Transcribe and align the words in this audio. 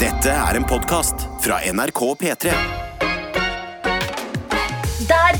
Dette 0.00 0.32
er 0.32 0.56
en 0.58 0.64
podkast 0.66 1.22
fra 1.44 1.60
NRK 1.70 2.00
P3. 2.18 2.52
Der 5.06 5.36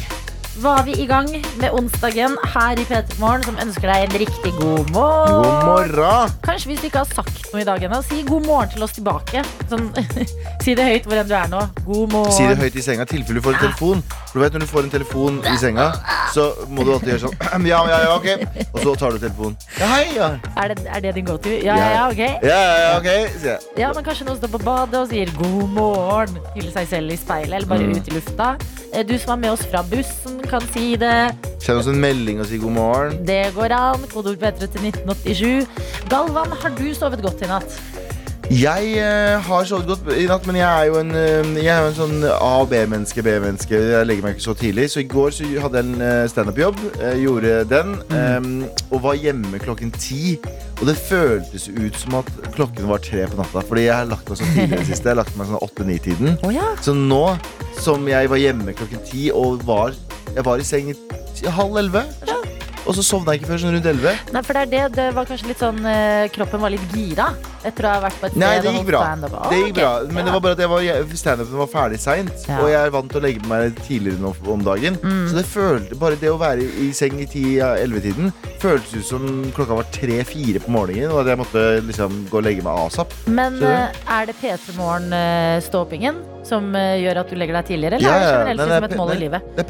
var 0.63 0.85
vi 0.87 0.95
i 1.03 1.07
gang 1.11 1.27
med 1.59 1.75
onsdagen 1.75 2.37
her 2.53 2.79
i 2.79 2.85
P3 2.87 3.19
Morgen, 3.19 3.43
som 3.49 3.59
ønsker 3.65 3.91
deg 3.91 4.05
en 4.07 4.17
riktig 4.23 4.53
god 4.61 4.93
morgen. 4.95 5.43
God 5.43 5.67
morgen! 5.67 6.37
Kanskje 6.47 6.71
hvis 6.71 6.85
du 6.85 6.87
ikke 6.89 7.03
har 7.03 7.11
sagt 7.11 7.51
noe 7.51 7.65
i 7.65 7.67
dag 7.67 7.83
ennå, 7.89 7.99
si 8.07 8.23
god 8.29 8.47
morgen 8.47 8.71
til 8.77 8.87
oss 8.87 8.95
tilbake. 8.95 9.43
Sånn, 9.73 9.91
si 10.65 10.77
det 10.79 10.87
høyt 10.87 11.09
hvor 11.11 11.25
enn 11.25 11.33
du 11.33 11.35
er 11.41 11.51
nå. 11.51 11.65
God 11.89 12.15
morgen. 12.15 12.37
Si 12.39 12.47
det 12.47 12.59
høyt 12.63 12.79
i 12.79 12.87
senga, 12.87 13.09
i 13.09 13.15
tilfelle 13.17 13.43
du 13.43 13.49
får 13.49 13.59
en 13.59 13.65
telefon. 13.67 14.05
For 14.31 14.39
du 14.39 14.45
vet 14.47 14.55
Når 14.55 14.67
du 14.67 14.71
får 14.71 14.87
en 14.87 14.95
telefon 14.95 15.43
i 15.51 15.57
senga, 15.61 15.91
så 16.35 16.45
må 16.69 16.83
du 16.87 16.91
alltid 16.95 17.13
gjøre 17.15 17.23
sånn 17.29 17.67
Ja, 17.73 17.81
ja, 17.89 17.99
ja, 18.05 18.15
ok. 18.19 18.65
Og 18.75 18.81
så 18.83 18.95
tar 18.99 19.15
du 19.15 19.21
telefonen. 19.23 19.55
Ja, 19.79 19.87
hei, 19.93 20.05
ja. 20.17 20.29
Er, 20.59 20.75
det, 20.75 20.87
er 20.97 21.05
det 21.05 21.13
din 21.21 21.29
go-to? 21.29 21.53
Ja, 21.63 21.77
ja, 21.79 21.89
ja, 21.95 22.05
ok. 22.11 22.23
Ja, 22.43 22.59
ja, 22.59 22.77
ja, 22.83 22.91
ok, 22.99 23.09
sier 23.39 23.51
jeg. 23.53 23.69
Ja, 23.85 23.93
men 23.95 24.05
Kanskje 24.07 24.27
noen 24.29 24.41
står 24.43 24.53
på 24.57 24.61
badet 24.67 24.99
og 25.05 25.09
sier 25.13 25.31
god 25.39 25.73
morgen 25.77 26.39
Hyller 26.57 26.73
seg 26.75 26.91
selv 26.91 27.15
i 27.15 27.19
speilet, 27.21 27.55
eller 27.61 27.71
bare 27.71 27.85
Mm. 27.85 27.97
ut 28.01 28.09
i 28.09 28.15
lufta. 28.17 28.51
Eh, 28.95 29.03
Du 29.07 29.15
som 29.19 29.35
er 29.37 29.41
med 29.45 29.51
oss 29.55 29.63
fra 29.71 29.83
bussen, 29.87 30.41
kan 30.51 30.65
si 30.73 30.97
det. 31.01 31.15
Send 31.63 31.79
oss 31.81 31.87
en 31.91 32.01
melding 32.01 32.41
og 32.41 32.47
si 32.51 32.59
god 32.63 32.73
morgen. 32.73 33.19
Det 33.27 33.53
går 33.57 33.73
an. 33.77 34.05
Kodeord 34.13 34.39
P3 34.43 34.67
til 34.73 34.81
1987. 34.91 35.67
Galvan, 36.11 36.53
har 36.63 36.71
du 36.79 36.87
sovet 36.95 37.23
godt 37.23 37.43
i 37.45 37.51
natt? 37.51 37.77
Jeg 38.53 38.91
uh, 39.01 39.41
har 39.43 39.65
sovet 39.67 39.87
godt 39.89 40.11
i 40.21 40.27
natt, 40.29 40.45
men 40.47 40.59
jeg 40.61 40.67
er 40.69 40.89
jo 40.91 40.99
en, 41.01 41.11
uh, 41.17 41.55
jeg 41.57 41.71
er 41.73 41.81
jo 41.81 41.89
en 41.91 41.97
sånn 41.97 42.27
A- 42.29 42.61
og 42.61 42.69
B-menneske. 42.71 43.23
B-menneske 43.25 43.79
Jeg 43.79 44.07
legger 44.07 44.27
meg 44.27 44.37
ikke 44.37 44.45
så 44.45 44.55
tidlig. 44.59 44.85
Så 44.93 45.01
i 45.01 45.07
går 45.09 45.33
så 45.35 45.49
hadde 45.65 45.81
jeg 45.81 45.89
en 45.89 46.05
uh, 46.05 46.27
standup-jobb. 46.31 46.83
Gjorde 47.23 47.55
den. 47.71 47.95
eh, 48.15 48.49
og 48.93 49.01
var 49.07 49.17
hjemme 49.19 49.59
klokken 49.63 49.91
ti. 49.97 50.37
Og 50.81 50.85
det 50.91 50.97
føltes 51.01 51.67
ut 51.73 51.97
som 51.99 52.19
at 52.21 52.29
klokken 52.55 52.87
var 52.91 53.03
tre 53.03 53.25
på 53.31 53.41
natta. 53.41 53.65
Fordi 53.65 53.87
jeg 53.89 53.97
har 53.97 54.11
lagt 54.13 54.29
meg 54.31 54.39
så 54.39 54.51
tidlig 54.53 54.69
i 54.69 54.77
det 54.77 54.87
siste. 54.93 55.09
Jeg 55.09 55.15
har 55.17 55.23
lagt 55.25 55.37
meg 55.41 55.51
sånn 55.51 55.65
åtte-ni-tiden. 55.65 56.37
Oh, 56.45 56.53
ja. 56.55 56.69
Så 56.85 56.95
nå 56.95 57.25
som 57.81 58.07
jeg 58.09 58.31
var 58.31 58.39
hjemme 58.45 58.77
klokken 58.77 59.03
ti 59.09 59.31
og 59.35 59.65
var, 59.67 59.97
jeg 60.37 60.45
var 60.47 60.61
i 60.63 60.67
seng 60.69 60.93
i 60.95 60.99
halv 61.59 61.81
elleve, 61.81 62.05
kanskje. 62.23 62.54
Og 62.85 62.97
så 62.97 63.05
sovna 63.05 63.35
jeg 63.35 63.43
ikke 63.43 63.53
før 63.55 63.61
sånn 63.63 63.75
rundt 63.77 63.89
elleve. 63.89 64.13
Nei, 64.35 64.43
for 64.45 64.57
det 64.57 64.63
er 64.65 64.71
det. 64.73 64.83
Det 64.99 65.07
var 65.17 65.29
kanskje 65.29 65.51
litt 65.51 65.61
sånn 65.63 65.81
eh, 65.89 66.27
Kroppen 66.35 66.61
var 66.63 66.73
litt 66.75 66.85
gira 66.93 67.31
etter 67.65 67.89
å 67.89 67.93
ha 67.95 68.01
vært 68.05 68.19
på 68.21 68.29
et 68.29 68.35
sted 68.35 68.43
Nei, 68.43 68.53
det 68.61 68.75
gikk 68.75 68.89
bra. 68.91 69.01
stand-up. 69.07 69.37
Det 69.49 69.61
gikk 69.63 69.77
bra. 69.79 69.93
Men 70.11 70.21
ja. 70.21 70.27
det 70.27 70.35
var 70.35 70.43
bare 70.45 70.59
at 70.59 70.63
jeg 70.65 70.73
var, 70.75 71.15
standupen 71.23 71.63
var 71.63 71.71
ferdig 71.73 72.01
seint. 72.03 72.35
Ja. 72.51 72.59
Og 72.61 72.69
jeg 72.73 72.81
er 72.81 72.93
vant 72.95 73.09
til 73.13 73.23
å 73.23 73.25
legge 73.25 73.49
meg 73.49 73.81
tidligere 73.81 74.21
nå 74.21 74.35
om 74.53 74.67
dagen. 74.67 74.99
Mm. 75.01 75.25
Så 75.31 75.39
det 75.39 75.47
følte, 75.49 75.99
bare 76.01 76.21
det 76.21 76.33
å 76.33 76.37
være 76.41 76.69
i 76.85 76.91
seng 76.97 77.17
i 77.25 77.29
10-11-tiden 77.31 78.35
føltes 78.61 78.95
ut 78.99 79.09
som 79.09 79.27
klokka 79.57 79.81
var 79.81 79.89
3-4 79.97 80.65
på 80.67 80.77
morgenen. 80.77 81.15
Og 81.15 81.25
at 81.25 81.33
jeg 81.33 81.41
måtte 81.41 81.65
liksom 81.89 82.21
gå 82.29 82.43
og 82.43 82.47
legge 82.51 82.67
meg 82.67 82.85
asap. 82.85 83.17
Men 83.27 83.59
eh, 83.65 84.05
er 84.05 84.29
det 84.29 84.37
P3 84.43 84.77
Morgen-ståpingen 84.77 86.23
som 86.45 86.71
eh, 86.77 87.01
gjør 87.03 87.21
at 87.23 87.31
du 87.33 87.37
legger 87.41 87.57
deg 87.59 87.69
tidligere, 87.71 87.99
eller 87.99 88.11
er 88.11 88.21
det 88.21 88.29
generelt 88.35 88.61
Nei, 88.61 88.67
liksom 88.69 88.85
et 88.89 88.97
mål 89.01 89.09
nei, 89.11 89.17
i 89.17 89.23
livet? 89.25 89.47
Det 89.57 89.65
er 89.65 89.69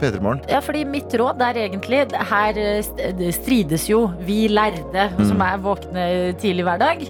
P3 0.00 0.20
Morgen. 0.20 0.40
Ja, 0.50 0.60
fordi 0.64 0.84
mitt 0.86 1.16
råd 1.20 1.44
er 1.46 1.60
egentlig 1.64 2.00
Her 2.30 2.58
eh, 2.58 3.24
strides 3.36 3.88
jo 3.90 4.06
vi 4.26 4.48
lærde 4.48 5.08
Mm. 5.10 5.24
som 5.28 5.40
er 5.42 5.58
våkne 5.62 6.04
tidlig 6.40 6.64
hver 6.66 6.78
dag. 6.80 7.02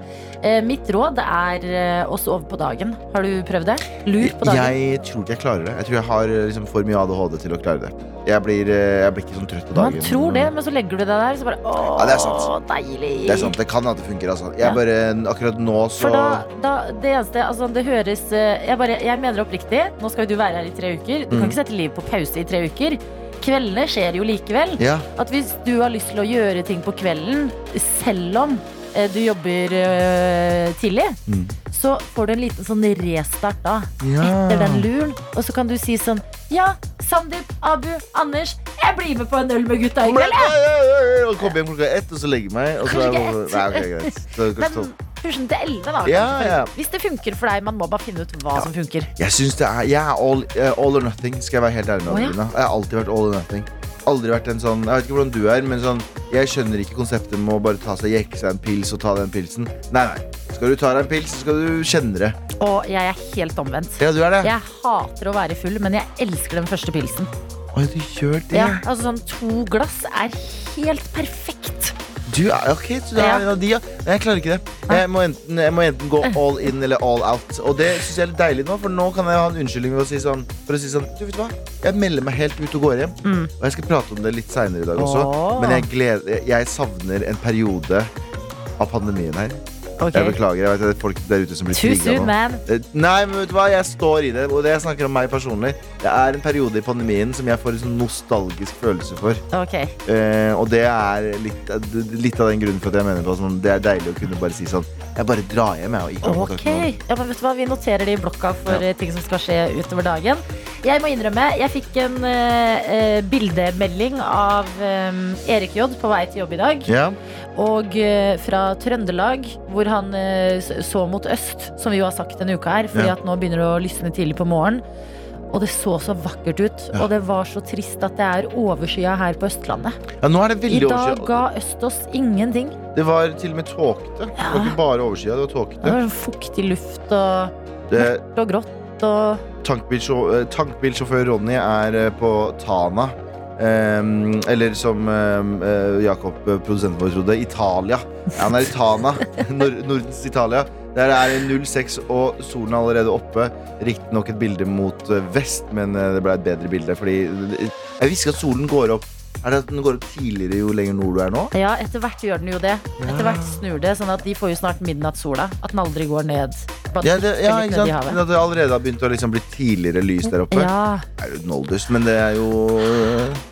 Eh, 0.43 0.61
Mitt 0.65 0.89
råd 0.93 1.19
er 1.21 1.65
å 2.09 2.17
sove 2.19 2.45
på 2.49 2.57
dagen. 2.61 2.95
Har 3.15 3.23
du 3.23 3.43
prøvd 3.47 3.67
det? 3.73 3.77
Lur 4.07 4.29
på 4.41 4.49
dagen. 4.49 4.63
Jeg 4.63 5.03
tror 5.09 5.23
ikke 5.25 5.35
jeg 5.37 5.43
klarer 5.43 5.65
det. 5.67 5.75
Jeg 5.81 5.87
tror 5.89 5.99
jeg 6.01 6.09
har 6.11 6.33
liksom 6.51 6.67
for 6.71 6.87
mye 6.89 6.97
ADHD 7.03 7.39
til 7.45 7.57
å 7.57 7.61
klare 7.61 7.87
det. 7.89 7.93
Jeg 8.27 8.43
blir, 8.45 8.69
eh, 8.69 9.01
jeg 9.05 9.15
blir 9.15 9.25
ikke 9.25 9.37
sånn 9.39 9.47
trøtt 9.49 9.67
på 9.71 9.75
dagen. 9.75 9.93
Man 9.97 10.05
tror 10.05 10.33
det, 10.37 10.43
men 10.55 10.63
så 10.65 10.71
legger 10.75 10.91
du 10.91 10.97
deg 11.05 11.09
der, 11.09 11.37
så 11.41 11.45
bare 11.45 11.57
Å, 11.65 11.75
Ja, 12.01 12.05
det 12.07 12.15
er 12.15 12.19
sant. 12.19 12.67
deilig. 12.69 13.13
Det 13.27 13.31
er 13.31 13.37
sant, 13.41 13.57
det 13.57 13.67
kan 13.69 13.87
at 13.87 13.97
det 13.97 14.05
funker. 14.07 14.29
Altså. 14.31 14.51
Jeg 14.53 14.61
Ja. 14.61 14.75
bare, 14.75 14.97
akkurat 15.33 15.59
nå 15.59 15.89
så 15.89 16.01
For 16.01 16.11
da, 16.11 16.43
da, 16.63 16.93
det 16.93 17.11
eneste, 17.17 17.43
altså 17.47 17.73
det 17.73 17.85
høres 17.87 18.33
eh, 18.33 18.67
jeg, 18.67 18.79
bare, 18.79 18.99
jeg 19.01 19.21
mener 19.21 19.45
oppriktig, 19.45 19.81
nå 20.01 20.11
skal 20.11 20.27
jo 20.27 20.37
du 20.37 20.37
være 20.37 20.55
her 20.61 20.65
i 20.67 20.71
tre 20.71 20.97
uker. 20.99 21.25
Du 21.25 21.31
kan 21.31 21.41
Mm. 21.41 21.49
ikke 21.51 21.55
sette 21.65 21.73
livet 21.73 21.95
på 21.97 22.03
pause 22.11 22.37
i 22.37 22.45
tre 22.45 22.65
uker. 22.69 22.99
Kveldene 23.41 23.87
skjer 23.89 24.15
jo 24.15 24.23
likevel. 24.23 24.79
Ja, 24.79 24.99
At 25.19 25.31
hvis 25.31 25.55
du 25.65 25.81
har 25.81 25.89
lyst 25.89 26.11
til 26.13 26.21
å 26.21 26.29
gjøre 26.29 26.63
ting 26.65 26.83
på 26.83 26.93
kvelden, 26.93 27.51
selv 27.75 28.37
om 28.37 28.61
du 29.15 29.21
jobber 29.21 29.75
uh, 29.77 30.73
tidlig, 30.81 31.07
Mm. 31.27 31.47
så 31.73 31.99
får 32.15 32.27
du 32.27 32.33
en 32.33 32.41
liten 32.41 32.65
sånn 32.67 32.85
restart 32.99 33.61
da. 33.65 33.81
Ja. 34.05 34.25
Etter 34.25 34.59
den 34.65 34.81
luren. 34.83 35.13
Og 35.37 35.45
så 35.45 35.55
kan 35.55 35.71
du 35.71 35.77
si 35.79 35.97
sånn 36.01 36.21
Ja, 36.51 36.75
Sandeep, 37.07 37.53
Abu, 37.63 37.89
Anders, 38.19 38.57
jeg 38.83 38.97
blir 38.97 39.19
med 39.19 39.29
på 39.31 39.39
en 39.39 39.53
øl 39.55 39.67
med 39.69 39.79
gutta 39.85 40.09
i 40.09 40.13
kveld. 40.13 40.35
jeg!» 40.35 41.29
Og 41.29 41.39
komme 41.39 41.61
hjem 41.61 41.71
klokka 41.71 41.93
ett, 42.01 42.11
og 42.11 42.19
så 42.19 42.27
legge 42.27 42.51
meg. 42.55 42.81
Og 42.83 42.91
så 42.91 43.07
er 43.07 43.15
ett. 43.21 43.55
Nei, 43.55 43.69
okay, 43.69 43.91
greit. 43.93 44.21
Så, 44.35 44.51
Men 44.59 44.75
så, 44.75 44.87
til 45.23 45.57
elleve, 45.63 45.93
da. 45.93 46.05
Ja, 46.09 46.27
ja. 46.47 46.65
Hvis 46.75 46.89
det 46.93 47.03
funker 47.03 47.37
for 47.37 47.51
deg. 47.51 47.63
Man 47.63 47.79
må 47.79 47.87
bare 47.91 48.03
finne 48.03 48.25
ut 48.25 48.33
hva 48.43 48.63
som 48.65 48.75
funker. 48.75 49.07
jeg 49.19 49.31
det 49.31 49.67
er 49.67 49.83
Jeg 49.83 50.01
er 50.01 50.15
all, 50.17 50.45
eh, 50.57 50.73
all 50.79 50.97
or 50.97 51.01
nothing, 51.01 51.37
skal 51.43 51.61
jeg 51.61 51.63
være 51.63 51.77
helt 51.79 51.89
ærlig 51.89 52.05
med 52.07 52.23
ja. 52.23 52.49
Jeg 52.57 52.63
har 52.67 52.75
alltid 52.75 52.99
vært 52.99 53.09
all 53.09 53.29
or 53.29 53.35
nothing. 53.35 53.65
Aldri 54.09 54.31
vært 54.33 54.49
en 54.49 54.61
sånn 54.63 54.85
Jeg 54.87 54.93
vet 54.95 55.07
ikke 55.09 55.17
hvordan 55.19 55.33
du 55.35 55.43
er, 55.53 55.67
men 55.67 55.83
sånn 55.83 56.01
Jeg 56.33 56.49
skjønner 56.53 56.81
ikke 56.83 56.97
konseptet 56.97 57.37
med 57.41 57.57
å 57.59 57.63
bare 57.63 57.81
ta 57.83 57.97
seg 58.01 58.15
jekke 58.15 58.39
seg 58.41 58.55
en 58.55 58.63
pils 58.65 58.93
og 58.97 59.03
ta 59.03 59.17
den 59.19 59.33
pilsen. 59.35 59.69
Nei, 59.93 60.05
nei. 60.07 60.45
Skal 60.55 60.73
du 60.73 60.79
ta 60.81 60.93
deg 60.95 61.05
en 61.05 61.11
pils, 61.11 61.35
så 61.35 61.45
skal 61.45 61.61
du 61.61 61.85
kjenne 61.87 62.21
det. 62.23 62.33
Og 62.65 62.89
jeg 62.91 63.13
er 63.13 63.23
helt 63.37 63.61
omvendt. 63.63 63.97
Ja, 64.03 64.13
du 64.15 64.21
er 64.25 64.37
det? 64.39 64.43
Jeg 64.49 64.61
hater 64.83 65.31
å 65.31 65.37
være 65.37 65.57
full, 65.59 65.79
men 65.83 65.97
jeg 65.99 66.27
elsker 66.27 66.61
den 66.61 66.69
første 66.71 66.95
pilsen. 66.95 67.29
Oi, 67.79 67.87
du 67.87 68.01
gjør 68.19 68.41
det? 68.51 68.59
Ja, 68.59 68.69
altså 68.83 69.11
sånn 69.11 69.21
To 69.31 69.63
glass 69.71 70.03
er 70.11 70.35
helt 70.77 71.07
perfekt. 71.15 71.93
Du 72.31 72.45
er, 72.47 72.69
ok, 72.71 72.89
du 73.11 73.17
er 73.19 73.29
en 73.41 73.49
av 73.53 73.59
de, 73.59 73.73
ja. 73.73 73.79
Nei, 74.05 74.15
jeg 74.15 74.23
klarer 74.25 74.41
ikke 74.41 74.57
det. 74.57 74.75
Jeg 74.91 75.11
må, 75.11 75.23
enten, 75.27 75.59
jeg 75.65 75.75
må 75.75 75.85
enten 75.87 76.11
gå 76.13 76.21
all 76.29 76.61
in 76.63 76.85
eller 76.87 77.03
all 77.05 77.25
out. 77.27 77.59
Og 77.67 77.75
det 77.81 77.89
syns 77.99 78.19
jeg 78.19 78.25
er 78.25 78.31
litt 78.33 78.41
deilig 78.41 78.67
nå, 78.69 78.77
for 78.83 78.95
nå 78.95 79.09
kan 79.17 79.31
jeg 79.31 79.41
ha 79.41 79.49
en 79.51 79.59
unnskyldning 79.65 79.97
ved 79.97 80.05
å 80.05 80.09
si 80.11 80.21
sånn, 80.23 80.45
for 80.67 80.79
å 80.79 80.81
si 80.83 80.93
sånn 80.93 81.09
Du, 81.19 81.25
vet 81.27 81.41
hva? 81.41 81.49
Jeg 81.83 81.99
melder 81.99 82.27
meg 82.27 82.39
helt 82.39 82.61
ut 82.61 82.77
og 82.79 82.87
går 82.87 83.05
hjem. 83.05 83.17
Mm. 83.25 83.43
Og 83.49 83.67
jeg 83.67 83.77
skal 83.77 83.89
prate 83.91 84.17
om 84.17 84.23
det 84.25 84.35
litt 84.37 84.55
seinere 84.55 84.87
i 84.87 84.91
dag 84.93 85.03
også. 85.03 85.25
Åh. 85.27 85.59
Men 85.65 85.77
jeg, 85.77 85.89
gleder, 85.95 86.45
jeg 86.49 86.71
savner 86.71 87.27
en 87.31 87.43
periode 87.43 88.05
av 88.81 88.89
pandemien 88.93 89.37
her. 89.37 89.55
Ok. 90.01 90.15
Jeg 90.17 90.27
beklager. 90.33 90.63
Jeg 90.65 90.79
vet 90.81 90.95
at 90.95 91.01
folk 91.03 91.19
der 91.29 91.43
ute 91.45 91.57
som 91.59 91.67
blir 91.69 91.77
Too 91.77 91.95
soon, 92.01 92.27
man. 92.27 92.55
Eh, 92.73 92.79
Nei, 92.95 93.19
men 93.27 93.43
vet 93.43 93.51
du 93.51 93.55
hva? 93.57 93.67
Jeg 93.73 93.85
står 93.85 94.29
i 94.31 94.31
det, 94.33 94.47
og 94.51 94.63
det 94.65 94.73
jeg 94.73 94.81
snakker 94.87 95.05
om 95.09 95.13
meg 95.13 95.29
personlig. 95.33 95.75
Det 96.01 96.09
er 96.11 96.39
en 96.39 96.45
periode 96.45 96.81
i 96.81 96.85
pandemien 96.85 97.35
som 97.37 97.47
jeg 97.51 97.61
får 97.61 97.77
en 97.77 97.83
sånn 97.85 97.99
nostalgisk 98.01 98.75
følelse 98.81 99.19
for. 99.21 99.37
Okay. 99.61 99.91
Eh, 100.09 100.53
og 100.57 100.71
det 100.73 100.85
er 100.89 101.31
litt, 101.45 101.75
litt 102.17 102.41
av 102.41 102.49
den 102.53 102.63
grunnen 102.65 102.81
for 102.81 102.89
at 102.95 103.01
jeg 103.03 103.09
mener 103.11 103.27
på 103.27 103.37
sånn, 103.41 103.61
det 103.61 103.75
er 103.77 103.85
deilig 103.91 104.15
å 104.15 104.19
kunne 104.23 104.41
bare 104.41 104.57
si 104.57 104.65
sånn 104.71 104.87
Jeg 105.17 105.27
bare 105.27 105.43
drar 105.51 105.77
hjem, 105.77 105.95
jeg, 105.99 106.03
og 106.07 106.13
ikke 106.17 106.29
har 106.31 106.37
kontakt 106.39 106.61
Ok, 106.61 106.67
med 106.71 106.81
noen. 106.81 107.01
ja, 107.11 107.17
men 107.19 107.29
vet 107.33 107.41
du 107.41 107.45
hva? 107.45 107.53
Vi 107.59 107.65
noterer 107.69 108.05
det 108.09 108.13
i 108.15 108.21
blokka 108.23 108.53
for 108.63 108.73
Ja. 108.81 108.89
eh, 108.93 108.97
ting 108.97 109.11
som 109.13 109.21
skal 109.27 109.43
skje 109.43 109.57
utover 109.77 110.07
dagen. 110.07 110.39
Jeg 110.87 111.03
må 111.03 111.11
innrømme, 111.13 111.45
jeg 111.61 111.71
fikk 111.75 111.97
en 112.07 112.15
eh, 112.25 112.93
eh, 112.95 113.21
bildemelding 113.29 114.17
av 114.23 114.71
um, 114.81 115.19
Erik 115.51 115.75
J 115.77 115.89
på 116.01 116.09
vei 116.09 116.23
til 116.31 116.41
jobb 116.45 116.55
i 116.57 116.61
dag. 116.63 116.87
Ja. 116.89 117.09
Og 117.61 117.93
uh, 117.99 118.39
fra 118.47 118.63
Trøndelag, 118.81 119.45
hvor 119.75 119.90
han 119.91 120.15
eh, 120.15 120.61
så 120.87 121.05
mot 121.11 121.27
øst, 121.27 121.71
som 121.81 121.93
vi 121.93 121.99
jo 122.01 122.07
har 122.09 122.15
sagt 122.17 122.39
denne 122.41 122.57
uka 122.59 122.71
her, 122.81 122.89
fordi 122.93 123.07
Ja. 123.11 123.13
at 123.19 123.25
nå 123.27 123.37
begynner 123.41 123.61
det 123.63 123.69
å 123.71 123.81
lysne 123.83 124.11
tidlig 124.15 124.37
på 124.41 124.47
morgenen. 124.49 124.83
Og 125.51 125.59
det 125.65 125.69
så 125.69 125.97
så 125.99 126.15
vakkert 126.15 126.61
ut. 126.63 126.83
Ja. 126.95 127.01
Og 127.03 127.09
det 127.11 127.19
var 127.27 127.43
så 127.45 127.59
trist 127.67 128.05
at 128.07 128.15
det 128.17 128.23
er 128.23 128.47
overskya 128.55 129.17
her 129.19 129.35
på 129.35 129.49
Østlandet. 129.49 129.93
ja, 130.23 130.29
nå 130.31 130.45
er 130.45 130.55
det 130.55 130.71
I 130.71 130.79
dag 130.79 130.93
overskyet. 130.93 131.27
ga 131.27 131.41
øst 131.59 131.83
oss 131.83 131.99
ingenting. 132.15 132.71
Det 132.95 133.05
var 133.05 133.33
til 133.37 133.51
og 133.51 133.57
med 133.57 133.67
tåkete. 133.67 134.29
Det 134.31 134.37
var 134.55 134.61
ikke 134.67 134.77
bare 134.77 135.01
overskyet, 135.03 135.35
det 135.35 135.55
var 135.55 135.67
Det 135.83 135.93
var 135.93 136.09
fuktig 136.09 136.69
luft 136.71 137.11
og 137.13 137.51
Det- 137.91 138.21
mørkt 138.21 138.39
og 138.39 138.49
grått 138.49 139.03
og 139.03 139.39
eh, 139.39 140.45
Tankbilsjåfør 140.45 141.27
Ronny 141.27 141.55
er 141.59 141.95
eh, 142.07 142.11
på 142.11 142.31
Tana. 142.59 143.09
Ehm, 143.61 144.41
eller 144.49 144.75
som 144.75 145.09
eh, 145.09 146.05
Jakob, 146.05 146.35
eh, 146.49 146.59
produsenten 146.59 147.01
vår, 147.01 147.11
trodde, 147.11 147.37
Italia. 147.37 147.99
Ja, 148.25 148.31
han 148.39 148.57
er 148.57 148.65
i 148.65 148.71
Tana. 148.73 149.15
Nord 149.61 149.83
Nordens 149.85 150.25
Italia. 150.27 150.65
Der 150.97 151.13
er 151.15 151.31
det 151.31 151.61
06, 151.69 152.01
og 152.09 152.41
solen 152.43 152.73
er 152.75 152.81
allerede 152.81 153.13
oppe. 153.13 153.51
Riktignok 153.85 154.33
et 154.33 154.41
bilde 154.41 154.67
mot 154.67 155.11
eh, 155.13 155.23
vest, 155.35 155.69
men 155.77 155.93
det 155.93 156.25
ble 156.25 156.39
et 156.39 156.47
bedre 156.47 156.73
bilde. 156.73 156.97
Fordi 156.97 157.19
jeg 157.21 158.13
visste 158.15 158.33
at 158.33 158.41
solen 158.41 158.71
går 158.71 158.97
opp 158.97 159.09
Er 159.41 159.55
det 159.55 159.59
at 159.63 159.71
den 159.73 159.81
går 159.81 159.97
opp 159.97 160.05
tidligere 160.13 160.59
jo 160.61 160.73
lenger 160.77 160.97
nord 160.99 161.15
du 161.17 161.21
er 161.25 161.31
nå? 161.33 161.47
Ja, 161.57 161.71
etter 161.81 162.03
hvert 162.03 162.21
gjør 162.21 162.43
den 162.43 162.53
jo 162.53 162.59
det. 162.61 162.75
Etter 163.01 163.25
hvert 163.25 163.47
snur 163.49 163.79
det, 163.81 163.95
sånn 163.97 164.13
at 164.13 164.25
de 164.27 164.35
får 164.37 164.53
jo 164.53 164.59
snart 164.61 164.83
midnattssola. 164.85 165.47
At 165.65 165.73
den 165.73 165.81
aldri 165.81 166.05
går 166.11 166.29
ned. 166.29 166.59
Ja, 167.07 167.15
det, 167.23 167.37
ja 167.41 167.55
ikke 167.65 167.79
sant? 167.87 168.11
Men 168.11 168.21
at 168.21 168.29
det 168.29 168.37
allerede 168.37 168.75
har 168.75 168.83
begynt 168.83 169.01
å 169.07 169.09
liksom 169.13 169.33
bli 169.33 169.41
tidligere 169.55 170.03
lys 170.05 170.29
der 170.29 170.45
oppe. 170.45 170.61
Ja, 170.61 170.99
Det 171.17 171.25
er 171.25 171.37
jo 171.39 171.41
noldus, 171.49 171.89
men 171.95 172.05
det 172.05 172.17
er 172.21 172.37
jo 172.37 172.51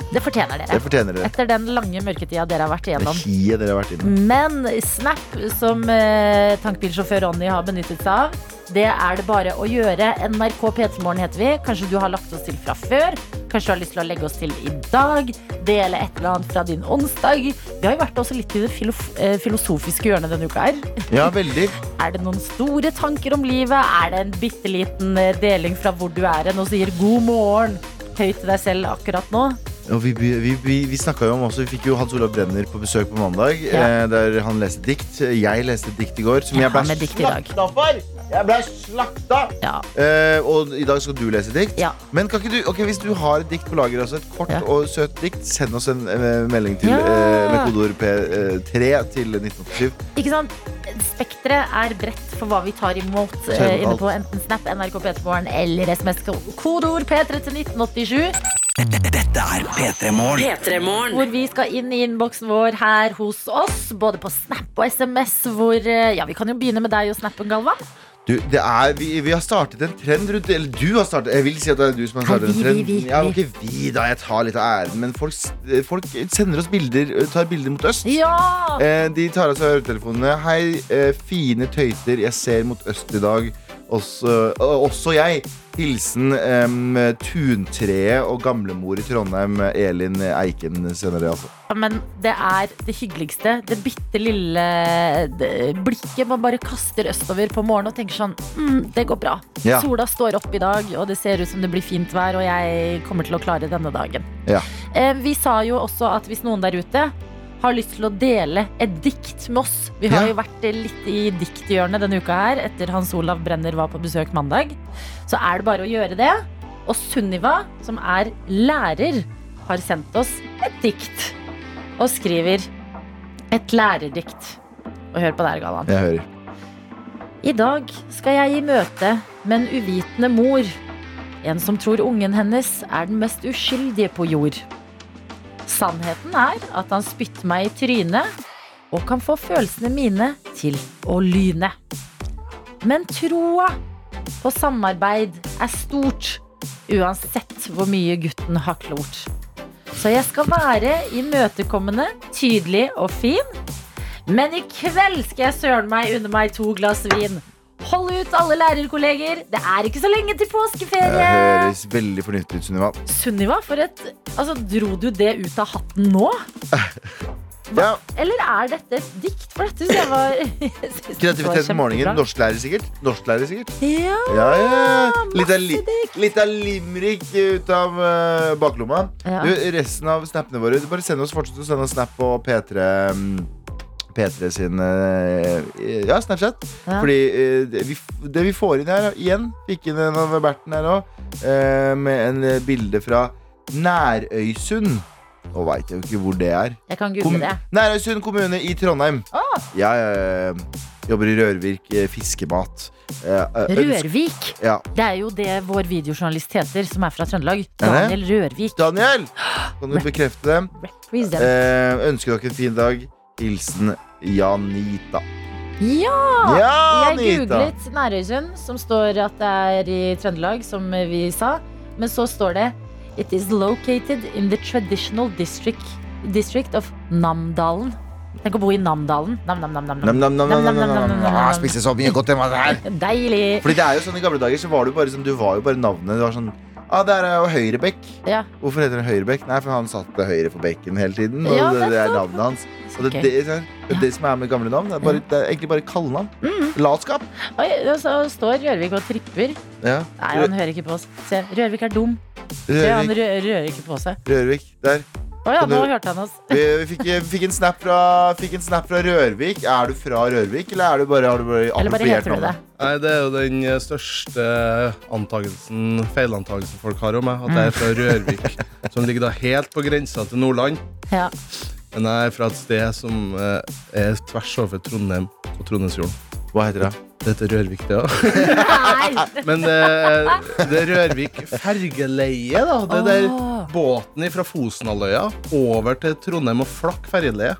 det 0.09 0.23
fortjener 0.25 0.59
Det 0.59 0.69
dere. 0.69 0.81
fortjener 0.81 1.17
dere. 1.17 1.29
Etter 1.29 1.49
den 1.49 1.67
lange 1.77 2.01
mørketida 2.05 2.45
dere 2.49 2.65
har 2.67 2.73
vært 2.73 2.85
Det 2.85 2.95
igjennom. 2.95 3.59
dere 3.59 3.73
har 3.75 3.83
vært 3.83 3.93
innom. 3.97 4.21
Men 4.27 4.83
Snap, 4.85 5.21
som 5.59 5.83
eh, 5.89 6.57
tankbilsjåfør 6.65 7.27
Ronny 7.29 7.49
har 7.49 7.63
benyttet 7.65 8.01
seg 8.03 8.13
av, 8.29 8.39
Det 8.69 8.85
er 8.85 9.17
det 9.17 9.25
bare 9.25 9.55
å 9.57 9.65
gjøre. 9.65 10.11
NRK 10.29 10.61
P3morgen 10.77 11.23
heter 11.23 11.39
vi. 11.41 11.53
Kanskje 11.65 11.89
du 11.89 11.99
har 11.99 12.11
lagt 12.13 12.33
oss 12.37 12.43
til 12.45 12.57
fra 12.61 12.75
før. 12.77 13.15
Kanskje 13.49 13.67
du 13.69 13.73
har 13.73 13.81
lyst 13.81 13.95
til 13.97 14.03
å 14.03 14.07
legge 14.09 14.27
oss 14.29 14.37
til 14.41 14.53
i 14.69 14.73
dag. 14.93 15.31
Dele 15.69 16.01
et 16.05 16.19
eller 16.21 16.35
annet 16.37 16.51
fra 16.53 16.63
din 16.69 16.83
onsdag. 16.85 17.47
Vi 17.49 17.87
har 17.87 17.95
jo 17.97 18.01
vært 18.03 18.19
også 18.21 18.37
litt 18.37 18.55
i 18.59 18.65
det 18.67 18.71
filof 18.75 19.01
eh, 19.17 19.37
filosofiske 19.41 20.11
hjørnet 20.11 20.33
denne 20.35 20.49
uka 20.51 20.67
her. 20.69 20.83
Ja, 21.15 21.29
veldig. 21.35 21.69
Er 22.05 22.13
det 22.15 22.21
noen 22.23 22.39
store 22.41 22.93
tanker 22.95 23.35
om 23.35 23.43
livet? 23.49 23.79
Er 24.03 24.13
det 24.15 24.21
en 24.27 24.35
bitte 24.41 24.71
liten 24.71 25.17
eh, 25.21 25.33
deling 25.43 25.75
fra 25.81 25.91
hvor 25.97 26.13
du 26.15 26.23
er 26.29 26.51
hen 26.53 26.61
og 26.63 26.69
sier 26.71 26.93
god 27.01 27.25
morgen 27.27 27.79
høyt 28.19 28.39
til 28.43 28.51
deg 28.53 28.61
selv 28.63 28.93
akkurat 28.93 29.33
nå? 29.35 29.49
Og 29.89 30.03
vi, 30.05 30.11
vi, 30.13 30.53
vi, 30.61 30.75
vi 30.85 30.97
snakket 31.01 31.31
jo 31.31 31.35
om 31.39 31.47
også, 31.47 31.63
vi 31.65 31.71
fikk 31.79 31.87
jo 31.89 31.95
Hans 31.97 32.13
Olav 32.13 32.35
Brenner 32.35 32.67
på 32.69 32.77
besøk 32.83 33.09
på 33.09 33.17
mandag, 33.23 33.57
Ja. 33.65 33.87
eh, 34.03 34.07
der 34.13 34.37
han 34.45 34.61
leste 34.61 34.85
dikt. 34.85 35.17
Jeg 35.25 35.65
leste 35.65 35.95
dikt 35.97 36.21
i 36.21 36.27
går 36.27 36.45
som 36.45 36.61
Ja, 36.61 36.67
jeg 36.69 36.75
ble 36.77 36.83
med 36.91 37.01
dikt 37.01 37.17
i 37.17 37.25
dag. 37.25 37.49
slakta 37.49 37.69
for! 37.73 38.18
Jeg 38.29 38.45
ble 38.45 38.57
slakta! 38.67 39.39
Ja. 39.63 39.77
Eh, 39.97 40.45
og 40.45 40.75
i 40.77 40.85
dag 40.89 41.01
skal 41.01 41.15
du 41.17 41.25
lese 41.33 41.53
dikt. 41.55 41.79
Ja. 41.81 41.95
Men 42.13 42.29
kan 42.29 42.43
ikke 42.43 42.53
du, 42.53 42.59
ok, 42.69 42.83
hvis 42.85 43.01
du 43.01 43.09
har 43.17 43.41
et 43.41 43.49
dikt 43.49 43.65
på 43.71 43.79
lager, 43.79 44.03
også, 44.05 44.21
et 44.21 44.27
kort 44.37 44.51
Ja. 44.53 44.61
og 44.69 44.85
søt 44.93 45.15
dikt, 45.23 45.41
send 45.49 45.73
oss 45.75 45.89
en 45.89 46.05
eh, 46.13 46.45
melding 46.53 46.77
til, 46.81 46.91
Ja. 46.93 46.99
eh, 46.99 47.53
med 47.55 47.73
kodeord 47.73 47.95
P3 48.03 48.91
til 49.15 49.33
1987. 49.41 49.93
Ikke 50.21 50.31
sant? 50.35 50.53
Spekteret 51.15 51.73
er 51.73 51.95
bredt 52.01 52.21
for 52.39 52.47
hva 52.49 52.61
vi 52.65 52.73
tar 52.77 52.97
imot 53.01 53.33
eh, 53.49 53.83
inne 53.83 53.97
på 54.01 54.09
enten 54.13 54.41
Snap, 54.45 54.65
NRK 54.77 55.01
P3morgen 55.05 55.49
eller 55.53 55.89
SMS. 55.97 56.21
Kodeord 56.57 57.05
P3 57.09 57.41
til 57.49 57.63
1987. 57.65 58.33
Dette 58.79 59.43
er 59.43 59.65
P3 59.75 60.13
Morgen. 60.15 61.17
Hvor 61.17 61.31
vi 61.33 61.47
skal 61.51 61.73
inn 61.75 61.89
i 61.93 62.05
innboksen 62.07 62.47
vår 62.51 62.77
her 62.79 63.17
hos 63.19 63.41
oss, 63.51 63.89
både 63.93 64.21
på 64.23 64.31
Snap 64.31 64.69
og 64.79 64.85
SMS. 64.87 65.35
Hvor, 65.51 65.75
eh, 65.81 66.15
ja, 66.17 66.25
Vi 66.29 66.35
kan 66.39 66.47
jo 66.49 66.55
begynne 66.55 66.81
med 66.85 66.91
deg 66.93 67.11
og 67.11 67.17
snappen, 67.19 67.49
Galvan. 67.51 67.81
Du, 68.29 68.35
det 68.53 68.61
er, 68.61 68.93
vi, 68.99 69.07
vi 69.25 69.33
har 69.33 69.41
startet 69.41 69.81
en 69.87 69.93
trend 70.03 70.29
rundt 70.35 70.51
Eller 70.53 70.69
du 70.69 70.99
har 70.99 71.07
startet 71.09 71.33
Jeg 71.33 71.45
vil 71.47 71.55
si 71.63 71.71
at 71.73 71.79
det 71.81 71.87
er 71.87 71.95
du 71.97 72.03
som 72.11 72.19
har 72.21 72.27
startet 72.29 72.51
en 72.51 72.59
trend. 72.61 72.91
ja, 73.09 73.23
ikke 73.25 73.47
vi 73.63 73.89
da, 73.95 74.05
jeg 74.11 74.19
tar 74.21 74.43
litt 74.45 74.59
av 74.59 74.83
æren. 74.83 74.99
Men 75.01 75.15
folk, 75.17 75.33
folk 75.89 76.09
sender 76.35 76.61
oss 76.61 76.69
bilder 76.69 77.15
Tar 77.33 77.49
bilder 77.49 77.73
mot 77.73 77.87
øst. 77.89 78.05
Ja! 78.13 78.35
Eh, 78.85 79.07
de 79.17 79.31
tar 79.33 79.55
av 79.55 79.57
seg 79.57 79.79
øretelefonene. 79.79 80.35
Hei, 80.45 80.61
eh, 80.93 81.15
fine 81.31 81.71
tøyter. 81.73 82.21
Jeg 82.27 82.37
ser 82.37 82.69
mot 82.69 82.85
øst 82.93 83.17
i 83.17 83.23
dag. 83.25 83.49
Også, 83.89 84.53
også 84.59 85.17
jeg. 85.17 85.43
Hilsen 85.79 86.33
um, 86.35 86.97
tuntreet 87.23 88.27
og 88.27 88.41
gamlemor 88.43 88.99
i 88.99 89.05
Trondheim, 89.07 89.61
Elin 89.71 90.17
Eiken, 90.27 90.89
senere. 90.99 91.31
Altså. 91.31 91.51
Men 91.79 92.01
det 92.25 92.33
er 92.35 92.73
det 92.83 92.97
hyggeligste. 92.99 93.53
Det 93.69 93.79
bitte 93.85 94.19
lille 94.19 94.65
blikket 95.87 96.27
man 96.29 96.43
bare 96.43 96.59
kaster 96.59 97.07
østover 97.13 97.55
på 97.55 97.63
morgenen 97.63 97.93
og 97.93 97.97
tenker 97.99 98.19
sånn 98.19 98.35
mm, 98.59 98.91
Det 98.97 99.07
går 99.09 99.21
bra. 99.23 99.37
Ja. 99.63 99.79
Sola 99.85 100.09
står 100.11 100.41
opp 100.41 100.51
i 100.51 100.63
dag, 100.63 100.91
og 100.99 101.07
det 101.11 101.19
ser 101.21 101.41
ut 101.41 101.49
som 101.49 101.63
det 101.63 101.71
blir 101.73 101.85
fint 101.85 102.13
vær, 102.17 102.41
og 102.41 102.45
jeg 102.45 103.01
kommer 103.07 103.29
til 103.29 103.39
å 103.39 103.43
klare 103.43 103.71
denne 103.71 103.95
dagen. 103.95 104.27
Ja. 104.51 104.65
Eh, 104.99 105.15
vi 105.23 105.37
sa 105.39 105.61
jo 105.69 105.79
også 105.79 106.11
at 106.11 106.27
hvis 106.29 106.43
noen 106.47 106.65
der 106.65 106.75
ute 106.81 107.09
har 107.63 107.75
lyst 107.75 107.97
til 107.97 108.07
å 108.07 108.13
dele 108.15 108.67
et 108.79 108.93
dikt 109.03 109.49
med 109.51 109.59
oss 109.65 109.91
Vi 110.01 110.09
har 110.13 110.23
Ja. 110.23 110.29
jo 110.29 110.35
vært 110.39 110.63
litt 110.63 111.07
i 111.11 111.31
dikthjørnet 111.31 112.01
denne 112.01 112.21
uka 112.23 112.33
her 112.33 112.57
etter 112.63 112.91
Hans 112.95 113.13
Olav 113.15 113.41
Brenner 113.43 113.73
var 113.75 113.89
på 113.89 113.99
besøk 114.01 114.33
mandag. 114.33 114.77
Så 115.27 115.37
er 115.41 115.59
det 115.59 115.65
bare 115.67 115.83
å 115.83 115.91
gjøre 115.91 116.17
det. 116.17 116.31
Og 116.87 116.95
Sunniva, 116.97 117.65
som 117.83 117.99
er 117.99 118.31
lærer, 118.49 119.25
har 119.67 119.77
sendt 119.79 120.15
oss 120.17 120.31
et 120.65 120.73
dikt 120.81 121.35
og 121.99 122.09
skriver 122.09 122.63
et 123.53 123.67
lærerdikt. 123.75 124.57
Og 125.15 125.21
hør 125.21 125.33
på 125.33 125.43
det 125.45 125.51
her, 125.51 125.61
Galvan. 125.61 125.87
Jeg 125.87 125.99
hører. 125.99 126.25
I 127.45 127.53
dag 127.53 127.91
skal 128.11 128.33
jeg 128.35 128.57
i 128.59 128.67
møte 128.67 129.21
med 129.45 129.61
en 129.61 129.69
uvitende 129.69 130.31
mor. 130.31 130.63
En 131.45 131.59
som 131.61 131.77
tror 131.79 132.01
ungen 132.01 132.33
hennes 132.35 132.83
er 132.91 133.07
den 133.07 133.19
mest 133.21 133.45
uskyldige 133.47 134.09
på 134.15 134.27
jord. 134.31 134.57
Sannheten 135.69 136.35
er 136.35 136.63
at 136.81 136.93
han 136.95 137.05
spytter 137.05 137.47
meg 137.49 137.69
i 137.69 137.75
trynet 137.77 138.45
og 138.95 139.05
kan 139.09 139.21
få 139.21 139.37
følelsene 139.37 139.91
mine 139.93 140.33
til 140.57 140.79
å 141.07 141.19
lyne. 141.21 141.71
Men 142.89 143.05
troa 143.11 143.69
på 144.43 144.53
samarbeid 144.55 145.35
er 145.61 145.73
stort, 145.73 146.39
uansett 146.93 147.69
hvor 147.75 147.89
mye 147.91 148.17
gutten 148.23 148.59
har 148.65 148.79
klort. 148.81 149.27
Så 149.99 150.13
jeg 150.13 150.25
skal 150.29 150.47
være 150.51 150.95
imøtekommende, 151.19 152.07
tydelig 152.33 152.87
og 152.97 153.11
fin. 153.11 153.55
Men 154.29 154.55
i 154.55 154.63
kveld 154.71 155.25
skal 155.27 155.49
jeg 155.49 155.57
søren 155.57 155.89
meg 155.91 156.13
unne 156.17 156.31
meg 156.33 156.53
to 156.55 156.71
glass 156.77 157.05
vin. 157.17 157.41
Hold 157.89 158.11
ut, 158.11 158.33
alle 158.35 158.57
lærerkolleger. 158.59 159.45
Det 159.53 159.61
er 159.63 159.89
ikke 159.89 160.03
så 160.03 160.11
lenge 160.11 160.35
til 160.39 160.51
påskeferie. 160.51 161.11
Det 161.15 161.27
høres 161.31 161.85
veldig 161.93 162.25
fornuftig 162.27 162.59
ut, 162.61 162.69
Sunniva. 162.69 162.93
Sunniva, 163.07 163.61
for 163.65 163.85
et 163.87 164.07
Altså, 164.39 164.55
dro 164.55 164.95
du 165.01 165.11
det 165.11 165.37
ut 165.41 165.59
av 165.59 165.77
hatten 165.77 166.11
nå? 166.15 166.31
Ja, 167.77 167.91
Eller 168.17 168.41
er 168.41 168.69
dette 168.73 168.97
et 168.97 169.09
dikt? 169.21 169.43
For 169.53 169.69
dette 169.69 169.93
jeg 169.93 170.09
var 170.09 170.39
Kreativitet 171.21 171.69
om 171.75 171.77
morgenen. 171.83 172.17
Norsklærer, 172.17 172.57
sikkert. 172.63 172.87
Norsklærer, 173.05 173.45
sikkert. 173.51 173.73
Ja, 173.85 174.17
Ja, 174.37 174.47
ja. 174.57 175.25
Litt 175.37 175.53
av, 175.53 175.61
li 175.61 175.77
litt 176.23 176.39
av 176.41 176.49
limrik 176.49 177.27
ut 177.35 177.69
av 177.75 177.99
uh, 178.01 178.55
baklomma. 178.61 179.03
Ja. 179.27 179.43
Du, 179.45 179.53
resten 179.75 180.09
av 180.09 180.25
snappene 180.29 180.63
våre 180.63 180.81
Bare 180.89 181.05
send 181.05 181.21
oss 181.21 181.35
fortsett 181.37 181.61
å 181.61 181.67
sende 181.67 181.85
oss 181.85 181.93
snap 181.93 182.15
på 182.17 182.31
P3 182.47 182.89
mm, 183.13 183.37
P3 184.19 184.51
sin 184.55 184.81
eh, 184.83 185.63
Ja, 186.09 186.19
Snapchat. 186.25 186.65
Ja. 186.89 186.99
Fordi 186.99 187.19
eh, 187.31 187.61
det, 187.71 187.85
vi, 187.89 187.99
det 188.27 188.49
vi 188.49 188.55
får 188.57 188.83
inn 188.83 188.91
her 188.91 189.13
igjen 189.15 189.51
Fikk 189.69 189.93
inn 189.93 190.01
en 190.09 190.19
av 190.19 190.35
Berten 190.43 190.75
her 190.75 190.91
òg, 190.97 191.15
med 191.99 192.25
en 192.27 192.43
eh, 192.57 192.59
bilde 192.67 193.01
fra 193.05 193.29
Nærøysund. 193.77 194.99
Nå 195.53 195.65
veit 195.69 195.91
jeg 195.91 195.99
jo 195.99 196.05
ikke 196.05 196.21
hvor 196.23 196.37
det 196.41 196.51
er. 196.53 196.77
Jeg 196.91 197.01
kan 197.01 197.17
Kom 197.23 197.39
det. 197.41 197.55
Nærøysund 197.75 198.23
kommune 198.25 198.61
i 198.65 198.75
Trondheim. 198.79 199.23
Ah. 199.33 199.59
Jeg 199.77 200.07
eh, 200.13 200.87
jobber 201.09 201.31
i 201.31 201.37
Rørvik 201.39 201.95
eh, 201.95 202.09
fiskemat. 202.13 202.89
Eh, 203.25 203.45
eh, 203.45 203.75
Rørvik. 203.79 204.51
Ja. 204.65 204.79
Det 204.97 205.05
er 205.05 205.21
jo 205.23 205.31
det 205.33 205.51
vår 205.69 205.89
videojournalist 205.89 206.59
heter, 206.59 206.89
som 206.89 207.07
er 207.09 207.15
fra 207.15 207.29
Trøndelag. 207.29 207.65
Daniel 207.81 208.27
Rørvik. 208.29 208.77
Daniel, 208.79 209.29
kan 209.81 209.95
du 209.95 210.01
bekrefte 210.11 210.61
det? 211.13 211.41
Eh, 211.41 212.09
ønsker 212.11 212.37
dere 212.37 212.53
en 212.53 212.59
fin 212.61 212.77
dag. 212.77 213.09
Hilsen 213.39 213.95
Janita. 214.23 215.21
Ja! 215.79 216.15
Jeg 217.15 217.47
googlet 217.47 217.85
Nærøysund, 217.95 218.51
som 218.59 218.79
står 218.81 219.21
at 219.23 219.37
det 219.39 219.51
er 219.79 219.91
i 219.95 220.01
Trøndelag, 220.19 220.65
som 220.67 220.89
vi 221.11 221.29
sa. 221.35 221.59
Men 221.99 222.11
så 222.11 222.27
står 222.31 222.57
det 222.59 222.67
It 223.19 223.33
is 223.35 223.49
located 223.51 224.23
in 224.39 224.49
the 224.51 224.59
traditional 224.63 225.31
district, 225.39 225.83
district 226.35 226.75
of 226.79 226.91
Namdalen. 227.11 227.93
Tenk 228.43 228.55
å 228.55 228.61
bo 228.63 228.69
i 228.71 228.79
Namdalen. 228.79 229.39
Nam, 229.47 229.59
nam, 229.63 229.73
nam, 229.75 229.87
nam, 229.89 230.03
Nam, 230.03 230.19
nam. 230.21 230.37
nam, 230.37 230.37
nam, 230.37 230.49
nam, 230.49 230.63
nam, 230.63 230.65
nam, 230.65 230.77
Nam, 230.77 230.77
nam, 230.77 230.89
nam, 230.89 231.09
nam. 231.11 231.23
nam, 231.23 231.35
Ah, 231.35 231.49
nam. 231.49 231.55
Spiste 231.59 231.83
så 231.83 231.95
mye 231.99 232.13
godt 232.15 232.31
hjemme 232.31 232.47
her. 232.53 232.79
Deilig. 232.87 233.43
Fordi 233.65 233.75
det 233.79 233.87
er 233.87 233.99
jo 233.99 234.05
sånn 234.07 234.19
I 234.19 234.23
gamle 234.23 234.39
dager 234.43 234.61
så 234.63 234.71
var 234.71 234.87
du 234.87 234.93
bare, 234.95 235.11
sånn, 235.15 235.25
du 235.27 235.33
var 235.39 235.59
jo 235.59 235.65
bare 235.67 235.79
navnet. 235.79 236.15
Du 236.19 236.23
var 236.23 236.35
sånn 236.37 236.51
Ah, 236.89 237.03
der 237.05 237.25
er 237.27 237.35
jo 237.43 237.49
Høyrebekk. 237.53 237.99
Ja. 238.27 238.43
Hvorfor 238.63 238.81
heter 238.81 239.03
han 239.03 239.05
Høyrebekk? 239.09 239.43
Nei, 239.49 239.59
for 239.61 239.75
han 239.75 239.89
satt 239.91 240.17
høyre 240.17 240.49
for 240.55 240.65
bekken 240.65 240.97
hele 240.97 241.13
tiden. 241.17 241.45
Og 241.45 241.53
Ja, 241.57 241.69
det, 241.75 241.91
det 241.93 241.99
er 242.01 242.15
navnet 242.15 242.41
hans. 242.41 242.65
Og 242.97 243.05
det, 243.05 243.13
det, 243.21 243.33
det, 243.47 243.59
det, 243.91 243.99
det 244.01 244.11
som 244.17 244.25
er 244.31 244.39
med 244.41 244.49
gamle 244.49 244.73
navn, 244.73 244.89
det 244.89 244.97
er, 244.97 245.05
bare, 245.05 245.21
det 245.31 245.37
er 245.43 245.51
egentlig 245.53 245.69
bare 245.75 245.85
kallenavn. 245.85 246.31
Mm. 246.41 246.73
Latskap. 246.81 247.27
Oi, 247.61 247.69
og 247.93 248.01
så 248.01 248.17
står 248.33 248.65
Rørvik 248.65 248.97
og 248.97 249.05
tripper. 249.05 249.53
Ja. 249.85 250.01
Nei, 250.23 250.35
han 250.41 250.57
hører 250.57 250.73
ikke 250.73 250.87
på 250.89 250.97
oss. 250.97 251.05
Se, 251.29 251.45
Rørvik 251.53 251.85
er 251.87 251.93
dum. 251.93 252.17
Se, 252.65 252.81
han 252.89 253.11
rører 253.21 253.69
ikke 253.69 253.85
på 253.85 254.01
seg. 254.01 254.17
Rørvik. 254.29 254.65
Der. 254.85 255.05
Å 255.47 255.53
ja, 255.55 255.61
du- 255.65 255.73
nå 255.73 255.85
hørte 255.89 256.11
han 256.11 256.19
oss. 256.25 256.33
Vi, 256.51 256.59
vi 256.81 256.87
fikk, 256.91 257.03
vi 257.07 257.19
fikk, 257.31 257.45
en 257.47 257.55
snap 257.55 257.79
fra, 257.81 257.99
fikk 258.37 258.57
en 258.59 258.65
snap 258.65 258.89
fra 258.91 258.99
Rørvik. 259.05 259.63
Er 259.65 259.89
du 259.93 259.95
fra 259.97 260.25
Rørvik, 260.33 260.73
eller 260.75 260.85
er 260.99 260.99
du 261.05 261.07
bare, 261.13 261.31
har 261.31 261.39
du 261.41 261.47
bare 261.49 261.63
Eller 261.69 261.73
bare 261.73 261.87
appropriert 261.95 262.27
heter 262.27 262.35
du 262.37 262.45
det? 262.45 262.53
Nei, 262.83 262.91
Det 263.03 263.11
er 263.15 263.23
jo 263.23 263.31
den 263.37 263.63
eh, 263.65 263.79
største 263.83 264.45
antagelsen, 265.15 266.03
feilantagelsen 266.15 266.83
folk 266.83 267.01
har 267.03 267.19
om 267.21 267.27
meg. 267.31 267.47
At 267.49 267.57
jeg 267.57 267.73
er 267.73 267.77
fra 267.79 267.91
Rørvik, 268.03 268.61
som 268.95 269.09
ligger 269.09 269.27
da 269.29 269.33
helt 269.41 269.73
på 269.75 269.85
grensa 269.87 270.27
til 270.29 270.43
Nordland. 270.43 270.79
Ja. 271.15 271.29
Men 271.95 272.05
jeg 272.11 272.29
er 272.29 272.35
fra 272.37 272.51
et 272.53 272.59
sted 272.61 272.85
som 272.99 273.33
eh, 273.39 273.79
er 274.05 274.19
tvers 274.29 274.53
over 274.63 274.83
Trondheim 274.85 275.31
og 275.55 275.65
Trondheimsfjorden. 275.71 276.38
Hva 276.55 276.69
heter 276.69 276.87
det? 276.87 276.93
Det 277.19 277.33
heter 277.35 277.51
Rørvik, 277.57 277.83
det 277.89 277.97
òg. 277.99 278.13
Nei! 278.71 279.27
Men 279.49 279.65
det, 279.67 279.79
det 280.71 280.79
er 280.85 280.93
Rørvik 280.95 281.41
fergeleie, 281.51 282.63
da. 282.69 282.79
Det 282.89 283.01
er 283.01 283.09
der 283.09 283.27
Åh. 283.35 283.67
båten 283.75 284.29
fra 284.33 284.45
Fosenhalvøya 284.47 285.25
over 285.59 285.99
til 286.01 286.15
Trondheim 286.25 286.63
og 286.65 286.71
Flakk 286.71 287.09
fergeleie 287.11 287.57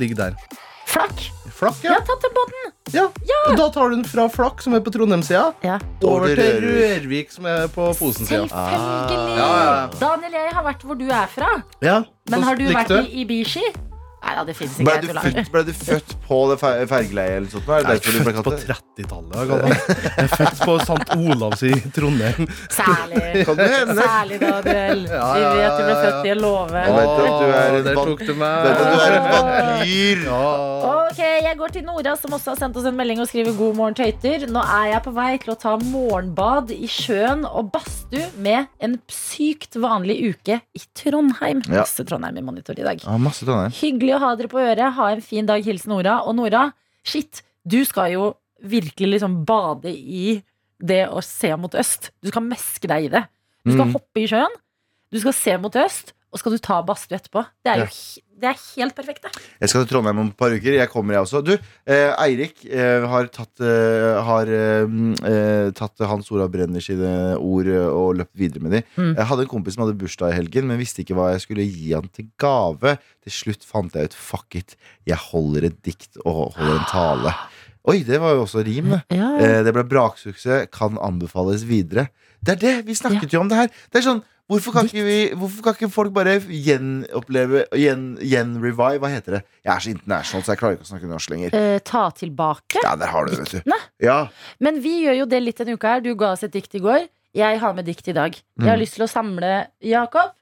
ligger 0.00 0.18
der. 0.24 0.58
Flakk! 0.88 1.28
Flakk, 1.52 1.78
Jeg 1.84 1.92
ja. 1.92 1.98
har 2.00 2.06
tatt 2.08 2.24
den 2.24 2.32
båten! 2.34 2.72
ja. 2.96 3.04
Og 3.52 3.54
da 3.60 3.68
tar 3.72 3.92
du 3.92 3.94
den 4.00 4.08
fra 4.08 4.24
Flakk, 4.32 4.64
som 4.64 4.74
er 4.74 4.82
på 4.82 4.90
Trondheimssida, 4.92 5.52
Ja. 5.62 5.76
over 6.02 6.32
til 6.34 6.58
Rørvik. 6.64 7.30
Som 7.32 7.46
er 7.46 7.68
på 7.70 7.86
Fosen-sida. 7.96 8.48
Selvfølgelig! 8.50 9.20
Ah. 9.20 9.38
ja, 9.38 9.46
ja. 9.62 9.86
Daniel, 10.00 10.34
jeg 10.40 10.56
har 10.56 10.66
vært 10.66 10.82
hvor 10.88 10.98
du 10.98 11.06
er 11.12 11.30
fra. 11.30 11.52
Ja, 11.84 12.00
Men 12.32 12.42
har 12.48 12.58
du 12.58 12.66
vært 12.72 12.90
i 13.04 13.22
Ibishi? 13.22 13.62
Nei 14.22 14.34
da, 14.38 14.42
det 14.46 14.54
fins 14.56 14.76
ikke. 14.78 14.84
Ble 14.86 14.96
du, 15.02 15.08
født, 15.18 15.48
ble 15.52 15.62
du 15.66 15.72
født 15.74 16.12
på 16.28 16.36
det 16.52 16.56
fer- 16.60 16.84
fergeleiet 16.90 17.36
eller 17.40 17.50
sånt? 17.50 17.66
Er 17.68 17.82
det 17.82 17.94
Jeg 17.96 17.98
er 17.98 18.04
født 18.06 18.36
på 18.36 18.42
kalt 18.42 18.52
det? 18.52 18.76
30-tallet. 19.02 19.34
Jeg 19.42 20.24
er 20.24 20.30
født 20.36 20.60
på 20.62 20.76
St. 20.82 21.16
Olavs 21.18 21.62
i 21.66 21.72
Trondheim. 21.96 22.46
Særlig. 22.70 23.42
Særlig, 24.02 24.38
Daniel. 24.44 25.02
Ja, 25.10 25.26
Vi 25.34 25.42
ja, 25.42 25.50
vet 25.58 25.74
du 25.74 25.82
ble 25.88 25.96
født 26.04 26.28
i 26.28 26.32
en 26.36 26.42
låve. 26.44 26.84
Jeg 26.86 26.94
vet 26.96 27.10
at 27.12 27.42
du 27.42 27.50
er 27.50 27.78
en 27.80 27.88
der 27.88 27.98
tok 27.98 28.22
du 28.28 28.32
meg. 28.38 28.68
Vet 28.68 28.84
at 28.84 28.92
du 28.92 29.02
er 29.02 29.16
en 29.18 29.28
vampyr! 29.34 30.24
Ja. 30.28 30.42
Ok, 30.92 31.18
Jeg 31.44 31.58
går 31.58 31.74
til 31.74 31.84
Nora, 31.84 32.14
som 32.16 32.32
også 32.38 32.54
har 32.54 32.60
sendt 32.62 32.78
oss 32.80 32.86
en 32.88 32.96
melding 32.96 33.20
og 33.20 33.28
skriver 33.28 33.52
god 33.58 33.76
morgen, 33.76 33.96
tøyter. 33.98 34.46
Nå 34.48 34.62
er 34.64 34.86
jeg 34.94 35.02
på 35.04 35.12
vei 35.18 35.30
til 35.42 35.52
å 35.52 35.58
ta 35.60 35.74
morgenbad 35.82 36.70
i 36.74 36.88
sjøen 36.90 37.42
og 37.48 37.68
badstue 37.74 38.30
med 38.42 38.70
en 38.82 38.96
sykt 39.12 39.76
vanlig 39.82 40.16
uke 40.30 40.60
i 40.78 40.82
Trondheim. 40.96 41.60
Ja. 41.68 41.82
Masse 41.82 42.06
Trondheim 42.08 42.38
i 42.40 42.44
monitor 42.46 42.78
i 42.78 42.86
dag. 42.86 43.02
Ja, 43.04 43.18
masse 43.20 43.44
Trondheim. 43.48 43.74
Hyggelig 44.12 44.20
å 44.20 44.28
ha 44.28 44.36
dere 44.36 44.48
på 44.52 44.60
øret. 44.60 44.92
Ha 44.96 45.06
en 45.12 45.20
fin 45.24 45.46
dag. 45.46 45.62
Hilsen 45.64 45.88
Nora. 45.92 46.18
Og 46.26 46.34
Nora, 46.36 46.72
shit, 47.04 47.42
du 47.66 47.84
skal 47.84 48.12
jo 48.12 48.34
virkelig 48.62 49.14
liksom 49.18 49.44
bade 49.46 49.90
i 49.90 50.42
det 50.82 51.08
å 51.08 51.22
se 51.22 51.54
mot 51.56 51.72
øst. 51.78 52.10
Du 52.22 52.28
skal 52.30 52.42
meske 52.42 52.88
deg 52.90 53.04
i 53.04 53.08
det. 53.08 53.24
Du 53.64 53.72
skal 53.72 53.86
Mm. 53.86 53.92
hoppe 53.94 54.16
i 54.22 54.26
sjøen, 54.26 54.54
du 55.12 55.18
skal 55.20 55.32
se 55.32 55.56
mot 55.58 55.72
øst, 55.72 56.12
og 56.32 56.38
skal 56.38 56.52
du 56.52 56.58
ta 56.58 56.82
badstue 56.82 57.16
etterpå. 57.18 57.46
Det 57.64 57.72
er 57.72 57.76
jo 57.78 57.84
Ja. 57.84 58.22
Det 58.42 58.48
er 58.50 58.58
helt 58.58 58.94
perfekt, 58.98 59.22
det. 59.24 59.30
Jeg 59.62 59.70
skal 59.70 59.84
til 59.84 59.92
Trondheim 59.92 60.18
om 60.18 60.30
et 60.32 60.36
par 60.38 60.50
uker. 60.50 60.74
Jeg 60.74 60.90
kommer, 60.90 61.14
jeg 61.14 61.22
også. 61.28 61.40
Du, 61.46 61.52
eh, 61.54 62.10
Eirik 62.24 62.64
eh, 62.66 63.06
har 63.08 63.28
tatt, 63.32 63.62
eh, 63.62 64.18
har, 64.26 64.50
eh, 64.50 64.96
eh, 65.30 65.70
tatt 65.78 66.02
Hans 66.10 66.30
Olav 66.34 66.50
Brenner 66.52 66.82
sine 66.82 67.12
ord 67.38 67.70
eh, 67.70 67.86
og 67.86 68.18
løpt 68.18 68.34
videre 68.42 68.64
med 68.66 68.74
dem. 68.76 68.88
Mm. 68.98 69.12
Jeg 69.20 69.28
hadde 69.30 69.46
en 69.46 69.52
kompis 69.54 69.78
som 69.78 69.84
hadde 69.86 69.96
bursdag 70.02 70.34
i 70.34 70.38
helgen, 70.40 70.66
men 70.68 70.80
visste 70.82 71.04
ikke 71.04 71.14
hva 71.18 71.30
jeg 71.36 71.44
skulle 71.46 71.68
gi 71.70 71.92
han 71.94 72.10
til 72.12 72.28
gave. 72.42 72.96
Til 73.22 73.36
slutt 73.38 73.62
fant 73.68 73.94
jeg 73.94 74.10
ut 74.10 74.18
fuck 74.18 74.58
it, 74.58 74.74
jeg 75.06 75.20
holder 75.30 75.70
et 75.70 75.78
dikt 75.86 76.18
og 76.26 76.56
holder 76.58 76.80
en 76.80 76.88
tale. 76.90 77.34
Oi, 77.90 78.00
det 78.06 78.18
var 78.22 78.36
jo 78.36 78.44
også 78.44 78.62
rim. 78.66 78.92
Ja, 79.10 79.30
Eh, 79.42 79.62
det 79.66 79.72
ble 79.74 79.82
braksuksess, 79.90 80.68
kan 80.74 80.98
anbefales 81.02 81.64
videre. 81.66 82.08
Det 82.42 82.56
er 82.56 82.60
det! 82.62 82.74
Vi 82.86 82.94
snakket 82.98 83.32
jo 83.34 83.40
om 83.42 83.48
det 83.50 83.58
her. 83.58 83.70
Det 83.90 84.00
er 84.02 84.06
sånn, 84.06 84.20
Hvorfor 84.52 84.74
kan, 84.76 84.88
ikke 84.90 85.04
vi, 85.06 85.16
hvorfor 85.40 85.64
kan 85.64 85.74
ikke 85.78 85.88
folk 85.94 86.12
bare 86.12 86.34
gjenoppleve 86.44 87.64
gjen- 87.72 88.18
Gjenrevive? 88.20 88.98
Hva 89.00 89.08
heter 89.12 89.38
det? 89.38 89.42
Jeg 89.64 89.72
er 89.74 89.80
så 89.86 89.90
international, 89.94 90.42
så 90.44 90.52
jeg 90.52 90.60
klarer 90.60 90.76
ikke 90.76 90.86
å 90.86 90.90
snakke 90.92 91.08
norsk 91.10 91.32
lenger. 91.32 91.54
Eh, 91.56 91.78
ta 91.88 92.04
tilbake. 92.10 92.82
Ja, 92.84 92.92
der 93.00 93.06
har 93.14 93.24
du 93.26 93.32
det, 93.34 93.40
vet 93.46 93.64
du. 93.64 93.72
Ja, 94.04 94.18
Men 94.60 94.80
vi 94.84 94.94
gjør 95.06 95.18
jo 95.22 95.26
det 95.32 95.40
litt 95.42 95.56
denne 95.62 95.74
uka 95.78 95.94
her. 95.96 96.00
Du 96.04 96.14
ga 96.14 96.32
oss 96.36 96.44
et 96.44 96.52
dikt 96.52 96.74
i 96.76 96.82
går. 96.84 97.08
Jeg 97.34 97.58
har 97.62 97.72
med 97.72 97.86
dikt 97.88 98.06
i 98.08 98.12
dag. 98.12 98.32
Jeg 98.36 98.68
har 98.68 98.76
Mm. 98.76 98.82
lyst 98.84 98.94
til 99.00 99.04
å 99.06 99.08
samle 99.08 99.66
Jakob. 99.80 100.32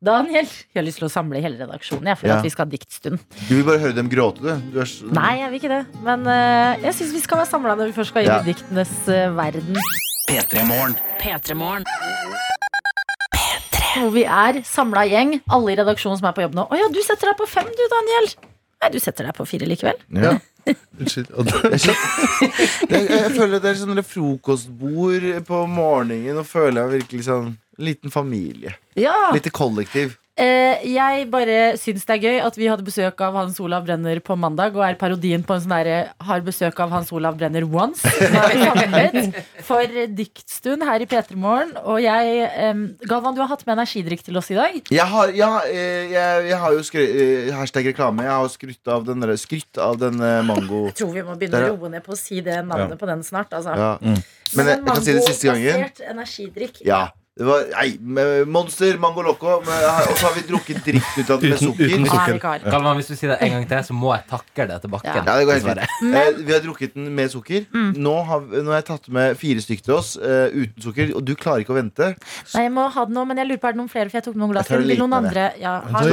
Daniel. 0.00 0.46
Jeg 0.46 0.76
har 0.78 0.84
lyst 0.86 0.98
til 1.02 1.08
å 1.08 1.10
samle 1.10 1.40
hele 1.42 1.58
redaksjonen 1.58 2.06
jeg, 2.06 2.18
for 2.18 2.26
Ja. 2.28 2.36
at 2.38 2.44
vi 2.44 2.50
skal 2.50 2.66
ha 2.66 2.70
diktstund. 2.70 3.18
Du 3.48 3.56
vil 3.56 3.64
bare 3.64 3.80
høre 3.82 3.94
dem 3.96 4.08
gråte, 4.08 4.38
du. 4.38 4.70
du 4.70 4.78
er 4.78 4.84
så... 4.86 5.10
Nei, 5.10 5.38
jeg 5.40 5.50
vil 5.50 5.58
ikke 5.58 5.72
det. 5.74 6.02
Men 6.04 6.20
uh, 6.28 6.76
jeg 6.78 6.94
syns 6.94 7.12
vi 7.12 7.20
skal 7.24 7.38
være 7.42 7.50
samla 7.50 7.74
når 7.74 7.90
vi 7.90 7.96
først 7.98 8.12
skal 8.14 8.22
inn 8.22 8.30
Ja. 8.30 8.38
i 8.38 8.52
diktenes 8.52 8.94
uh, 9.08 9.34
verden. 9.34 9.74
P3morgen. 10.28 11.82
Hvor 13.98 14.12
vi 14.14 14.24
er 14.24 14.60
samla 14.66 15.04
gjeng, 15.08 15.38
alle 15.54 15.74
i 15.74 15.78
redaksjonen 15.80 16.20
som 16.20 16.28
er 16.30 16.36
på 16.36 16.44
jobb 16.44 16.54
nå. 16.58 16.68
Å 16.70 16.78
ja, 16.78 16.90
du 16.92 17.00
setter 17.04 17.32
deg 17.32 17.40
på 17.40 17.48
fem, 17.50 17.68
du, 17.74 17.82
Daniel. 17.92 18.30
Nei, 18.78 18.92
du 18.94 18.98
setter 19.02 19.26
deg 19.26 19.34
på 19.34 19.46
fire 19.48 19.66
likevel. 19.68 19.98
Ja. 20.14 20.36
Unnskyld. 20.68 21.30
Jeg, 22.92 23.30
føler 23.34 23.62
det 23.62 23.70
er 23.70 23.78
sånn 23.80 24.02
frokostbord 24.04 25.26
på 25.48 25.62
morgenen, 25.70 26.38
og 26.38 26.46
føler 26.48 26.82
jeg 26.82 27.02
virkelig 27.02 27.26
sånn 27.28 27.54
liten 27.78 28.12
familie. 28.12 28.74
Ja. 28.98 29.14
Lite 29.34 29.52
kollektiv. 29.54 30.18
Eh, 30.38 30.84
jeg 30.94 31.24
bare 31.32 31.54
syns 31.80 32.04
det 32.06 32.14
er 32.14 32.20
gøy 32.22 32.36
at 32.46 32.54
vi 32.60 32.68
hadde 32.70 32.84
besøk 32.86 33.18
av 33.26 33.34
Hans 33.34 33.56
Olav 33.58 33.82
Brenner 33.88 34.20
på 34.22 34.36
mandag, 34.38 34.76
og 34.78 34.84
er 34.86 34.94
parodien 35.00 35.42
på 35.42 35.56
en 35.56 35.64
sånn 35.64 35.72
derre 35.74 35.96
har 36.28 36.44
besøk 36.46 36.78
av 36.84 36.92
Hans 36.94 37.10
Olav 37.10 37.34
Brenner 37.40 37.66
once. 37.66 38.06
For 39.66 39.82
diktstund 40.14 40.84
her 40.86 41.02
i 41.02 41.08
P3 41.10 41.34
Morgen. 41.34 41.72
Og 41.82 41.98
jeg 42.04 42.38
eh, 42.46 42.84
Galvan, 43.10 43.34
du 43.34 43.42
har 43.42 43.50
hatt 43.50 43.64
med 43.66 43.74
energidrikk 43.80 44.22
til 44.28 44.38
oss 44.38 44.52
i 44.54 44.58
dag. 44.60 44.78
Jeg 44.94 45.08
har, 45.10 45.34
ja, 45.34 45.50
eh, 45.66 46.06
jeg, 46.14 46.48
jeg 46.52 46.62
har 46.62 46.78
jo 46.78 46.86
skry, 46.86 47.04
eh, 47.24 47.50
hashtag 47.58 47.90
reklame. 47.90 48.26
Jeg 48.28 48.36
har 48.38 48.54
skrytt 48.54 48.94
av 48.94 49.06
den, 49.10 49.26
der- 49.26 49.36
skrytt 49.38 49.82
av 49.82 49.98
den 50.00 50.22
mango... 50.46 50.84
Jeg 50.92 51.00
tror 51.02 51.14
vi 51.18 51.26
må 51.26 51.34
begynne 51.38 51.64
Der, 51.64 51.72
å 51.74 51.78
roe 51.82 51.90
ned 51.92 52.06
på 52.06 52.14
å 52.14 52.18
si 52.18 52.38
det 52.46 52.60
navnet 52.66 52.98
på 53.00 53.10
den 53.10 53.26
snart. 53.26 53.50
Altså. 53.58 53.74
Ja. 53.74 53.92
Men 53.98 54.70
jeg, 54.70 54.78
jeg 54.78 54.86
kan 54.86 55.02
si 55.04 55.14
det 55.18 55.24
siste 55.26 55.50
gangen. 55.50 55.66
Mangobasert 55.66 56.04
energidrikk. 56.14 56.84
Ja. 56.86 57.08
Det 57.38 57.46
var 57.46 57.68
nei, 57.70 58.44
Monster, 58.50 58.96
Mango 58.98 59.22
Loco. 59.22 59.58
Og 59.60 59.68
så 60.18 60.24
har 60.26 60.34
vi 60.34 60.42
drukket 60.48 60.80
dritt 60.82 61.10
ut 61.18 61.28
av 61.30 61.40
det 61.40 61.52
med 61.52 61.58
Uten- 61.58 61.68
sukker. 61.68 61.92
uten 61.92 62.06
sukker. 62.06 62.38
Ah, 62.42 62.70
Kalman, 62.72 62.96
hvis 62.98 63.10
du 63.12 63.14
sier 63.14 63.30
det 63.30 63.38
en 63.46 63.52
gang 63.54 63.66
til, 63.70 63.84
så 63.86 63.94
må 63.94 64.10
jeg 64.16 64.24
takke 64.32 64.66
det 64.66 64.80
til 64.82 64.90
bakken. 64.90 65.14
Ja. 65.14 65.22
Ja, 65.22 65.36
det 65.38 65.46
går 65.46 65.60
helt 65.60 65.68
fint. 65.68 66.14
Eh, 66.18 66.40
vi 66.48 66.52
har 66.52 66.64
drukket 66.64 66.94
den 66.94 67.14
med 67.14 67.30
sukker. 67.30 67.66
Mm. 67.70 67.92
Nå, 67.94 68.14
har, 68.26 68.40
nå 68.40 68.72
har 68.72 68.80
jeg 68.80 68.88
tatt 68.90 69.08
med 69.14 69.38
fire 69.38 69.62
stykker 69.62 69.86
til 69.86 69.94
oss 69.94 70.16
uh, 70.18 70.48
uten 70.50 70.82
sukker, 70.82 71.12
og 71.14 71.22
du 71.24 71.34
klarer 71.38 71.62
ikke 71.62 71.76
å 71.76 71.78
vente. 71.78 72.10
Nei, 72.54 72.64
jeg 72.66 72.72
må 72.74 72.88
ha 72.90 73.04
det 73.06 73.14
nå, 73.14 73.24
men 73.30 73.38
jeg 73.38 73.50
lurer 73.52 73.62
på 73.62 73.70
er 73.70 73.76
det 73.76 73.82
noen 73.82 73.92
flere, 73.92 74.10
for 74.10 74.18
jeg 74.18 74.26
tok 74.26 74.40
noen 74.42 74.56
glass. 74.56 74.72
Vil 74.74 74.98
noen 74.98 75.16
andre 75.20 75.46
ja, 75.62 75.76
har, 75.94 76.10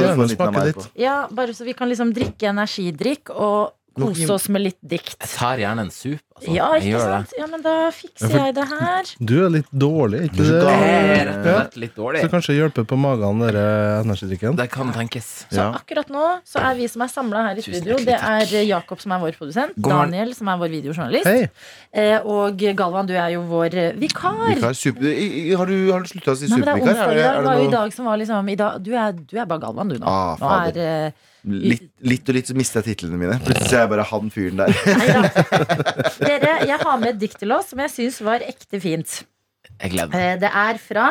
ja, 0.94 1.16
Bare 1.36 1.54
så 1.56 1.66
vi 1.66 1.74
kan 1.74 1.90
liksom 1.90 2.14
drikke 2.14 2.52
energidrikk 2.54 3.34
og 3.34 3.74
kose 3.96 4.28
oss 4.36 4.48
med 4.52 4.62
litt 4.66 4.78
dikt. 4.84 5.16
Jeg 5.24 5.32
tar 5.34 5.58
gjerne 5.62 5.86
en 5.86 5.90
sup. 5.90 6.20
Altså. 6.36 6.52
Ja, 6.52 6.66
ikke 6.76 6.98
sant? 7.00 7.30
Ja, 7.38 7.46
men 7.48 7.62
da 7.64 7.70
fikser 7.96 8.28
Ja, 8.28 8.40
jeg 8.44 8.54
det 8.58 8.64
her. 8.68 9.06
Du 9.24 9.32
er 9.46 9.52
litt 9.54 9.70
dårlig, 9.72 10.18
ikke 10.26 10.36
Du 10.36 10.42
er 10.44 10.66
det? 10.66 10.72
er 10.76 11.22
rett 11.30 11.38
og 11.38 11.46
slett 11.56 11.76
litt 11.80 11.94
dårlig. 11.96 12.20
Så 12.26 12.28
kanskje 12.34 12.56
hjelpe 12.58 12.84
på 12.84 12.98
magen, 13.00 13.40
denne 13.40 13.62
energidrikken. 14.02 14.58
Det 14.58 14.66
kan 14.70 14.92
tenkes. 14.92 15.30
Så 15.48 15.56
Ja. 15.62 15.70
akkurat 15.78 16.10
nå 16.12 16.26
så 16.44 16.60
er 16.60 16.74
vi 16.76 16.88
som 16.92 17.00
er 17.06 17.08
samla 17.08 17.42
her 17.48 17.56
i 17.56 17.62
Tusen 17.64 17.80
studio, 17.80 17.96
det 18.04 18.18
er 18.20 18.66
Jakob 18.68 19.00
som 19.00 19.12
er 19.16 19.18
vår 19.24 19.32
produsent, 19.38 19.72
Daniel 19.80 20.34
som 20.36 20.48
er 20.52 20.58
vår 20.60 20.68
videojournalist, 20.76 21.24
Hei! 21.24 21.48
eh, 21.94 22.18
og 22.20 22.58
Galvan, 22.76 23.06
du 23.08 23.14
er 23.16 23.30
jo 23.32 23.40
vår 23.48 23.74
eh, 23.74 23.92
vikar. 23.96 24.36
Vikar, 24.52 24.74
super, 24.76 25.08
har 25.56 25.66
du, 25.72 25.76
har 25.92 26.00
du 26.04 26.08
slutta 26.12 26.32
å 26.32 26.36
si 26.36 26.50
Nei, 26.52 26.58
men 26.58 26.68
det 26.68 26.74
er 26.74 26.84
onsdag 26.84 27.12
i 27.16 27.22
dag. 27.22 27.44
var 27.48 27.56
jo 27.56 27.68
i 27.68 27.72
dag 27.72 27.92
som 27.96 28.04
var 28.04 28.16
liksom 28.20 28.48
i 28.52 28.56
dag, 28.60 28.76
du, 28.84 28.92
er, 28.92 29.12
du 29.16 29.36
er 29.40 29.46
bare 29.46 29.60
Galvan, 29.64 29.88
du 29.88 29.96
nå. 29.98 30.04
Ah, 30.06 30.36
nå 30.36 30.52
er, 30.68 30.76
eh, 31.06 31.10
Litt, 31.46 31.84
litt 32.02 32.26
og 32.28 32.34
litt 32.34 32.48
så 32.50 32.56
mister 32.58 32.82
jeg 32.82 32.96
titlene 32.96 33.20
mine. 33.20 33.36
Plutselig 33.46 33.76
er 33.76 33.84
jeg 33.84 33.90
bare 33.92 34.06
han 34.10 34.30
fyren 34.34 34.62
der. 34.64 34.72
Dere, 36.26 36.54
jeg 36.66 36.78
har 36.82 36.96
med 36.98 37.12
et 37.14 37.20
dikt 37.22 37.38
til 37.42 37.52
oss 37.54 37.70
som 37.70 37.82
jeg 37.84 37.92
syns 37.94 38.18
var 38.26 38.42
ekte 38.42 38.80
fint. 38.82 39.20
Jeg 39.78 39.92
gleder 39.94 40.10
meg. 40.10 40.16
Eh, 40.18 40.40
Det 40.42 40.50
er 40.50 40.80
fra 40.82 41.04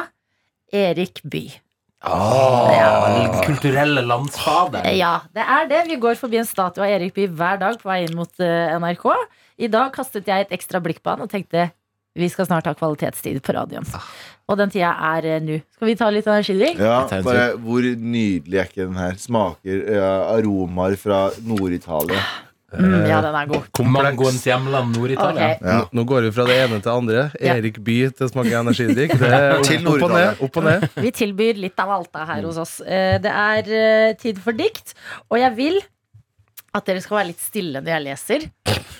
Erik 0.76 1.22
Bye. 1.24 1.62
Åh, 2.06 3.40
Kulturelle 3.48 4.04
landsfader. 4.06 4.84
Eh, 4.86 4.98
Ja, 5.00 5.22
det 5.34 5.46
er 5.48 5.72
det. 5.72 5.82
Vi 5.90 5.96
går 6.04 6.20
forbi 6.20 6.38
en 6.42 6.46
statue 6.50 6.84
av 6.86 6.92
Erik 6.98 7.16
Bye 7.16 7.32
hver 7.32 7.58
dag 7.64 7.80
på 7.82 7.90
vei 7.90 8.02
inn 8.06 8.16
mot 8.18 8.44
eh, 8.44 8.76
NRK. 8.80 9.08
I 9.64 9.72
dag 9.72 9.94
kastet 9.96 10.28
jeg 10.28 10.46
et 10.50 10.54
ekstra 10.60 10.82
blikk 10.84 11.00
på 11.02 11.14
han 11.16 11.24
og 11.26 11.32
tenkte 11.32 11.70
vi 12.16 12.28
skal 12.32 12.48
snart 12.48 12.68
ha 12.70 12.72
kvalitetstid 12.76 13.42
på 13.44 13.56
radioen. 13.56 13.88
Og 14.46 14.58
den 14.60 14.70
tida 14.70 14.92
er 15.16 15.26
eh, 15.26 15.40
nå. 15.42 15.60
Skal 15.74 15.88
vi 15.90 15.96
ta 15.98 16.10
litt 16.14 16.28
energidrikk? 16.30 16.78
Ja, 16.78 17.00
Jeg 17.02 17.10
tar 17.10 17.22
en 17.24 17.26
bare 17.26 17.46
Hvor 17.66 17.86
nydelig 17.98 18.60
er 18.62 18.68
ikke 18.70 18.84
den 18.86 19.00
her? 19.00 19.16
Smaker 19.18 19.80
ja, 19.96 20.10
aromaer 20.36 20.98
fra 21.02 21.24
Nord-Italia. 21.42 22.20
Mm, 22.76 22.94
ja, 23.08 23.22
den 23.24 23.36
er 23.40 23.48
god. 23.48 23.80
Mangoens 23.88 24.44
hjemland 24.44 24.98
Nord-Italia. 24.98 25.48
Ok. 25.56 25.62
Ja. 25.66 25.78
Nå, 25.96 26.04
går 26.10 26.26
vi 26.28 26.32
fra 26.36 26.46
det 26.50 26.58
ene 26.66 26.78
til 26.82 26.86
det 26.90 26.94
andre. 26.94 27.24
Ja. 27.40 27.56
Erik 27.56 27.80
By 27.88 27.96
til 28.20 28.30
smaker 28.34 28.58
energidrikk. 28.60 29.16
Det 29.22 29.30
er 29.32 29.62
Til 29.70 29.80
opp 29.88 30.04
og 30.04 30.12
Nord-Italia. 30.12 30.30
ned. 30.36 30.44
Opp 30.50 30.60
og 30.62 30.68
ned. 30.68 30.86
Vi 31.08 31.14
tilbyr 31.24 31.62
litt 31.66 31.80
av 31.86 31.96
alt 31.98 32.12
da 32.14 32.26
her 32.34 32.44
hos 32.50 32.60
oss. 32.62 32.76
Eh, 32.86 33.16
Det 33.24 33.32
er 33.32 33.74
eh, 33.82 34.14
tid 34.22 34.42
for 34.44 34.54
dikt, 34.60 34.94
og 35.32 35.40
jeg 35.42 35.56
vil 35.58 35.80
at 36.76 36.86
dere 36.90 37.00
skal 37.02 37.22
være 37.22 37.30
litt 37.32 37.40
stille 37.42 37.80
når 37.82 37.94
jeg 37.96 38.06
leser. 38.12 38.48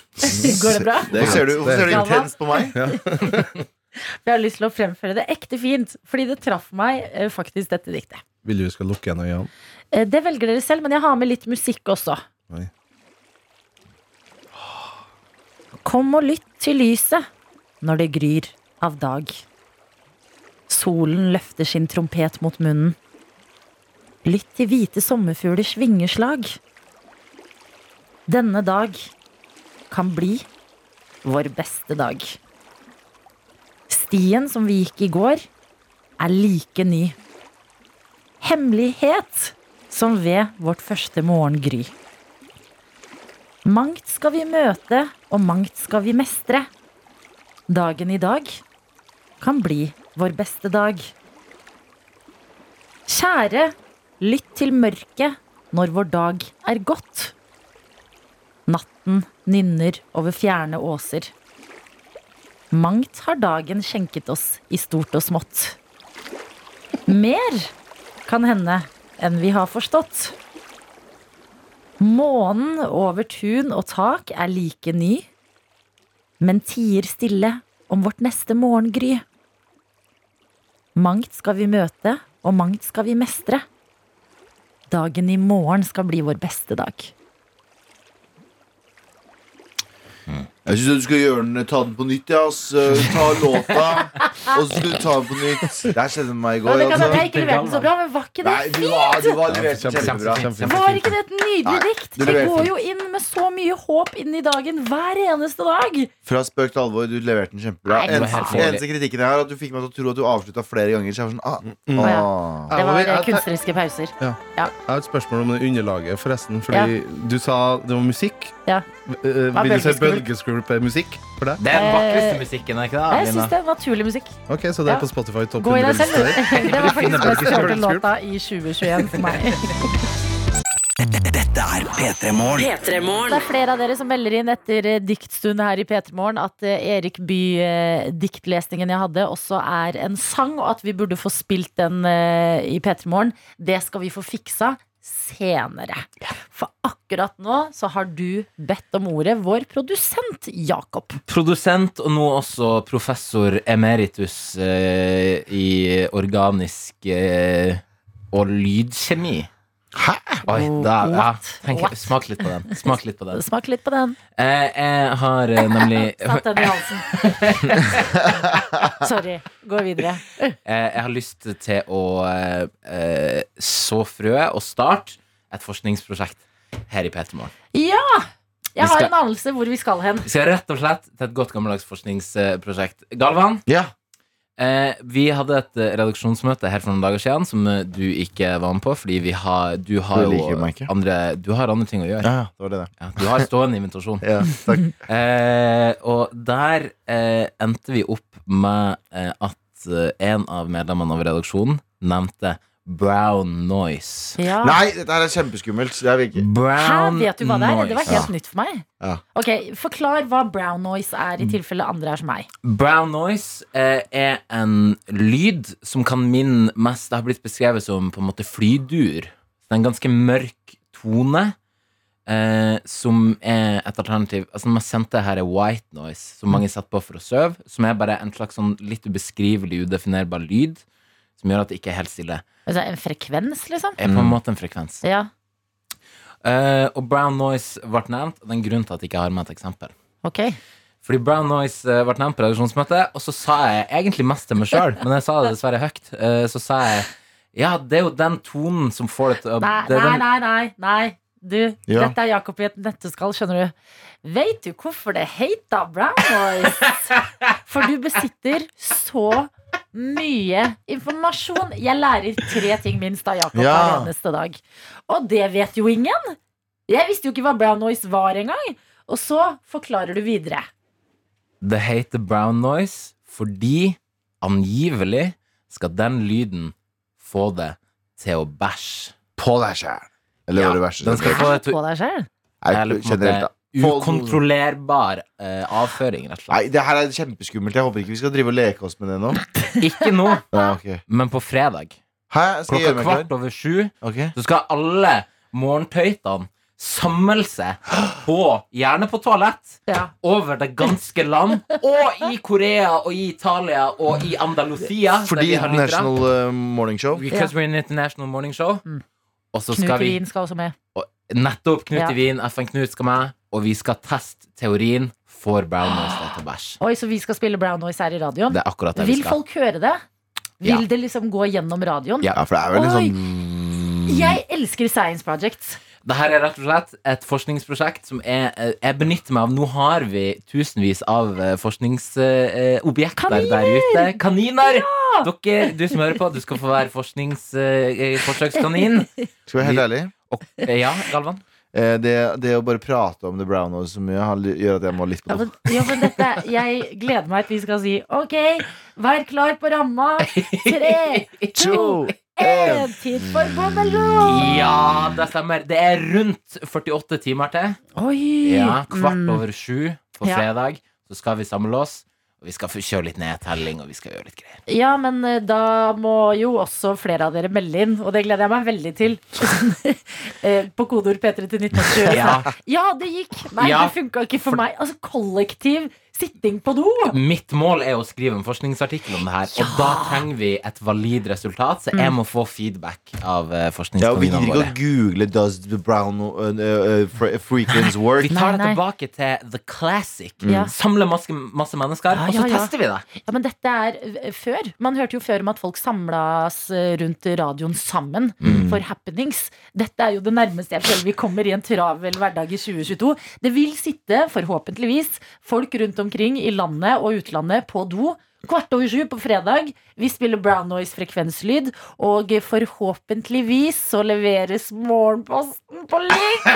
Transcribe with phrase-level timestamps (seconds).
[0.64, 0.98] Går det bra?
[1.12, 3.66] Hvorfor ser du, hvorfor ser du intenst på meg?
[3.96, 7.30] For jeg har lyst til å fremføre det ekte fint, fordi det traff meg eh,
[7.32, 8.20] faktisk dette diktet.
[8.46, 9.48] Vil du vi skal lukke igjen øynene?
[9.90, 12.18] Eh, Det velger dere selv, men jeg har med litt musikk også.
[12.54, 12.66] Oi.
[15.86, 17.26] Kom og lytt til lyset
[17.86, 18.48] når det gryr
[18.82, 19.30] av dag.
[20.72, 22.94] Solen løfter sin trompet mot munnen.
[24.26, 26.48] Lytt til hvite sommerfuglers vingeslag.
[28.26, 28.96] Denne dag
[29.94, 30.40] kan bli
[31.22, 32.18] vår beste dag.
[34.06, 35.40] Stien som vi gikk i går,
[36.22, 37.08] er like ny.
[38.46, 39.48] Hemmelighet
[39.90, 41.80] som ved vårt første morgengry.
[43.66, 46.60] Mangt skal vi møte, og mangt skal vi mestre.
[47.66, 48.46] Dagen i dag
[49.42, 51.02] kan bli vår beste dag.
[53.10, 53.72] Kjære,
[54.22, 55.34] lytt til mørket
[55.74, 57.32] når vår dag er gått.
[58.70, 61.26] Natten nynner over fjerne åser.
[62.74, 65.76] Mangt har dagen skjenket oss i stort og smått.
[67.06, 67.60] Mer
[68.26, 68.80] kan hende
[69.22, 70.32] enn vi har forstått.
[72.02, 75.20] Månen over tun og tak er like ny,
[76.42, 77.52] men tier stille
[77.88, 79.14] om vårt neste morgengry.
[80.98, 83.62] Mangt skal vi møte, og mangt skal vi mestre.
[84.90, 86.94] Dagen i morgen skal bli vår beste dag.
[90.66, 92.30] Jeg syns du skal gjøre den, ta den på nytt.
[92.32, 92.40] Ja.
[92.46, 93.84] Eh, Ta låta,
[94.56, 95.76] og så skal du ta den på nytt.
[95.86, 96.78] Det her skjedde med meg i Ja, går.
[96.80, 97.10] det kan Altså.
[97.16, 99.48] jeg ikke leverte den så bra, men var ikke det Nei, du var, du var
[99.54, 100.34] levert ja, kjempebra.
[100.42, 100.80] kjempebra.
[100.82, 102.18] Var ikke det et nydelig dikt?
[102.18, 106.00] Vi går jo inn med så mye håp inn i dagen hver eneste dag.
[106.26, 108.02] Fra spøk til alvor, du leverte den kjempebra.
[108.06, 110.24] Den Eneste, eneste kritikken jeg har, at du fikk meg til å tro at du
[110.26, 111.12] avslutta flere ganger.
[111.14, 111.98] Så jeg var sånn, ah, Mm.
[112.00, 112.76] Å, ah.
[112.76, 114.08] Det var kunstneriske pauser.
[114.20, 116.60] Jeg har et spørsmål om det underlaget, forresten.
[116.62, 118.50] Fordi du sa det var musikk.
[118.66, 118.82] Ja.
[119.22, 120.55] Eh, Vil du si bølgeskvulp?
[120.62, 121.62] Bølgeskvulp-musikk for deg?
[121.64, 123.18] Det er den vakreste musikken, ikke det?
[123.20, 124.28] Jeg syns det er naturlig musikk.
[124.48, 124.96] Ok, Så det Ja.
[124.96, 126.26] er på Spotify topp Gå i deg 100 lister.
[126.72, 129.34] Det var faktisk best hørte låta i 2021 for meg.
[130.96, 132.60] Dette er P3 Morgen.
[132.60, 136.38] Det er flere av dere som melder inn etter eh, diktstund her i P3 Morgen
[136.40, 141.28] at eh, Erik Bye-diktlesningen jeg hadde, også er en sang, og at vi burde få
[141.32, 143.32] spilt den eh, i P3 Morgen.
[143.58, 145.98] Det skal vi få fiksa senere.
[146.50, 151.14] For akkurat nå så har du bedt om ordet, vår produsent Jakob.
[151.30, 157.78] Produsent og nå også professor emeritus eh, i organisk eh,
[158.34, 159.38] og lydkjemi.
[159.96, 160.12] Hæ?
[160.52, 161.26] Oi, da, ja,
[161.64, 161.96] tenk, What?
[161.98, 162.76] smak litt på den.
[162.78, 163.40] Smak litt på den.
[163.48, 164.12] Smak litt på den.
[164.38, 166.98] Eh, jeg har eh, nemlig Satt den i halsen.
[169.10, 169.36] Sorry.
[169.66, 170.12] Gå videre.
[170.38, 175.18] Eh, jeg har lyst til å eh, så frø og starte
[175.54, 176.38] et forskningsprosjekt
[176.92, 177.54] her i P3 Morgen.
[177.76, 178.02] Ja!
[178.76, 180.18] Jeg har skal- en anelse hvor vi skal hen.
[180.20, 183.06] Vi skal rett og slett til et godt gammeldags forskningsprosjekt.
[183.16, 183.86] Galvan, Ja.
[184.60, 188.54] Eh, vi hadde et eh, redaksjonsmøte her for noen dager siden som eh, du ikke
[188.62, 190.58] var med på, fordi vi har, du har du jo
[190.92, 192.32] andre, du har andre ting å gjøre.
[192.38, 192.82] ja, det var det.
[193.00, 194.22] Ja, du har stående invitasjon.
[194.36, 194.40] Ja.
[195.16, 199.86] Eh, og der eh, endte vi opp med eh, at
[200.18, 204.38] en av medlemmene av redaksjonen nevnte brown noise.
[204.38, 204.60] Ja.
[204.68, 205.96] Nei, dette her er kjempeskummelt.
[205.96, 206.44] Det er ikke.
[206.46, 207.90] Hæ, vet du hva det er?
[207.90, 208.80] Det var helt helt nytt for meg.
[209.02, 209.16] Ja.
[209.38, 212.48] Ok, Forklar hva brown noise er, i tilfelle andre er som meg.
[212.62, 218.10] Brown noise eh, er en lyd som kan minne mest Det har blitt beskrevet som
[218.14, 219.26] på en måte flydur.
[219.26, 221.48] Det er en ganske mørk tone.
[222.26, 226.90] Eh, som er et alternativ Altså man sendte her er white noise, som mange setter
[226.90, 227.54] på for å sove.
[227.70, 230.80] Som er bare en slags sånn litt ubeskrivelig, udefinerbar lyd.
[231.38, 232.40] Som gjør at det ikke er helt stille.
[232.66, 233.94] Altså en frekvens, liksom?
[233.98, 235.02] Er på en måte en frekvens.
[235.06, 235.26] Ja,
[236.46, 238.36] Eh, og brown noise ble nevnt.
[238.38, 239.88] Det er en grunn til at jeg ikke har med et eksempel.
[240.22, 240.40] ok
[241.02, 244.60] Fordi brown noise eh, ble nevnt på redaksjonsmøtet, og så sa jeg egentlig mest til
[244.60, 246.12] meg sjøl, men jeg sa det dessverre høyt.
[246.14, 247.04] Eh, Så sa jeg
[247.56, 250.12] ja, det er jo den tonen som får det til å Nei, det er nei,
[250.12, 251.18] den, nei, nei, nei.
[251.40, 252.02] Du, Ja.
[252.06, 253.84] dette er Jakob i et nøtteskall, skjønner du.
[254.36, 257.22] Vet du hvorfor det heter brown noise?
[257.72, 259.48] For du besitter så
[259.96, 261.72] mye informasjon.
[261.80, 263.74] Jeg lærer tre ting minst av Jakob Ja.
[263.74, 264.56] hver eneste dag.
[265.08, 266.36] Og det vet jo ingen.
[266.88, 268.76] Jeg visste jo ikke hva brown noise var engang.
[269.08, 270.62] Og så forklarer du videre.
[271.66, 273.96] det heter brown noise fordi
[274.44, 275.34] angivelig
[275.72, 276.74] skal den lyden
[277.18, 277.76] få det
[278.20, 279.14] til å bæsje.
[279.36, 280.04] På deg sjæl.
[280.48, 281.04] Eller Ja, var det verste?
[281.04, 282.26] den skal få det til På deg.
[282.66, 283.48] Eller generelt, da.
[283.76, 286.54] Ukontrollerbar eh, avføring, rett og slett.
[286.56, 287.74] Nei, det her er kjempeskummelt.
[287.76, 289.32] Jeg håper ikke vi skal drive og leke oss med det nå.
[289.90, 290.86] Ikke nå, Ja, ok.
[291.08, 291.92] men på fredag.
[292.32, 292.44] Hæ?
[292.64, 293.22] Skal Klokka jeg gjøre meg klar?
[293.22, 294.16] kvart over sju Ok.
[294.36, 295.12] så skal alle
[295.56, 297.78] morgentøytene samle seg
[298.26, 298.36] på,
[298.76, 300.08] gjerne på toalett, Ja.
[300.28, 305.20] over det ganske land, og i Korea og i Italia og i Andalusia.
[305.22, 305.86] der Fordi vi har lyttere.
[305.86, 307.16] International Morning Show.
[307.16, 308.78] Because we're an international morning show.
[308.84, 309.00] Mm.
[309.54, 310.72] Og så Knut skal vi Wien skal også med.
[311.34, 312.10] nettopp Knut Ja.
[312.10, 316.44] i Wien, FN Knut skal med, og vi skal teste teorien for brown noise til
[316.46, 316.66] bæsj.
[316.84, 318.52] Oi, så vi skal spille brown noise her i radioen?
[318.54, 319.32] Det er akkurat det vi Vil skal.
[319.38, 319.96] folk høre det?
[320.60, 320.76] Vil Ja.
[320.88, 322.22] det liksom gå gjennom radioen?
[322.24, 322.32] Ja.
[322.48, 323.02] For det er vel liksom...
[323.02, 323.08] Oi.
[323.10, 323.22] sånn
[324.16, 325.66] Jeg elsker Science Projects.
[326.06, 329.50] Det her er rett og slett et forskningsprosjekt som er, eh, jeg benytter meg av.
[329.56, 333.50] Nå har vi tusenvis av eh, forskningsobjekter Kaniner!
[333.50, 334.04] der ute.
[334.22, 334.78] Kaniner!
[335.26, 338.94] Dere, du som hører på, du skal få være forskningsforsøkskanin.
[339.46, 340.02] Skal vi være helt ærlig?
[340.30, 341.36] Og, eh, ja, Galvan?
[341.76, 344.16] Eh, det, det å bare prate om The Brown Nose så mye
[344.56, 345.44] gjør at jeg må litt på Ja, do.
[345.44, 348.36] men, ja, men dette, jeg gleder meg til vi skal si OK,
[349.04, 350.14] vær klar på ramma.
[350.64, 351.26] Tre,
[351.60, 352.06] to,
[352.40, 354.06] En tid for Bommelå!
[354.58, 355.62] Ja, det stemmer.
[355.68, 357.76] Det er rundt 48 timer til.
[358.02, 358.56] Oi!
[358.56, 359.30] Ja, Kvart Mm.
[359.36, 360.80] over sju på fredag.
[361.08, 362.02] Så skal vi samle oss.
[362.46, 364.60] Vi skal kjøre litt nedtelling, og vi skal gjøre litt greier.
[364.76, 368.46] Ja, men eh, da må jo også flere av dere melde inn, og det gleder
[368.46, 369.18] jeg meg veldig til.
[370.46, 372.12] Eh, På kodeord P3 til 1920.
[372.14, 372.34] Ja.
[372.70, 373.32] Ja, det gikk!
[373.56, 373.80] Nei, Ja.
[373.86, 374.76] det funka ikke for meg.
[374.78, 376.86] Altså, kollektiv sitting på do.
[377.14, 380.78] Mitt mål er å skrive en forskningsartikkel om det her, og da trenger vi et
[380.84, 382.00] valid resultat, så Mm.
[382.04, 386.20] jeg må få feedback av uh, Ja, vi gidder ikke å google 'Does the brown
[386.20, 388.22] uh, uh, frequency work'?
[388.28, 390.32] Vi tar Nei, det tilbake til the classic.
[390.42, 390.68] Mm.
[390.68, 392.58] Samle masse, masse mennesker, Ja, og så ja, ja.
[392.58, 393.22] tester vi det.
[393.26, 394.72] Ja, men dette er eh, før.
[394.78, 398.68] Man hørte jo før om at folk samlas eh, rundt radioen sammen Mm.
[398.70, 399.50] for happenings.
[399.76, 403.14] Dette er jo det nærmeste jeg føler vi kommer i en travel hverdag i 2022.
[403.42, 408.14] Det vil sitte, forhåpentligvis, folk rundt omkring i landet og utlandet på do.
[408.46, 409.72] Kvart over sju på fredag.
[409.96, 411.72] Vi spiller brown noise frekvenslyd.
[411.98, 416.46] Og forhåpentligvis så leveres morgenposten på link!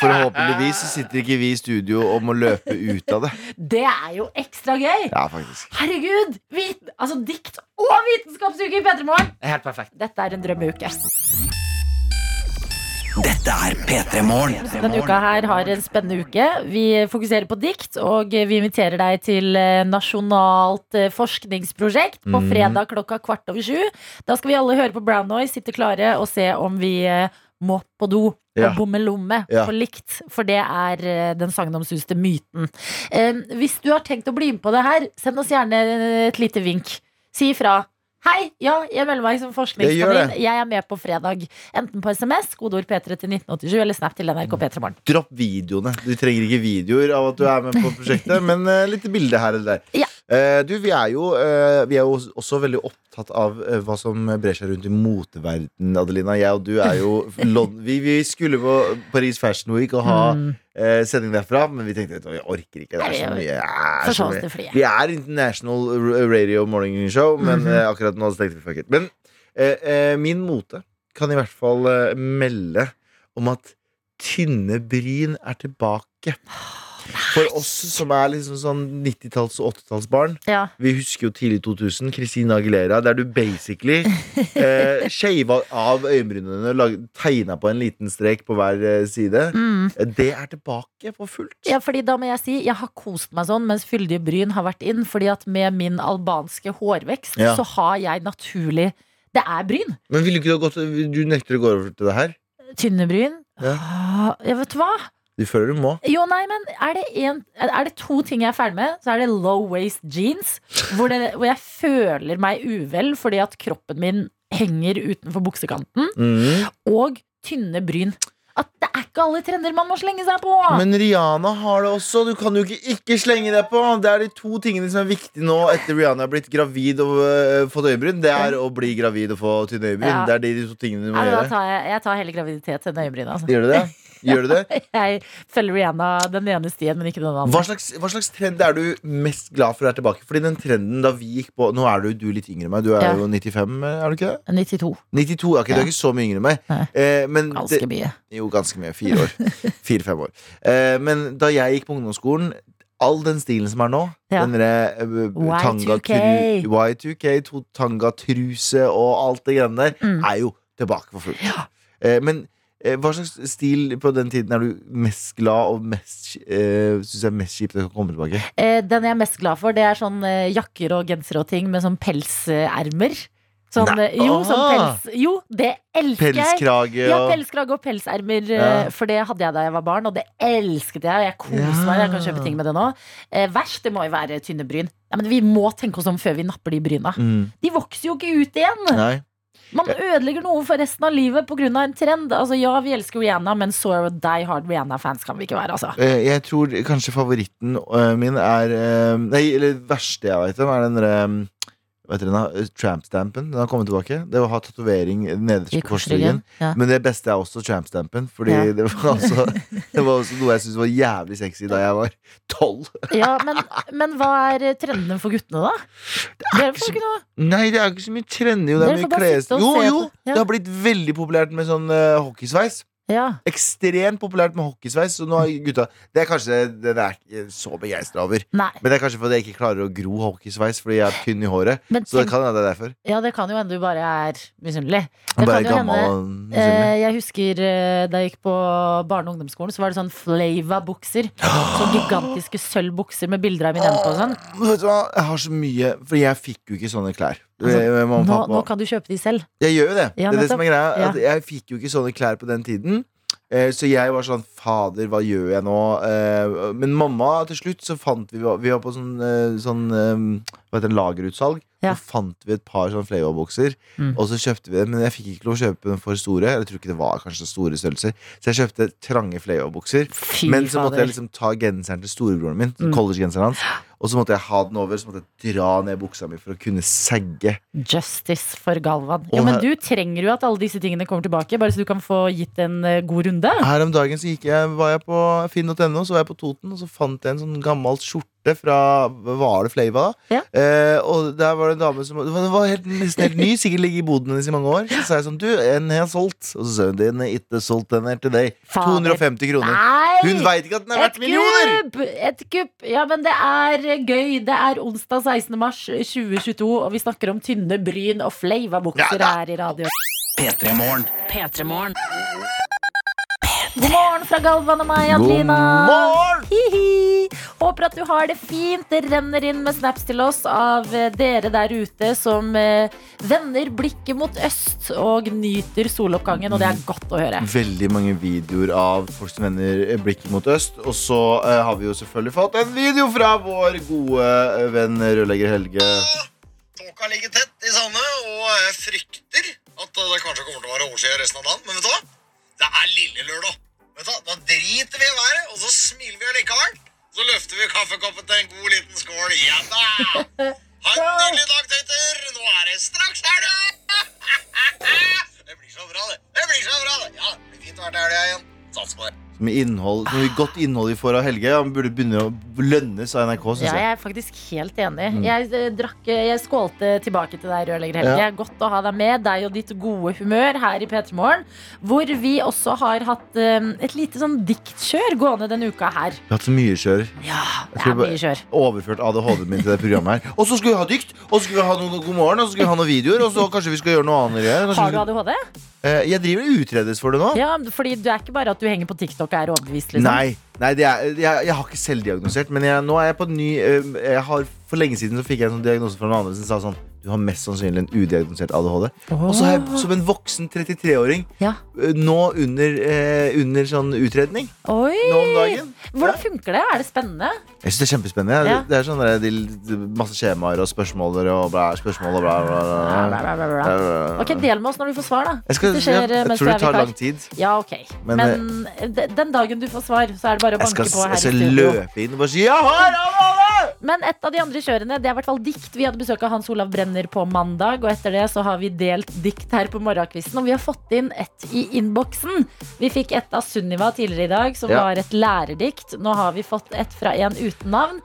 [0.00, 3.32] Forhåpentligvis så sitter ikke vi i studio og må løpe ut av det.
[3.76, 5.08] Det er jo ekstra gøy!
[5.10, 5.70] Ja, faktisk.
[5.78, 6.40] Herregud!
[6.54, 9.32] Vit altså dikt og vitenskapsuke i P3 Morgen!
[9.42, 9.94] Er helt perfekt.
[9.98, 10.92] Dette er en drømmeuke.
[13.16, 14.66] Dette er P3 Morgen.
[14.68, 16.44] Denne uka her har en spennende uke.
[16.70, 22.48] Vi fokuserer på dikt, og vi inviterer deg til eh, nasjonalt eh, forskningsprosjekt på Mm.
[22.52, 23.80] fredag klokka kvart over sju.
[24.28, 27.28] Da skal vi alle høre på Brown Noise, sitte klare og se om vi eh,
[27.64, 28.22] må på do.
[28.58, 28.70] Ja.
[28.72, 29.64] Og bomme lomme Ja.
[29.66, 32.68] på likt, for det er den sagnomsuste myten.
[33.10, 36.38] Eh, hvis du har tenkt å bli med på det her, send oss gjerne et
[36.38, 37.00] lite vink.
[37.32, 37.84] Si ifra.
[38.26, 40.32] Hei, ja, jeg melder meg som forskningskanin.
[40.42, 41.44] Jeg er med på fredag.
[41.76, 44.98] Enten på SMS, kodeord P3 til 1987, eller Snap til NRK P3 Morgen.
[45.06, 45.92] Dropp videoene.
[46.02, 49.38] Du trenger ikke videoer av at du er med på prosjektet, men uh, litt bilde
[49.38, 50.00] her eller der.
[50.02, 50.10] Ja.
[50.28, 53.94] Eh, du, vi er jo, eh, vi er jo også veldig opptatt av eh, hva
[53.96, 56.34] som brer seg rundt i moteverden, Adelina.
[56.36, 57.12] Jeg og du er jo
[57.86, 58.74] vi, vi skulle på
[59.14, 60.50] Paris Fashion Week og ha Mm.
[61.10, 63.00] sending derfra, men vi tenkte at vi orker ikke.
[63.00, 63.54] Det er så mye.
[63.56, 64.68] er så mye.
[64.76, 65.88] Vi er International
[66.30, 67.80] Radio Morning Show, men Mhm.
[67.88, 68.90] akkurat nå tenkte vi fuck it.
[68.92, 69.08] Men
[70.22, 70.84] min mote
[71.18, 71.82] kan i hvert fall
[72.14, 72.84] melde
[73.34, 73.74] om at
[74.22, 76.36] tynne bryn er tilbake.
[77.34, 80.66] For oss som er liksom sånn 90-talls- og 80-tallsbarn, Ja.
[80.78, 84.00] vi husker jo tidlig 2000, Christina Aguilera, der du basically
[84.56, 89.50] eh, shava av øyenbrynene og tegna på en liten strek på hver eh, side.
[89.54, 89.90] Mm.
[89.96, 91.54] Eh, Det er tilbake for fullt.
[91.68, 94.64] ja, fordi da må jeg si Jeg har kost meg sånn mens fyldige bryn har
[94.66, 95.04] vært inn.
[95.08, 97.54] Fordi at med min albanske hårvekst Ja.
[97.56, 98.92] så har jeg naturlig
[99.34, 99.96] Det er bryn.
[100.10, 100.74] Men ville ikke du ha gått
[101.12, 102.34] Du nekter å gå over til det her?
[102.76, 103.38] Tynne bryn.
[103.62, 103.74] Ja.
[103.80, 104.90] Ah, Jeg vet hva?
[105.38, 105.94] Du føler du må?
[106.10, 109.14] Jo, nei, men er det, en, er det to ting jeg er ferdig med, så
[109.14, 110.56] er det low waist jeans.
[110.98, 116.10] Hvor, det, hvor jeg føler meg uvel fordi at kroppen min henger utenfor buksekanten.
[116.18, 116.66] Mm.
[116.90, 118.16] Og tynne bryn.
[118.58, 120.56] At det er ikke alle trender man må slenge seg på!
[120.80, 122.24] Men Rihanna har det også.
[122.26, 123.82] Du kan jo ikke ikke slenge deg på.
[124.02, 127.14] Det er de to tingene som er viktige nå etter Rihanna har blitt gravid og
[127.22, 128.18] uh, fått øyebryn.
[128.24, 130.10] Det er å bli gravid og få tynne øyebryn.
[130.10, 130.26] Ja.
[130.26, 131.46] Det er de, de to tingene du må da gjøre.
[131.54, 133.32] tar jeg, jeg tar hele graviditet til øyebryn.
[133.36, 133.52] Altså.
[133.54, 133.86] Gjør du det?
[134.28, 134.60] Gjør du det?
[134.94, 135.20] Jeg
[135.54, 137.62] følger Rihanna den ene stien, men ikke den Hva andre.
[137.68, 140.24] slags, hva slags trend er du mest glad for er tilbake?
[140.26, 142.84] Fordi den trenden da vi gikk på Nå er du, du litt yngre enn meg.
[142.84, 143.12] Du er Ja.
[143.16, 144.56] jo 95, er du ikke det?
[144.80, 144.94] 92.
[145.14, 145.52] 92.
[145.60, 146.88] Ok, du er ikke så mye yngre enn meg.
[146.94, 148.12] Eh, men Ganske det, mye.
[148.32, 148.92] jo, ganske mye.
[148.94, 149.30] Fire år.
[149.82, 150.34] Fire-fem år.
[150.62, 152.52] Eh, men da jeg gikk på ungdomsskolen
[153.00, 154.00] All den stilen som er nå,
[154.32, 154.40] Ja.
[154.42, 156.16] den derre uh, Y2K.
[156.66, 160.24] Y2K, to tangatruse og alt det greiene der, Mm.
[160.24, 161.68] er jo tilbake for fullt.
[162.02, 162.46] Eh, men eh,
[162.78, 167.34] hva slags stil på den tiden er du mest glad og mest uh, jeg er
[167.34, 168.38] mest kjipt å komme tilbake?
[168.56, 171.48] Eh, den jeg er mest glad for, det er sånn eh, jakker og gensere og
[171.50, 173.16] ting med sånn pelsermer.
[173.68, 176.38] Sånn, eh, jo, sånn pels, jo, det elsker jeg!
[176.40, 178.88] Pelskrage Ja, pelskrage og pelsermer, eh, Ja.
[178.94, 181.26] for det hadde jeg da jeg var barn, og det elsket jeg.
[181.26, 182.86] Jeg koser meg, jeg kan kjøpe ting med det nå.
[183.30, 184.88] Eh, verst, det må jo være tynne bryn.
[185.10, 187.12] Ja, men vi må tenke oss om før vi napper de bryna.
[187.12, 188.86] mm, De vokser jo ikke ut igjen!
[188.96, 189.22] Nei.
[189.76, 191.68] Man ødelegger noe for resten av livet pga.
[191.82, 192.32] en trend.
[192.32, 195.76] Altså, ja, vi elsker Rihanna, men så die hard Rihanna-fans kan vi ikke være.
[195.76, 195.92] Altså.
[195.98, 200.72] Eh, Jeg tror kanskje favoritten eh, min er eh, Nei, eller verste jeg vet om,
[200.72, 201.20] er den derre
[202.08, 202.72] hva dere, Trampstampen?
[202.80, 203.48] Tramp-stampen.
[203.52, 204.22] Den har kommet tilbake.
[204.32, 206.40] Det å ha tatovering nederst på korsryggen.
[206.56, 206.70] Ja.
[206.78, 208.30] Men det beste er også tramp-stampen.
[208.32, 208.72] Fordi Ja.
[208.72, 209.44] det, var også,
[209.94, 212.14] det var også noe jeg syntes var jævlig sexy da jeg var
[212.48, 212.88] tolv.
[213.12, 213.60] Ja, men,
[213.92, 215.74] men hva er trendene for guttene, da?
[216.40, 218.72] Det er, ikke så, Nei, det er ikke så mye trender.
[218.72, 219.44] Jo, det er mye bare kles...
[219.44, 220.04] sitte og Jo, jo!
[220.24, 222.82] Det har blitt veldig populært med sånn uh, hockeysveis.
[223.08, 223.38] Ja.
[223.48, 225.14] Ekstremt populært med hockeysveis.
[225.16, 228.44] Så nå har gutta Det er kanskje det er ikke så begeistra over.
[228.52, 231.16] Nei, Men det er kanskje fordi jeg ikke klarer å gro hockeysveis fordi jeg er
[231.24, 231.80] tynn i håret.
[231.88, 232.94] men Så det kan hende det er derfor.
[233.08, 235.08] ja, det kan jo hende du bare er misunnelig.
[235.36, 238.54] Det bare kan jo hende- Eh, jeg husker eh, da jeg gikk på
[239.08, 241.30] barne- og ungdomsskolen, så var det sånn Flava-bukser.
[241.38, 244.36] Sånn gigantiske sølvbukser med bilder av Eminem på og sånn.
[244.60, 247.38] Vet du hva, jeg har så mye For jeg fikk jo ikke sånne klær.
[247.58, 249.42] Altså, Nå, nå kan du kjøpe de selv.
[249.60, 250.08] Jeg gjør jo det.
[250.16, 250.90] Ja, det er det som er greia.
[250.98, 251.12] Ja.
[251.34, 253.04] Jeg fikk jo ikke sånne klær på den tiden.
[253.50, 255.78] Eh, Så jeg var sånn Fader, hva gjør jeg nå?
[256.04, 260.76] Eh, Men mamma, til slutt så fant vi Vi var på sånn, eh, sånn Hva
[260.78, 261.62] heter det, lagerutsalg.
[261.82, 261.94] Ja.
[261.94, 264.14] Så fant vi et par sånn Flavor-bokser, Mm.
[264.18, 266.46] Og så kjøpte vi dem, men jeg fikk ikke lov å kjøpe dem for store.
[266.46, 270.06] Jeg tror ikke det var kanskje store størrelser Så jeg kjøpte trange Flavor-bukser.
[270.50, 272.74] Men så måtte jeg liksom ta genseren til storebroren min.
[272.78, 272.92] Mm.
[272.92, 273.58] Collegegenseren hans
[273.98, 276.54] Og så måtte jeg ha den over, så måtte jeg dra ned buksa mi for
[276.54, 277.56] å kunne segge.
[277.74, 279.26] Justice for Galvan.
[279.34, 282.02] Ja, men du trenger jo at alle disse tingene kommer tilbake, bare så du kan
[282.02, 283.52] få gitt en eh, god runde.
[283.66, 286.74] Her om dagen så gikk jeg, var jeg på finn.no, så var jeg på Toten,
[286.76, 290.04] og så fant jeg en sånn gammel skjorte fra Var det Flava?
[290.08, 290.36] da?
[290.36, 290.42] Ja.
[290.52, 293.80] Eh, og der var det en dame som Det var, helt, nesten helt ny, sikkert
[293.84, 294.88] ligget i boden hennes i mange år.
[294.88, 296.52] Så sa jeg sånn Du, en har jeg solgt.
[296.56, 298.56] Og så sa hun din ikke solgt, den her til deg.
[298.72, 299.74] 250 kroner.
[299.74, 300.18] Nei!
[300.28, 301.74] Hun veit ikke at den er verdt millioner!
[301.82, 302.00] kupp!
[302.30, 302.72] Et kupp!
[302.88, 304.38] Ja, men det er gøy.
[304.46, 305.58] Det er onsdag 16.
[305.58, 309.90] mars 2022, og vi snakker om tynne bryn og fleivabukser Ja her i radio.
[310.38, 311.04] P3 Morgen.
[311.30, 311.94] P3morgen.
[313.78, 315.46] God morgen fra Galvan og meg, God morgen!
[315.46, 316.46] morgen!
[316.50, 317.28] Hihi.
[317.58, 318.84] Håper at du har det fint.
[318.86, 322.92] Det renner inn med snaps til oss av eh, dere der ute som eh,
[323.26, 327.42] vender blikket mot øst og nyter soloppgangen, og det er godt å høre.
[327.50, 330.78] Veldig mange videoer av folk som vender blikket mot øst.
[330.84, 334.28] Og så eh, har vi jo selvfølgelig fått en video fra vår gode
[334.62, 335.92] eh, venn rørlegger Helge.
[336.78, 338.04] Tåka ligger tett i Sande,
[338.36, 341.64] og jeg frykter at det kanskje kommer til å være overskyet resten av dagen.
[341.66, 341.98] Men vet du hva?
[342.62, 343.58] Det er lille lørdag.
[343.98, 344.20] Vet du hva?
[344.30, 346.78] Da driter vi i været, og så smiler vi allikevel.
[347.18, 349.32] Så løfter vi kaffekoppen til en god liten skål.
[349.42, 349.80] Ja da!
[350.86, 352.20] Ha en nydelig dag, tøyter.
[352.36, 353.48] Nå er det straks helg!
[355.48, 356.18] Det blir så bra, det.
[356.38, 357.10] Det blir så bra, det.
[357.18, 358.46] Ja, det blir fint å være til helga igjen.
[358.76, 359.27] Sats på det.
[359.38, 361.50] Med innhold, noe godt innhold vi får av Helge.
[361.54, 363.92] Han burde begynne å lønnes av NRK, Synes Ja, jeg.
[363.92, 365.12] er faktisk helt enig.
[365.14, 365.20] Mm.
[365.22, 368.16] Jeg, eh, drakk, jeg skålte tilbake til deg, rørlegger Helge.
[368.18, 368.30] Ja.
[368.34, 371.44] Godt å ha deg med, deg og ditt gode humør her i P3 Morgen.
[371.86, 376.10] Hvor vi også har hatt eh, et lite sånn diktkjør gående denne uka her.
[376.18, 377.06] Vi har hatt så mye kjør.
[377.22, 377.44] Ja,
[377.76, 378.42] det er mye kjør.
[378.50, 380.34] Overført ADHD-en min til det programmet her.
[380.36, 382.48] Og så skal vi ha dykt, og så skal vi ha noe God morgen, og
[382.50, 384.50] så skal vi ha noen videoer, og så kanskje vi skal gjøre noe annet.
[384.74, 385.34] Kanskje Har du ADHD?
[385.86, 387.36] Eh, Jeg driver og utredes for det nå.
[387.38, 390.08] Ja, fordi du er ikke bare at du henger på TikTok og er overbevist, liksom.
[390.08, 393.36] Nei, nei er, jeg, jeg har ikke selvdiagnosert, men jeg, nå er jeg på en
[393.38, 396.22] ny eh, jeg har, For lenge siden så fikk jeg en sånn diagnose fra noen
[396.22, 398.90] andre som sa sånn Du har mest sannsynlig en udiagnosert ADHD.
[399.16, 401.54] Og så har jeg som en voksen 33-åring Ja.
[401.80, 404.50] eh, nå under, eh, under sånn utredning.
[404.68, 404.92] Oi!
[405.08, 405.70] Nå om dagen.
[405.94, 406.62] Hvordan funker det?
[406.74, 407.30] Er det spennende?
[407.64, 408.50] Jeg synes Det er kjempespennende.
[408.50, 408.58] Ja.
[408.68, 409.30] Det er sånn der, de,
[409.70, 412.60] de, masse skjemaer og spørsmål og bla, spørsmål og bla, bla,
[413.08, 414.20] bla, Bla.
[414.20, 415.34] Ok, Del med oss når du får svar, da.
[415.48, 417.16] Jeg, skal, det ja, skjer, eh, jeg tror det tar lang tid.
[417.40, 417.72] Ja, ok.
[418.04, 420.92] Men, Men, de- den dagen du får svar, så er det bare å banke skal,
[420.92, 423.74] på her jeg skal løpe inn og bare si 'jeg har ADHD'!
[423.80, 425.70] Men et av de andre kjørene, det er i hvert fall dikt.
[425.74, 428.68] Vi hadde besøk av Hans Olav Brenner på mandag, og etter det så har vi
[428.68, 430.38] delt dikt her på morgenkvisten.
[430.38, 432.46] Og vi har fått inn et i innboksen.
[432.80, 434.82] Vi fikk et av Sunniva tidligere i dag, som Ja.
[434.82, 435.98] var et lærerdikt.
[435.98, 438.00] Nå har vi fått et fra en uten navn.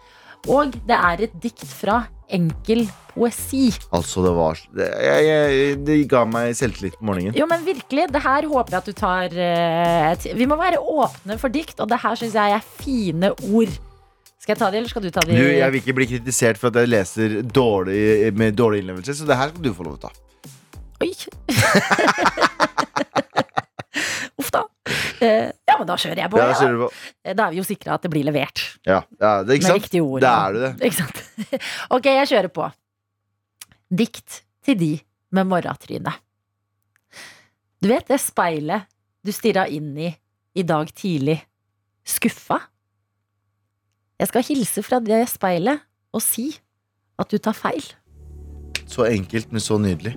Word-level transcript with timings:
Og 0.47 0.71
det 0.85 0.95
er 0.97 1.21
et 1.23 1.39
dikt 1.41 1.65
fra 1.65 2.05
Enkel 2.33 2.87
poesi. 3.13 3.71
Altså, 3.93 4.23
det 4.25 4.31
var 4.33 4.59
det, 4.73 4.87
jeg, 5.05 5.25
jeg, 5.27 5.85
det 5.85 5.97
ga 6.09 6.23
meg 6.25 6.55
selvtillit 6.57 6.97
på 6.97 7.05
morgenen. 7.05 7.35
Jo, 7.37 7.45
men 7.45 7.63
virkelig, 7.65 8.07
det 8.11 8.21
her 8.23 8.47
håper 8.49 8.71
jeg 8.71 8.81
at 8.81 8.89
du 8.89 8.93
tar 8.97 9.25
uh, 9.37 10.37
Vi 10.39 10.47
må 10.49 10.57
være 10.57 10.81
åpne 10.81 11.37
for 11.37 11.53
dikt, 11.53 11.79
og 11.79 11.91
det 11.91 12.01
her 12.01 12.15
syns 12.15 12.33
jeg 12.33 12.55
er 12.57 12.63
fine 12.81 13.33
ord. 13.53 13.75
Skal 14.43 14.57
jeg 14.57 14.59
ta 14.59 14.67
de, 14.73 14.77
eller 14.81 14.91
skal 14.91 15.03
du 15.05 15.07
ta 15.15 15.21
de? 15.23 15.37
Du, 15.39 15.45
jeg 15.55 15.71
vil 15.71 15.79
ikke 15.79 15.93
bli 15.95 16.03
kritisert 16.09 16.57
for 16.59 16.67
at 16.67 16.75
jeg 16.81 16.89
leser 16.91 17.35
dårlig, 17.47 18.27
med 18.35 18.51
dårlig 18.59 18.81
innlevelse, 18.83 19.13
så 19.15 19.23
det 19.29 19.37
her 19.39 19.47
skal 19.53 19.63
du 19.63 19.69
få 19.77 19.85
lov 19.87 19.93
til 20.01 20.03
å 20.03 20.09
ta. 20.09 20.11
Oi. 21.03 21.11
Uff 24.41 24.49
da. 24.51 24.63
Eh, 25.23 25.47
ja, 25.47 25.77
men 25.79 25.87
da 25.87 25.95
kjører 25.95 26.19
jeg 26.25 26.29
på. 26.33 26.37
Ja, 26.41 26.47
da, 26.49 26.55
kjører 26.59 26.75
på. 26.81 26.87
Da 27.29 27.39
er 27.45 27.51
vi 27.55 27.59
jo 27.61 27.65
sikra 27.69 27.95
at 27.95 28.03
det 28.03 28.11
blir 28.11 28.25
levert. 28.27 28.59
Ja, 28.83 28.99
ja, 29.15 29.31
det, 29.47 29.55
ikke 29.61 29.67
Med 29.69 29.71
sant? 29.71 29.79
riktige 29.79 30.03
ord. 30.03 30.19
Det 30.25 30.33
er 30.33 30.51
du 30.51 30.59
det. 30.65 30.73
Ikke 30.89 30.99
sant? 30.99 31.17
Ok, 31.95 32.05
jeg 32.11 32.27
kjører 32.33 32.51
på. 32.59 32.67
Dikt 34.03 34.29
til 34.67 34.75
de 34.83 34.91
med 35.39 35.47
morratryne. 35.53 36.11
Du 37.79 37.87
vet 37.91 38.03
det 38.11 38.19
speilet 38.19 38.83
du 39.23 39.31
stirra 39.35 39.63
inn 39.71 39.95
i 39.95 40.11
i 40.59 40.63
dag 40.67 40.91
tidlig? 40.91 41.39
Skuffa? 42.03 42.59
Jeg 44.23 44.29
skal 44.31 44.45
hilse 44.47 44.81
fra 44.87 45.01
det 45.03 45.19
speilet 45.27 45.81
og 46.15 46.21
si 46.23 46.45
at 47.19 47.27
du 47.27 47.35
tar 47.43 47.57
feil. 47.57 47.83
Så 48.87 49.03
enkelt, 49.09 49.51
men 49.51 49.59
så 49.59 49.75
nydelig. 49.75 50.13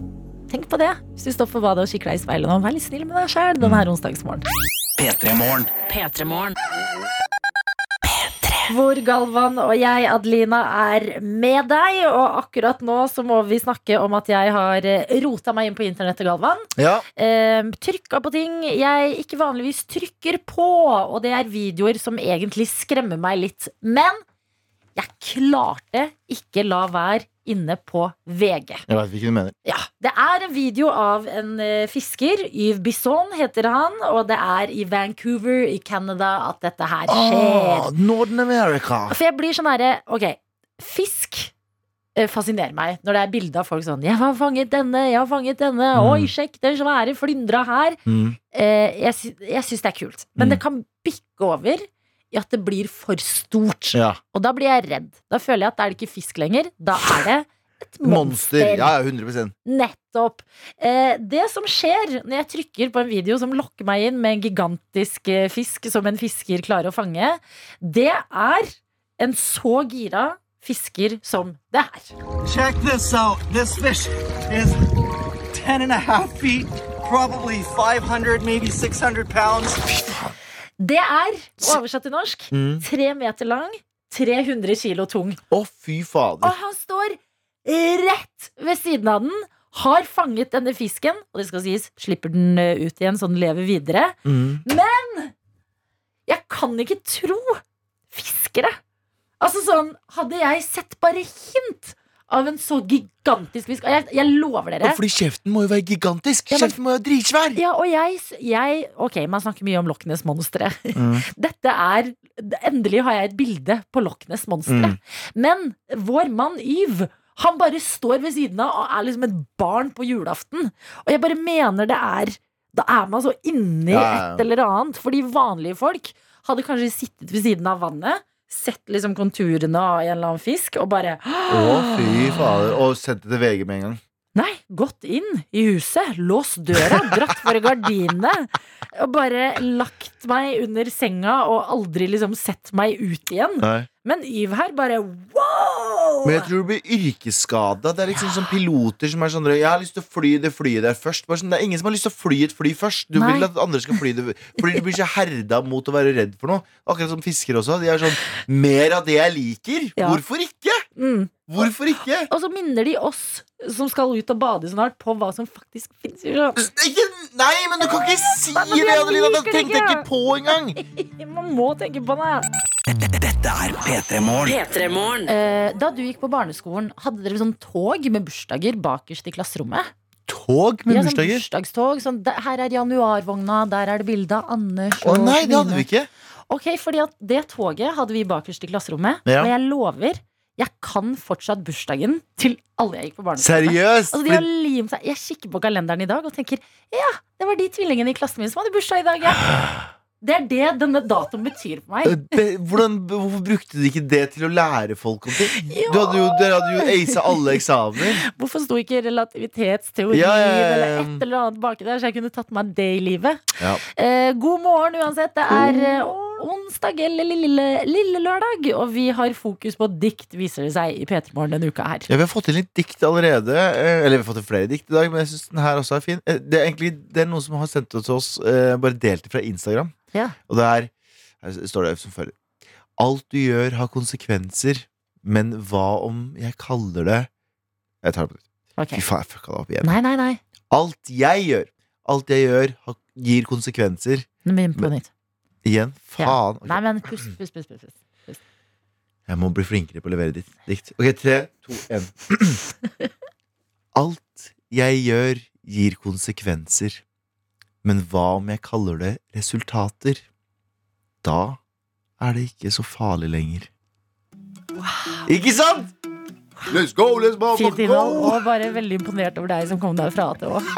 Tenk 0.46 0.68
på 0.70 0.78
det 0.78 0.92
hvis 1.16 1.26
du 1.26 1.32
står 1.34 1.50
for 1.50 1.64
badet 1.64 1.88
og 1.88 1.90
kikker 1.90 2.12
deg 2.12 2.20
i 2.20 2.22
speilet 2.22 2.46
nå. 2.46 2.60
Vær 2.62 2.76
litt 2.76 2.86
snill 2.86 3.02
med 3.08 3.18
deg 3.18 3.32
sjæl 3.34 3.58
denne 3.58 3.82
mm. 3.82 3.90
onsdagsmorgenen. 3.96 4.70
P3 5.00 5.34
Morgen. 6.30 6.54
P3morgen. 8.66 8.76
Hvor 8.76 9.00
Galvan 9.06 9.58
og 9.62 9.72
jeg, 9.78 10.06
Adelina, 10.10 10.60
er 10.92 11.20
med 11.22 11.68
deg. 11.70 12.00
Og 12.10 12.38
akkurat 12.42 12.82
nå 12.84 12.98
så 13.12 13.24
må 13.26 13.40
vi 13.46 13.60
snakke 13.62 13.98
om 14.02 14.16
at 14.18 14.28
jeg 14.32 14.52
har 14.54 14.86
eh, 14.86 15.16
rota 15.24 15.54
meg 15.56 15.70
inn 15.70 15.78
på 15.78 15.86
internettet, 15.86 16.26
Galvan. 16.26 16.62
Ja, 16.80 16.98
Eh, 17.16 17.62
trykka 17.80 18.20
på 18.20 18.30
ting 18.34 18.60
jeg 18.66 19.14
ikke 19.22 19.38
vanligvis 19.40 19.84
trykker 19.88 20.40
på. 20.46 20.66
Og 21.12 21.22
det 21.24 21.32
er 21.32 21.48
videoer 21.48 21.98
som 22.00 22.18
egentlig 22.18 22.68
skremmer 22.70 23.20
meg 23.20 23.40
litt. 23.40 23.68
Men 23.80 24.20
jeg 24.96 25.12
klarte 25.20 26.10
ikke 26.32 26.64
la 26.66 26.86
være 26.88 27.26
inne 27.46 27.76
på 27.86 28.04
VG. 28.26 28.74
Jeg 28.88 28.96
vet 28.98 29.10
hvilken 29.12 29.32
du 29.32 29.36
mener. 29.38 29.52
Ja, 29.68 29.78
Det 30.02 30.12
er 30.12 30.44
en 30.46 30.52
video 30.54 30.88
av 30.92 31.26
en 31.30 31.58
eh, 31.60 31.86
fisker. 31.90 32.46
Yves 32.52 32.80
Bisson 32.84 33.32
heter 33.38 33.68
han. 33.72 33.92
Og 34.12 34.26
det 34.28 34.36
er 34.38 34.70
i 34.70 34.84
Vancouver 34.84 35.64
i 35.70 35.78
Canada 35.78 36.48
at 36.50 36.60
dette 36.66 36.84
her 36.86 37.06
skjer. 37.06 37.86
Oh, 37.86 37.90
Northern 37.96 38.40
America! 38.44 39.06
For 39.14 39.24
jeg 39.28 39.36
blir 39.38 39.56
sånn 39.56 39.70
herre 39.70 39.94
Ok, 40.12 40.26
fisk 40.82 41.38
eh, 42.16 42.28
fascinerer 42.30 42.74
meg 42.76 43.00
når 43.04 43.16
det 43.18 43.22
er 43.24 43.32
bilde 43.32 43.60
av 43.60 43.66
folk 43.68 43.84
sånn 43.84 44.02
'Jeg 44.04 44.16
har 44.20 44.34
fanget 44.34 44.70
denne, 44.72 45.02
jeg 45.10 45.18
har 45.18 45.26
fanget 45.28 45.58
denne. 45.58 45.88
Mm. 45.96 46.10
Oi, 46.12 46.26
sjekk 46.26 46.60
den 46.60 46.76
svære 46.76 47.14
flyndra 47.16 47.64
her.' 47.66 47.96
Mm. 48.06 48.36
Eh, 48.52 49.00
jeg 49.02 49.36
jeg 49.40 49.62
syns 49.64 49.82
det 49.82 49.92
er 49.92 49.98
kult. 50.06 50.26
Men 50.36 50.48
Mm. 50.48 50.50
det 50.50 50.60
kan 50.60 50.84
bikke 51.04 51.40
over 51.44 51.76
i 52.34 52.38
at 52.40 52.50
det 52.52 52.62
blir 52.66 52.88
for 52.90 53.20
stort. 53.22 53.92
Ja. 53.94 54.14
Og 54.34 54.42
da 54.44 54.52
blir 54.56 54.68
jeg 54.70 54.86
redd. 54.90 55.12
Da 55.30 55.38
føler 55.42 55.66
jeg 55.66 55.74
at 55.74 55.78
da 55.78 55.86
er 55.86 55.94
det 55.94 56.00
ikke 56.00 56.16
fisk 56.16 56.40
lenger. 56.42 56.70
Da 56.78 56.96
er 57.18 57.28
det 57.28 57.36
et 57.84 58.00
monster. 58.00 58.16
Monster. 58.16 58.64
Ja, 58.80 58.90
ja, 58.96 59.04
100 59.04 59.50
Nettopp. 59.68 60.42
Eh, 60.80 61.14
det 61.20 61.44
som 61.52 61.66
skjer 61.70 62.18
når 62.22 62.38
jeg 62.40 62.50
trykker 62.54 62.92
på 62.94 63.04
en 63.04 63.10
video 63.10 63.38
som 63.40 63.52
lokker 63.56 63.86
meg 63.88 64.08
inn 64.08 64.18
med 64.22 64.38
en 64.38 64.46
gigantisk 64.48 65.28
eh, 65.32 65.46
fisk 65.52 65.90
som 65.92 66.08
en 66.08 66.18
fisker 66.20 66.64
klarer 66.66 66.90
å 66.90 66.96
fange, 66.96 67.34
det 67.80 68.10
er 68.10 68.74
en 69.22 69.36
så 69.36 69.80
gira 69.88 70.34
fisker 70.66 71.18
som 71.22 71.54
det 71.72 71.84
her. 71.86 72.02
Check 72.50 72.74
this 72.82 73.12
out. 73.14 73.38
This 73.52 73.76
fish 73.78 74.08
is 74.50 74.72
10 75.54 75.82
and 75.82 75.92
a 75.92 75.98
half 75.98 76.32
feet, 76.40 76.66
probably 77.08 77.62
500, 77.76 78.42
maybe 78.42 78.70
600 78.70 79.28
pounds. 79.28 79.76
Det 80.78 80.98
er, 81.00 81.36
oversatt 81.76 82.04
til 82.04 82.12
norsk, 82.12 82.48
Mm. 82.52 82.80
tre 82.84 83.14
meter 83.14 83.46
lang, 83.48 83.72
300 84.12 84.76
kilo 84.76 85.06
tung. 85.06 85.32
Å, 85.52 85.62
fy 85.66 86.02
fader. 86.04 86.44
Og 86.46 86.52
han 86.60 86.74
står 86.74 87.16
rett 87.66 88.50
ved 88.62 88.78
siden 88.78 89.08
av 89.08 89.22
den. 89.22 89.32
Har 89.76 90.06
fanget 90.08 90.50
denne 90.54 90.72
fisken, 90.72 91.16
og 91.34 91.40
det 91.40 91.48
skal 91.50 91.60
sies, 91.60 91.90
slipper 92.00 92.30
den 92.32 92.56
eh, 92.58 92.78
ut 92.86 92.96
igjen 93.02 93.18
så 93.20 93.28
den 93.28 93.36
lever 93.42 93.66
videre. 93.68 94.14
Mm. 94.24 94.62
Jeg 96.26 96.40
kan 96.48 96.72
ikke 96.80 96.96
tro 97.04 97.36
fiskere. 98.08 98.70
Altså 99.42 99.60
sånn, 99.66 99.90
Hadde 100.16 100.38
jeg 100.40 100.62
sett 100.64 100.96
bare 101.02 101.20
hint 101.20 101.92
av 102.34 102.48
en 102.50 102.56
så 102.58 102.80
gigantisk 102.90 103.68
fisk 103.70 103.84
jeg, 103.86 104.06
jeg 104.16 104.30
lover 104.40 104.74
dere 104.74 104.92
Fordi 104.96 105.10
kjeften 105.14 105.52
må 105.54 105.62
jo 105.62 105.70
være 105.70 105.84
gigantisk. 105.86 106.48
Ja, 106.50 106.56
men- 106.58 106.64
Kjeften 106.70 106.82
må 106.82 106.90
jo 106.90 106.96
være 106.96 107.04
dritsvær. 107.06 107.58
ja, 107.60 107.70
og 107.78 107.86
jeg, 107.86 108.16
jeg 108.42 108.80
Ok, 108.98 109.18
man 109.30 109.40
snakker 109.44 109.62
mye 109.68 109.78
om 109.78 109.86
Loch 109.86 110.02
Ness-monsteret. 110.10 110.74
Mm. 110.96 111.20
Dette 111.46 111.70
er 111.70 112.10
Endelig 112.66 113.04
har 113.06 113.14
jeg 113.20 113.30
et 113.30 113.36
bilde 113.38 113.78
på 113.94 114.02
Loch 114.04 114.26
Ness-monsteret. 114.28 114.98
Mm. 114.98 115.38
Men 115.46 115.62
vår 116.08 116.28
mann 116.34 116.58
Yv, 116.60 117.06
han 117.44 117.58
bare 117.60 117.78
står 117.80 118.18
ved 118.24 118.34
siden 118.34 118.60
av 118.64 118.74
og 118.74 118.90
er 118.98 119.06
liksom 119.06 119.24
et 119.28 119.38
barn 119.60 119.90
på 119.94 120.04
julaften. 120.08 120.70
Og 121.06 121.12
jeg 121.14 121.22
bare 121.22 121.38
mener 121.38 121.86
det 121.88 121.96
er 121.96 122.34
Da 122.76 122.84
er 122.92 123.06
man 123.08 123.22
så 123.24 123.32
inni 123.48 123.94
ja, 123.94 124.02
ja. 124.02 124.34
et 124.34 124.40
eller 124.44 124.60
annet. 124.66 124.98
Fordi 125.00 125.22
vanlige 125.32 125.78
folk 125.78 126.10
hadde 126.50 126.62
kanskje 126.66 126.90
sittet 126.92 127.30
ved 127.32 127.42
siden 127.46 127.66
av 127.70 127.80
vannet, 127.80 128.20
sett 128.50 128.82
liksom 128.92 129.14
konturene 129.18 129.80
av 129.80 130.00
en 130.02 130.12
eller 130.14 130.32
annen 130.32 130.42
fisk, 130.42 130.78
og 130.82 130.90
bare 130.92 131.16
Å, 131.22 131.78
fy 131.96 132.28
fader. 132.36 132.76
Og 132.82 132.96
sendt 132.98 133.24
det 133.24 133.34
til 133.34 133.42
VG 133.42 133.64
med 133.66 133.78
en 133.80 133.86
gang. 133.88 133.96
Nei, 134.36 134.52
gått 134.68 135.06
inn 135.08 135.26
i 135.56 135.62
huset, 135.70 136.18
låst 136.20 136.60
døra, 136.68 136.98
dratt 137.14 137.38
for 137.40 137.56
gardinene 137.64 138.34
og 139.00 139.12
bare 139.14 139.54
lagt 139.64 140.26
meg 140.28 140.60
under 140.66 140.90
senga 140.92 141.38
og 141.48 141.70
aldri 141.72 142.08
liksom 142.12 142.34
sett 142.36 142.72
meg 142.76 143.00
ut 143.00 143.32
igjen. 143.32 143.56
Nei. 143.62 143.86
Men 144.06 144.22
Yv 144.22 144.54
her 144.54 144.72
bare 144.76 145.00
wow! 145.02 146.22
Men 146.26 146.36
jeg 146.36 146.44
tror 146.46 146.62
du 146.62 146.68
blir 146.68 146.92
yrkesskada. 146.96 147.92
Det 147.94 148.04
er 148.04 148.12
liksom 148.12 148.30
som 148.34 148.46
piloter 148.50 149.10
som 149.10 149.24
er 149.26 149.32
sånn 149.34 149.48
Jeg 149.50 149.66
har 149.66 149.82
lyst 149.82 149.96
til 149.98 150.04
å 150.04 150.10
fly 150.16 150.32
det 150.42 150.52
flyet 150.54 150.86
der 150.86 150.98
først. 150.98 151.26
Bare 151.26 151.42
sånn, 151.42 151.50
det 151.50 151.58
er 151.58 151.66
ingen 151.66 151.80
som 151.80 151.90
har 151.90 151.96
lyst 151.96 152.06
til 152.06 152.14
å 152.14 152.16
fly 152.16 152.40
et 152.46 152.54
fly 152.54 152.72
først. 152.78 153.10
Du 153.10 153.18
Nei. 153.22 153.32
vil 153.34 153.48
at 153.48 153.58
andre 153.62 153.82
skal 153.82 153.98
fly 153.98 154.14
det 154.16 154.36
Fordi 154.60 154.78
du 154.78 154.86
blir 154.86 154.96
så 154.96 155.08
herda 155.16 155.60
mot 155.66 155.90
å 155.90 155.96
være 155.96 156.14
redd 156.16 156.36
for 156.38 156.54
noe. 156.54 156.76
Akkurat 156.86 157.10
som 157.12 157.24
fiskere 157.24 157.62
også. 157.62 157.80
De 157.82 157.90
er 157.90 158.02
sånn 158.02 158.20
Mer 158.66 158.94
av 159.00 159.06
det 159.08 159.18
jeg 159.18 159.34
liker. 159.34 159.90
Ja. 159.98 160.12
Hvorfor 160.12 160.42
ikke? 160.46 160.76
Mm. 160.94 161.26
Hvorfor 161.56 161.90
ikke? 161.90 162.24
Og 162.34 162.40
så 162.42 162.50
minner 162.50 162.86
de 162.86 162.96
oss 162.98 163.42
som 163.70 163.90
skal 163.90 164.10
ut 164.14 164.32
og 164.34 164.38
bade 164.38 164.70
snart, 164.70 164.96
på 164.98 165.14
hva 165.18 165.30
som 165.34 165.46
faktisk 165.46 165.92
fins. 166.02 166.26
nei, 166.26 167.54
men 167.70 167.82
du 167.82 167.86
kan 167.90 168.02
ikke 168.02 168.18
si 168.18 168.54
det, 168.54 168.98
Adelina! 168.98 169.30
Det 169.38 169.54
tenkte 169.54 169.78
jeg 169.78 169.86
ikke 169.86 170.02
på 170.10 170.22
engang. 170.40 170.74
Man 171.38 171.54
må 171.54 171.72
tenke 171.78 172.02
på 172.02 172.18
det. 172.18 173.25
Dette 173.46 173.62
er 173.62 173.76
P3 173.78 174.88
Morgen. 174.90 175.28
Eh, 175.30 175.70
da 175.78 175.92
du 175.94 176.00
gikk 176.02 176.18
på 176.18 176.26
barneskolen, 176.32 176.88
hadde 177.04 177.22
dere 177.22 177.38
sånn 177.38 177.52
tog 177.62 178.02
med 178.10 178.24
bursdager 178.26 178.74
bakerst 178.82 179.28
i 179.30 179.34
klasserommet? 179.36 179.92
Tog 180.26 180.82
med 180.82 180.96
Ja, 180.96 181.02
sånn 181.04 181.12
bursdager? 181.12 181.38
bursdagstog. 181.38 182.00
Sånn, 182.02 182.18
der, 182.26 182.40
her 182.42 182.58
er 182.64 182.74
januarvogna, 182.74 183.60
der 183.70 183.92
er 183.92 184.02
det 184.02 184.06
bilde 184.08 184.34
av 184.34 184.50
Anders. 184.50 184.98
Å 185.06 185.14
nei, 185.22 185.44
det 185.46 185.54
hadde 185.54 185.76
vi 185.78 185.84
ikke. 185.86 186.02
Ok, 186.50 186.66
fordi 186.82 187.02
at 187.04 187.14
det 187.22 187.44
toget 187.54 187.94
hadde 187.94 188.12
vi 188.18 188.24
bakerst 188.26 188.66
i 188.66 188.70
klasserommet. 188.72 189.22
Ja. 189.30 189.44
Og 189.44 189.52
jeg 189.52 189.62
lover, 189.70 190.20
jeg 190.58 190.68
kan 190.82 191.14
fortsatt 191.14 191.62
bursdagen 191.62 192.18
til 192.36 192.56
alle 192.82 192.98
jeg 192.98 193.12
gikk 193.12 193.20
på 193.22 193.26
barneskolen. 193.30 193.66
med. 193.66 193.74
Seriøst? 193.76 194.10
Altså, 194.14 194.24
de 194.26 194.34
har 194.34 194.42
limt 194.42 194.90
seg. 194.90 195.04
Jeg 195.06 195.16
kikker 195.22 195.50
på 195.54 195.62
kalenderen 195.62 196.02
i 196.02 196.10
dag 196.10 196.24
og 196.26 196.34
tenker 196.34 196.58
ja, 196.90 197.10
det 197.38 197.46
var 197.46 197.54
de 197.54 197.68
tvillingene 197.68 198.10
i 198.10 198.14
klassen 198.18 198.42
min 198.42 198.50
som 198.50 198.64
hadde 198.64 198.74
bursdag 198.74 199.04
i 199.04 199.06
dag. 199.06 199.22
Ja. 199.22 199.92
Det 200.26 200.32
er 200.34 200.46
det 200.48 200.68
denne 200.80 201.02
datoen 201.06 201.42
betyr 201.44 201.82
for 201.84 201.98
meg. 201.98 202.22
Be- 202.32 202.56
Hvordan, 202.56 202.94
hvorfor 203.10 203.42
brukte 203.44 203.76
du 203.76 203.84
ikke 203.86 204.00
det 204.08 204.22
til 204.34 204.46
å 204.48 204.50
lære 204.50 204.96
folk 204.96 205.26
om 205.28 205.32
ting? 205.36 205.70
Ja. 205.76 205.90
Du 205.92 205.98
hadde 206.00 206.16
jo, 206.18 206.26
du 206.40 206.44
hadde 206.48 206.70
jo 206.72 206.86
aisa 206.96 207.20
alle 207.28 207.52
eksamener. 207.58 208.22
Hvorfor 208.40 208.64
sto 208.64 208.78
ikke 208.80 209.02
relativitetsteori 209.04 210.18
Ja, 210.18 210.32
ja, 210.40 210.46
ja, 210.46 210.56
ja. 210.56 210.68
eller 210.74 211.00
et 211.04 211.22
eller 211.26 211.36
annet 211.44 211.60
baki 211.62 211.84
der, 211.86 211.98
så 212.00 212.08
jeg 212.08 212.16
kunne 212.16 212.32
tatt 212.32 212.50
meg 212.56 212.72
det 212.78 212.88
i 212.96 213.02
livet? 213.04 213.42
Ja. 213.60 213.74
Eh, 213.96 214.32
god 214.40 214.62
morgen 214.64 214.96
uansett. 215.02 215.34
Det 215.36 215.44
er 215.44 216.02
oh, 216.06 216.22
onsdag 216.56 216.98
eller 217.06 217.24
lille, 217.28 217.66
lille 217.88 218.20
lørdag, 218.24 218.66
og 218.76 218.90
vi 218.96 219.06
har 219.16 219.32
fokus 219.36 219.76
på 219.78 219.88
dikt, 220.00 220.32
viser 220.36 220.66
det 220.66 220.72
seg, 220.74 220.96
i 220.96 221.06
P3 221.08 221.36
Morgen 221.36 221.54
denne 221.58 221.68
uka 221.70 221.86
her. 221.92 222.08
Ja, 222.08 222.16
Vi 222.16 222.24
har 222.24 222.32
fått 222.32 222.48
inn 222.52 222.58
litt 222.62 222.72
dikt 222.76 223.04
allerede. 223.06 223.52
eh, 223.52 224.00
Eller 224.06 224.16
vi 224.16 224.24
har 224.24 224.30
fått 224.32 224.40
inn 224.42 224.48
flere 224.48 224.68
dikt 224.72 224.88
i 224.90 224.96
dag, 224.96 225.12
men 225.12 225.22
jeg 225.22 225.34
syns 225.34 225.46
den 225.52 225.62
her 225.64 225.76
også 225.84 226.00
er 226.00 226.04
fin. 226.08 226.20
Eh, 226.26 226.40
Det 226.40 226.60
er 226.60 226.66
egentlig 226.70 226.94
det 227.12 227.24
er 227.26 227.30
noen 227.30 227.44
som 227.44 227.60
har 227.60 227.68
sendt 227.70 227.92
det 227.92 228.04
til 228.08 228.16
oss, 228.16 228.38
bare 228.40 228.96
delt 228.96 229.22
det 229.28 229.32
fra 229.36 229.44
Instagram. 229.44 229.92
Ja. 230.16 230.30
Og 230.50 230.58
det 230.60 230.66
er 230.72 230.88
Her 231.44 231.56
står 231.68 231.90
det 231.90 231.96
som 232.00 232.14
følger. 232.14 232.34
Alt 232.98 233.26
du 233.30 233.38
gjør, 233.38 233.76
har 233.76 233.90
konsekvenser, 233.92 234.86
men 235.22 235.52
hva 235.68 236.00
om 236.06 236.30
jeg 236.40 236.56
kaller 236.60 237.04
det 237.06 237.18
Jeg 238.06 238.14
tar 238.16 238.26
det 238.26 238.32
på 238.32 238.38
nytt. 238.38 238.50
Okay. 238.76 239.00
Fy 239.00 239.04
faen, 239.04 239.24
jeg 239.24 239.32
fucka 239.32 239.52
det 239.52 239.60
opp 239.60 239.70
igjen. 239.72 239.88
Nei, 239.88 240.00
nei, 240.04 240.14
nei. 240.20 240.32
Alt 240.76 241.10
jeg 241.12 241.44
gjør, 241.46 241.68
alt 242.12 242.32
jeg 242.32 242.44
gjør, 242.46 242.74
har, 242.86 242.96
gir 243.28 243.46
konsekvenser. 243.48 244.24
Nå 244.46 244.56
begynner 244.56 244.80
på 244.80 244.90
nytt. 244.92 245.08
Igjen. 245.66 245.94
Faen. 246.12 246.60
Ok. 246.60 246.68
Nei, 246.70 246.80
men 246.84 247.00
pust, 247.04 247.30
pust, 247.38 247.56
pust. 247.56 247.72
pust, 247.72 247.82
pust. 248.28 248.42
Jeg 249.26 249.40
må 249.42 249.50
bli 249.54 249.64
flinkere 249.66 250.02
på 250.02 250.10
å 250.10 250.12
levere 250.12 250.36
ditt 250.36 250.50
dikt. 250.68 250.92
Ok, 251.00 251.08
tre, 251.18 251.38
to, 251.66 251.74
én. 251.90 252.04
Alt 254.02 254.50
jeg 254.76 255.00
gjør, 255.02 255.40
gir 255.66 255.96
konsekvenser. 256.04 257.00
Men 257.86 258.02
hva 258.10 258.24
om 258.40 258.48
jeg 258.50 258.58
kaller 258.66 258.96
det 258.98 259.12
resultater? 259.36 260.18
Da 261.26 261.62
er 262.18 262.34
det 262.34 262.48
ikke 262.50 262.72
så 262.74 262.82
farlig 262.82 263.28
lenger. 263.30 263.68
Ikke 265.30 265.52
sant? 265.54 265.92
Let's 266.74 266.92
go, 266.96 267.06
let's 267.22 267.36
go, 267.38 267.52
Fint 267.60 267.78
innhold, 267.78 268.16
go! 268.16 268.30
og 268.32 268.44
bare 268.46 268.72
veldig 268.74 268.96
imponert 268.98 269.36
over 269.38 269.52
deg 269.52 269.68
som 269.70 269.78
kom 269.78 269.94
derfra 269.98 270.32
til 270.40 270.56
å. 270.56 270.62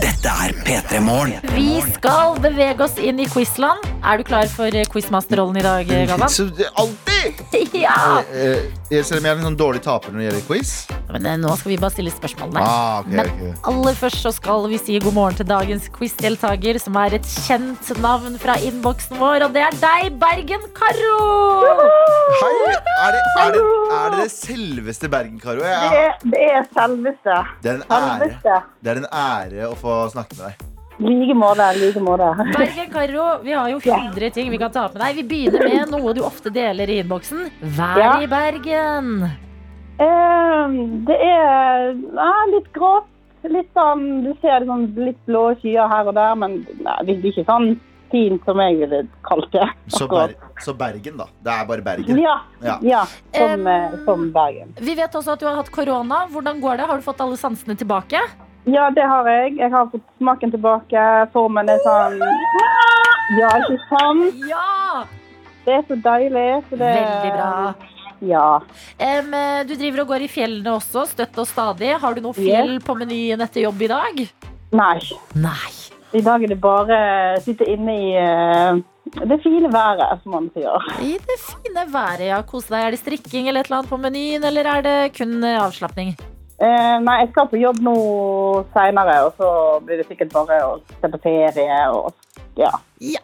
Dette 0.00 0.32
er 0.44 0.52
P3 0.66 1.00
Morgen. 1.02 1.40
Vi 1.56 1.80
skal 1.96 2.36
bevege 2.44 2.84
oss 2.84 2.98
inn 3.00 3.18
i 3.22 3.26
quizland. 3.30 3.88
Er 4.04 4.20
du 4.20 4.26
klar 4.28 4.46
for 4.52 4.70
quizmasterrollen 4.92 5.62
i 5.62 5.64
dag, 5.64 5.88
Galvan? 6.12 6.30
Så 6.30 6.50
alltid! 6.74 7.19
ja! 7.84 7.96
Eh, 8.32 8.64
eh, 8.90 9.02
selv 9.04 9.20
om 9.20 9.26
jeg 9.26 9.32
er 9.34 9.38
en 9.40 9.46
sånn 9.50 9.58
dårlig 9.60 9.82
taper 9.84 10.12
når 10.14 10.18
det 10.22 10.26
gjelder 10.28 10.46
quiz. 10.48 10.72
Men 11.10 11.26
eh, 11.26 11.36
nå 11.42 11.52
skal 11.58 11.72
vi 11.72 11.78
bare 11.82 11.94
stille 11.94 12.12
spørsmålene. 12.14 12.62
Ah, 12.62 13.00
ok, 13.02 13.10
Men 13.12 13.30
ok. 13.32 13.66
aller 13.72 13.98
først 13.98 14.22
så 14.24 14.32
skal 14.36 14.66
vi 14.70 14.78
si 14.80 14.98
god 15.02 15.16
morgen 15.16 15.38
til 15.40 15.48
dagens 15.50 15.88
quizdeltaker, 15.96 16.78
som 16.82 16.96
er 17.02 17.18
et 17.18 17.28
kjent 17.46 17.92
navn 18.00 18.38
fra 18.40 18.56
innboksen 18.64 19.18
vår, 19.20 19.46
og 19.48 19.54
det 19.56 19.64
er 19.66 19.78
deg, 19.82 20.10
Bergen-Karo! 20.22 21.18
Hei! 22.40 22.54
Er 23.00 23.14
det, 23.16 23.20
er, 23.42 23.54
det, 23.56 23.62
er 23.96 24.14
det 24.14 24.24
det 24.24 24.30
selveste 24.34 25.10
Bergen-Karo? 25.12 25.60
Det 25.64 25.70
Ja. 25.70 25.92
er, 26.06 26.18
det 26.24 26.42
er 26.50 26.66
selveste. 26.76 27.38
Det 27.64 27.72
er 27.74 27.80
en 27.80 27.86
ære. 27.90 28.18
Selveste. 28.20 28.58
Det 28.80 28.94
er 28.94 29.02
en 29.04 29.10
ære 29.12 29.70
å 29.70 29.76
få 29.78 30.00
snakke 30.12 30.36
med 30.38 30.50
deg. 30.50 30.66
Like 31.00 31.34
måte, 31.34 31.66
like 31.80 32.00
måte. 32.04 32.28
Bergen-Karo, 32.52 33.26
vi 33.42 33.52
har 33.56 33.68
jo 33.72 33.78
100 33.80 34.30
ting 34.36 34.50
vi 34.52 34.58
kan 34.60 34.72
ta 34.72 34.84
opp 34.88 34.94
med 34.98 35.02
deg. 35.06 35.16
Vi 35.22 35.24
begynner 35.30 35.64
med 35.68 35.94
noe 35.94 36.12
du 36.16 36.20
ofte 36.26 36.52
deler 36.52 36.90
i 36.92 36.98
innboksen. 37.00 37.46
Vær 37.78 37.98
Ja. 38.02 38.10
i 38.20 38.26
Bergen. 38.28 39.22
Uh, 40.00 40.66
det 41.08 41.16
er 41.24 41.94
uh, 42.16 42.44
litt 42.54 42.68
grått. 42.76 43.08
Litt 43.48 43.70
sånn, 43.72 44.22
Du 44.24 44.34
ser 44.42 44.66
sånn 44.68 44.82
litt 45.00 45.16
blå 45.24 45.54
skyer 45.62 45.88
her 45.88 46.08
og 46.10 46.14
der, 46.14 46.34
men 46.36 46.58
nei, 46.84 46.96
det 47.08 47.14
er 47.16 47.30
ikke 47.30 47.44
sånn 47.48 47.70
fint, 48.12 48.42
som 48.44 48.60
jeg 48.60 48.76
ville 48.82 48.98
kalt 49.24 49.48
det. 49.54 49.64
Så. 49.96 50.04
Ber 50.10 50.34
så 50.60 50.74
Bergen, 50.76 51.16
da. 51.16 51.24
Det 51.40 51.54
er 51.54 51.64
bare 51.70 51.84
Bergen. 51.86 52.18
Ja, 52.20 52.36
Ja. 52.60 52.76
ja 52.82 53.04
som, 53.32 53.66
eh, 53.66 53.96
som 54.04 54.26
Bergen. 54.34 54.74
Vi 54.76 54.94
vet 54.94 55.14
også 55.16 55.32
at 55.32 55.40
du 55.40 55.46
har 55.46 55.56
hatt 55.56 55.70
korona. 55.72 56.26
Hvordan 56.28 56.60
går 56.60 56.76
det? 56.76 56.86
Har 56.90 56.96
du 57.00 57.02
fått 57.02 57.20
alle 57.24 57.36
sansene 57.40 57.76
tilbake? 57.78 58.20
Ja, 58.68 58.90
det 58.92 59.06
har 59.08 59.28
jeg. 59.28 59.56
Jeg 59.58 59.72
har 59.72 59.88
fått 59.92 60.04
smaken 60.18 60.52
tilbake. 60.52 61.04
Formen 61.32 61.70
er 61.70 61.80
sånn 61.86 62.18
Ja, 63.38 63.54
ikke 63.62 63.78
sant? 63.88 64.42
Ja! 64.50 65.06
Det 65.64 65.78
er 65.78 65.86
så 65.88 65.96
deilig. 66.04 66.48
Så 66.68 66.80
det, 66.80 66.92
Veldig 66.98 67.32
bra. 67.36 67.74
Ja. 68.20 68.60
Eh, 69.00 69.64
du 69.64 69.74
driver 69.76 70.04
og 70.04 70.12
går 70.12 70.26
i 70.26 70.30
fjellene 70.30 70.74
også, 70.76 71.06
støtt 71.08 71.38
og 71.40 71.48
stadig. 71.48 71.94
Har 72.02 72.16
du 72.16 72.20
noe 72.24 72.36
fjell 72.36 72.76
på 72.84 72.96
menyen 72.98 73.40
etter 73.40 73.64
jobb 73.64 73.80
i 73.86 73.90
dag? 73.92 74.24
Nei. 74.76 74.98
Nei. 75.40 75.72
I 76.12 76.22
dag 76.26 76.42
er 76.42 76.50
det 76.50 76.58
bare 76.60 76.96
å 77.36 77.42
sitte 77.42 77.66
inne 77.70 77.94
i 77.94 78.10
eh, 78.18 78.80
det 79.24 79.38
fine 79.44 79.70
været, 79.72 80.20
som 80.22 80.34
man 80.36 80.50
sier. 80.54 80.90
I 81.06 81.16
det 81.22 81.38
fine 81.42 81.86
været, 81.90 82.26
ja. 82.28 82.42
Kose 82.46 82.74
deg. 82.74 82.88
Er 82.88 82.96
det 82.96 83.00
strikking 83.00 83.48
eller 83.48 83.64
et 83.64 83.70
eller 83.70 83.80
annet 83.80 83.94
på 83.94 84.00
menyen, 84.02 84.44
eller 84.50 84.68
er 84.74 84.86
det 84.86 84.98
kun 85.16 85.38
eh, 85.40 85.58
avslapning? 85.62 86.12
Eh, 86.60 86.96
nei, 87.00 87.14
jeg 87.22 87.30
skal 87.32 87.46
på 87.48 87.56
jobb 87.60 87.78
nå 87.80 87.94
seinere, 88.74 89.14
og 89.24 89.32
så 89.40 89.50
blir 89.86 90.02
det 90.02 90.08
sikkert 90.10 90.32
bare 90.34 90.58
å 90.66 90.74
se 91.00 91.08
på 91.08 91.20
ferie 91.24 91.78
og 91.94 92.12
ja. 92.60 92.72
Ja. 93.00 93.22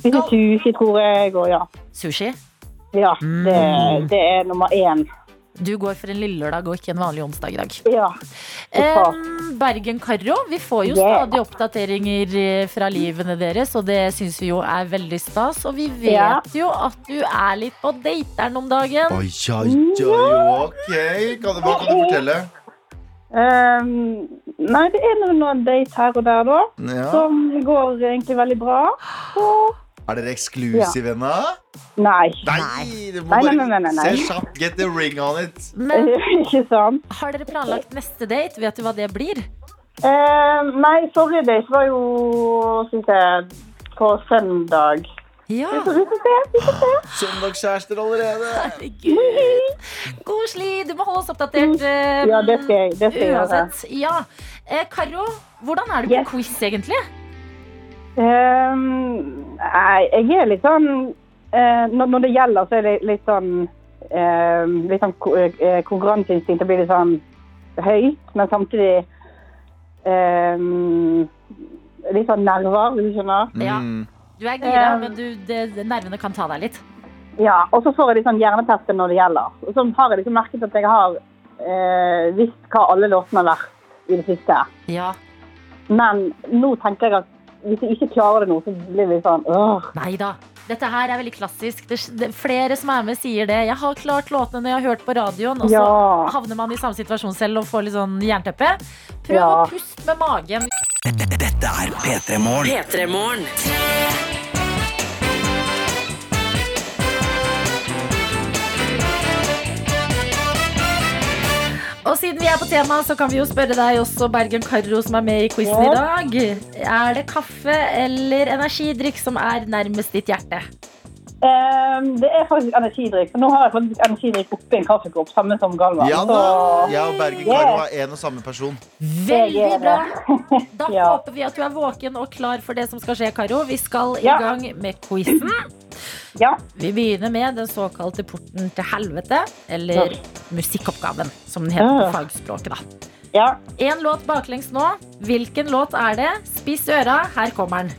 Spise 0.00 0.22
sushi, 0.30 0.72
tror 0.74 0.98
jeg, 0.98 1.34
og 1.38 1.46
ja. 1.52 1.60
Sushi. 1.94 2.32
Ja, 2.94 3.12
det, 3.20 3.60
det 4.10 4.18
er 4.18 4.48
nummer 4.48 4.70
én. 4.74 5.04
Du 5.54 5.76
går 5.78 5.94
for 5.94 6.10
en 6.10 6.18
lille 6.18 6.40
lørdag 6.42 6.66
og 6.66 6.80
ikke 6.80 6.90
en 6.96 6.98
vanlig 6.98 7.22
onsdag 7.22 7.52
i 7.54 7.58
dag. 7.60 7.74
Ja. 7.94 8.08
Eh, 8.74 9.18
Bergen 9.60 10.00
Karro, 10.02 10.34
vi 10.50 10.58
får 10.58 10.82
jo 10.88 10.96
Yeah. 10.98 11.12
stadig 11.20 11.40
oppdateringer 11.44 12.34
eh, 12.40 12.66
fra 12.72 12.88
livene 12.90 13.36
deres, 13.38 13.76
og 13.78 13.86
det 13.86 14.00
syns 14.16 14.40
vi 14.42 14.48
jo 14.50 14.58
er 14.66 14.90
veldig 14.90 15.20
stas. 15.22 15.62
Og 15.70 15.76
vi 15.78 15.86
vet 15.94 16.10
Ja. 16.16 16.40
jo 16.58 16.72
at 16.74 16.98
du 17.06 17.20
er 17.22 17.54
litt 17.60 17.78
på 17.82 17.94
dateren 18.02 18.56
om 18.58 18.66
dagen. 18.68 19.14
Oi, 19.14 19.30
oi, 19.30 19.78
oi, 19.94 20.66
ok. 20.66 20.90
Kan 21.38 21.54
du, 21.54 21.62
hva 21.62 21.78
kan 21.78 21.86
du 21.86 22.02
fortelle? 22.02 22.38
Ehm, 23.34 24.28
nei, 24.62 24.84
det 24.94 25.00
er 25.02 25.16
noen, 25.34 25.64
date 25.66 25.90
her 25.98 26.12
og 26.14 26.24
der, 26.26 26.44
da. 26.46 26.58
Ja. 26.86 27.06
Som 27.10 27.40
går 27.66 27.96
egentlig 28.12 28.36
veldig 28.38 28.58
bra. 28.60 28.82
Og 29.40 29.74
Er 30.04 30.18
dere 30.18 30.34
eksklusive 30.34 31.14
ennå? 31.14 31.30
nei. 31.96 32.26
Nei, 32.44 32.84
du 33.14 33.22
må 33.24 33.30
Nei, 33.38 33.38
nei, 33.40 33.54
bare 33.56 33.68
nei, 33.70 33.78
nei, 33.86 33.92
nei. 33.96 34.04
se 34.18 34.26
kjapt. 34.28 34.58
Get 34.60 34.76
the 34.76 34.88
ring 34.92 35.16
on 35.18 35.38
it. 35.40 35.70
Men 35.74 36.10
ikke 36.36 36.60
sant? 36.68 37.06
har 37.20 37.32
dere 37.32 37.46
planlagt 37.48 37.94
neste 37.96 38.28
date? 38.28 38.60
Vet 38.60 38.76
du 38.76 38.84
hva 38.84 38.92
det 38.94 39.08
blir? 39.16 39.40
Ehm, 40.04 40.74
nei, 40.84 41.06
forrige 41.16 41.46
date 41.48 41.72
var 41.72 41.86
jo 41.88 42.02
synes 42.90 43.08
jeg, 43.08 43.46
på 43.96 44.10
søndag. 44.28 45.08
Ja. 45.48 45.68
Så 45.84 45.92
vi 45.92 46.04
får 46.10 46.20
se. 46.24 46.34
Vi 46.54 46.60
får 46.66 46.76
se. 46.80 46.92
Søndagskjærester 47.20 47.98
allerede. 48.00 48.52
Herregud. 48.62 50.22
Koselig. 50.24 50.86
Du 50.88 50.94
må 50.96 51.04
holde 51.08 51.18
oss 51.24 51.28
oppdatert. 51.34 51.82
eh, 51.82 52.22
Ja, 52.30 52.40
det 52.48 52.58
skal 52.62 52.74
jeg, 52.76 52.90
det 52.90 53.10
skal 53.12 53.20
jeg 53.20 53.28
gjøre. 53.30 53.42
Uansett. 53.42 53.84
Ja. 54.00 54.14
Eh, 54.70 54.84
Karo, 54.90 55.26
hvordan 55.60 55.90
er 55.98 56.02
du 56.06 56.14
på 56.14 56.24
quiz, 56.30 56.54
egentlig? 56.62 57.00
Um, 58.16 59.56
nei, 59.58 60.02
jeg 60.12 60.36
er 60.38 60.46
litt 60.46 60.62
sånn 60.62 60.84
uh, 61.50 61.86
når, 61.90 62.06
når 62.12 62.22
det 62.22 62.30
gjelder, 62.30 62.68
så 62.70 62.76
er 62.78 62.84
det 62.86 62.92
litt 63.02 63.24
sånn 63.26 63.48
uh, 63.66 64.64
Litt 64.90 65.02
sånn 65.02 65.14
ko- 65.18 65.34
eh, 65.40 65.80
konkurranseinstinktet 65.88 66.68
blir 66.68 66.78
litt 66.84 66.92
sånn 66.92 67.16
høyt, 67.82 68.30
men 68.38 68.48
samtidig 68.52 69.02
um, 70.06 71.28
Litt 72.14 72.28
sånn 72.28 72.44
nerver, 72.46 72.94
hvis 72.94 73.06
du 73.10 73.18
skjønner. 73.18 73.50
Ja. 73.64 73.78
Mm. 73.80 74.06
Du 74.40 74.48
er 74.48 74.58
gira, 74.58 74.94
um, 74.94 75.04
men 75.04 75.14
du, 75.14 75.24
det, 75.46 75.60
nervene 75.86 76.18
kan 76.20 76.34
ta 76.34 76.48
deg 76.50 76.66
litt. 76.66 76.80
Ja, 77.38 77.64
og 77.74 77.82
så 77.82 77.92
får 77.94 78.12
jeg 78.12 78.20
liksom 78.22 78.40
hjernetester 78.42 78.94
når 78.94 79.10
det 79.12 79.18
gjelder. 79.18 79.54
Og 79.66 79.74
så 79.74 79.84
har 79.98 80.12
jeg 80.12 80.22
liksom 80.22 80.36
merket 80.38 80.66
at 80.66 80.78
jeg 80.78 80.86
har 80.90 81.16
eh, 81.58 82.26
visst 82.38 82.68
hva 82.70 82.84
alle 82.94 83.10
låtene 83.10 83.42
har 83.42 83.48
vært 83.52 84.10
i 84.10 84.18
det 84.20 84.26
siste. 84.28 84.58
Ja. 84.92 85.12
Men 85.88 86.28
nå 86.52 86.74
tenker 86.82 87.10
jeg 87.10 87.22
at 87.22 87.30
hvis 87.64 87.80
jeg 87.82 87.96
ikke 87.96 88.12
klarer 88.14 88.44
det 88.44 88.52
nå, 88.52 88.58
så 88.64 88.74
blir 88.90 89.08
litt 89.08 89.24
sånn 89.24 89.46
øh. 89.48 89.86
Nei 89.96 90.14
da. 90.20 90.34
Dette 90.64 90.88
her 90.88 91.10
er 91.12 91.20
veldig 91.20 91.32
klassisk. 91.34 91.84
Det, 91.88 91.98
det, 92.20 92.30
flere 92.36 92.76
som 92.80 92.92
er 92.94 93.04
med, 93.04 93.18
sier 93.20 93.48
det. 93.48 93.58
Jeg 93.68 93.76
har 93.82 93.98
klart 93.98 94.30
låtene 94.32 94.62
når 94.64 94.70
jeg 94.70 94.78
har 94.78 94.88
hørt 94.92 95.04
på 95.04 95.16
radioen, 95.16 95.60
og 95.60 95.68
så 95.68 95.80
Ja. 95.80 96.28
havner 96.32 96.56
man 96.56 96.72
i 96.72 96.80
samme 96.80 96.96
situasjon 96.96 97.36
selv 97.36 97.60
og 97.60 97.68
får 97.68 97.84
litt 97.84 97.96
sånn 97.98 98.16
jernteppe. 98.24 98.70
Prøv 99.26 99.36
Ja. 99.36 99.48
å 99.64 99.68
puste 99.68 100.06
med 100.06 100.18
magen. 100.22 100.68
Dette 101.64 101.80
er 101.80 101.92
P3 101.96 102.36
Morgen. 103.08 103.46
Og 112.04 112.18
siden 112.20 112.36
vi 112.36 112.50
er 112.52 112.60
på 112.60 112.68
tema, 112.68 113.00
så 113.00 113.16
kan 113.16 113.32
vi 113.32 113.40
jo 113.40 113.46
spørre 113.48 113.72
deg 113.72 114.02
også, 114.02 114.28
Bergen 114.28 114.60
Karro, 114.60 115.00
som 115.06 115.16
er 115.16 115.24
med 115.24 115.46
i 115.46 115.52
quizen 115.54 115.86
i 115.86 115.94
dag. 115.96 116.36
Er 116.84 117.16
det 117.16 117.24
kaffe 117.32 117.78
eller 118.04 118.52
energidrikk 118.58 119.16
som 119.24 119.40
er 119.40 119.64
nærmest 119.64 120.12
ditt 120.12 120.28
hjerte? 120.28 120.60
Ehm, 121.44 122.06
det 122.22 122.30
er 122.32 122.46
faktisk 122.48 122.72
energidrikk. 122.78 123.30
For 123.34 123.38
nå 123.42 123.48
har 123.52 123.64
jeg 123.66 123.72
faktisk 123.74 124.00
energidrikk 124.06 124.52
oppi 124.56 124.78
en 124.78 124.86
kaffekopp, 124.88 125.28
samme 125.34 125.58
som 125.60 125.76
Galvan. 125.76 126.08
Ja 126.08 126.22
da. 126.24 126.34
Så- 126.38 126.90
Jeg 126.92 127.02
og 127.02 127.18
Bergen 127.18 127.44
Karo 127.44 127.76
er 127.84 128.04
en 128.04 128.10
og 128.12 128.18
samme 128.18 128.40
person. 128.42 128.78
Veldig 129.00 129.80
bra. 129.80 129.96
Da 130.80 130.86
Ja. 130.92 131.04
håper 131.16 131.32
vi 131.32 131.42
at 131.42 131.54
du 131.56 131.62
er 131.62 131.70
våken 131.70 132.16
og 132.16 132.30
klar 132.30 132.58
for 132.62 132.74
det 132.74 132.88
som 132.90 132.98
skal 133.00 133.14
skje, 133.14 133.32
Karo. 133.34 133.64
Vi 133.64 133.76
skal 133.76 134.16
i 134.18 134.24
Ja. 134.24 134.38
gang 134.38 134.64
med 134.80 134.94
quizen. 135.08 135.50
Ja. 136.40 136.56
Vi 136.76 136.90
begynner 136.92 137.30
med 137.30 137.54
den 137.56 137.66
såkalte 137.66 138.24
porten 138.24 138.70
til 138.74 138.84
helvete, 138.84 139.44
eller 139.68 140.16
musikkoppgaven, 140.50 141.30
som 141.46 141.62
den 141.64 141.72
heter 141.72 142.00
på 142.00 142.12
fagspråket. 142.12 142.70
da. 142.70 142.76
ja. 143.34 143.54
En 143.78 144.00
låt 144.02 144.24
baklengs 144.26 144.72
nå. 144.72 144.96
Hvilken 145.20 145.70
låt 145.70 145.94
er 145.94 146.14
det? 146.16 146.30
Spiss 146.56 146.88
øra, 146.88 147.26
her 147.36 147.50
kommer 147.50 147.82
den. 147.84 147.92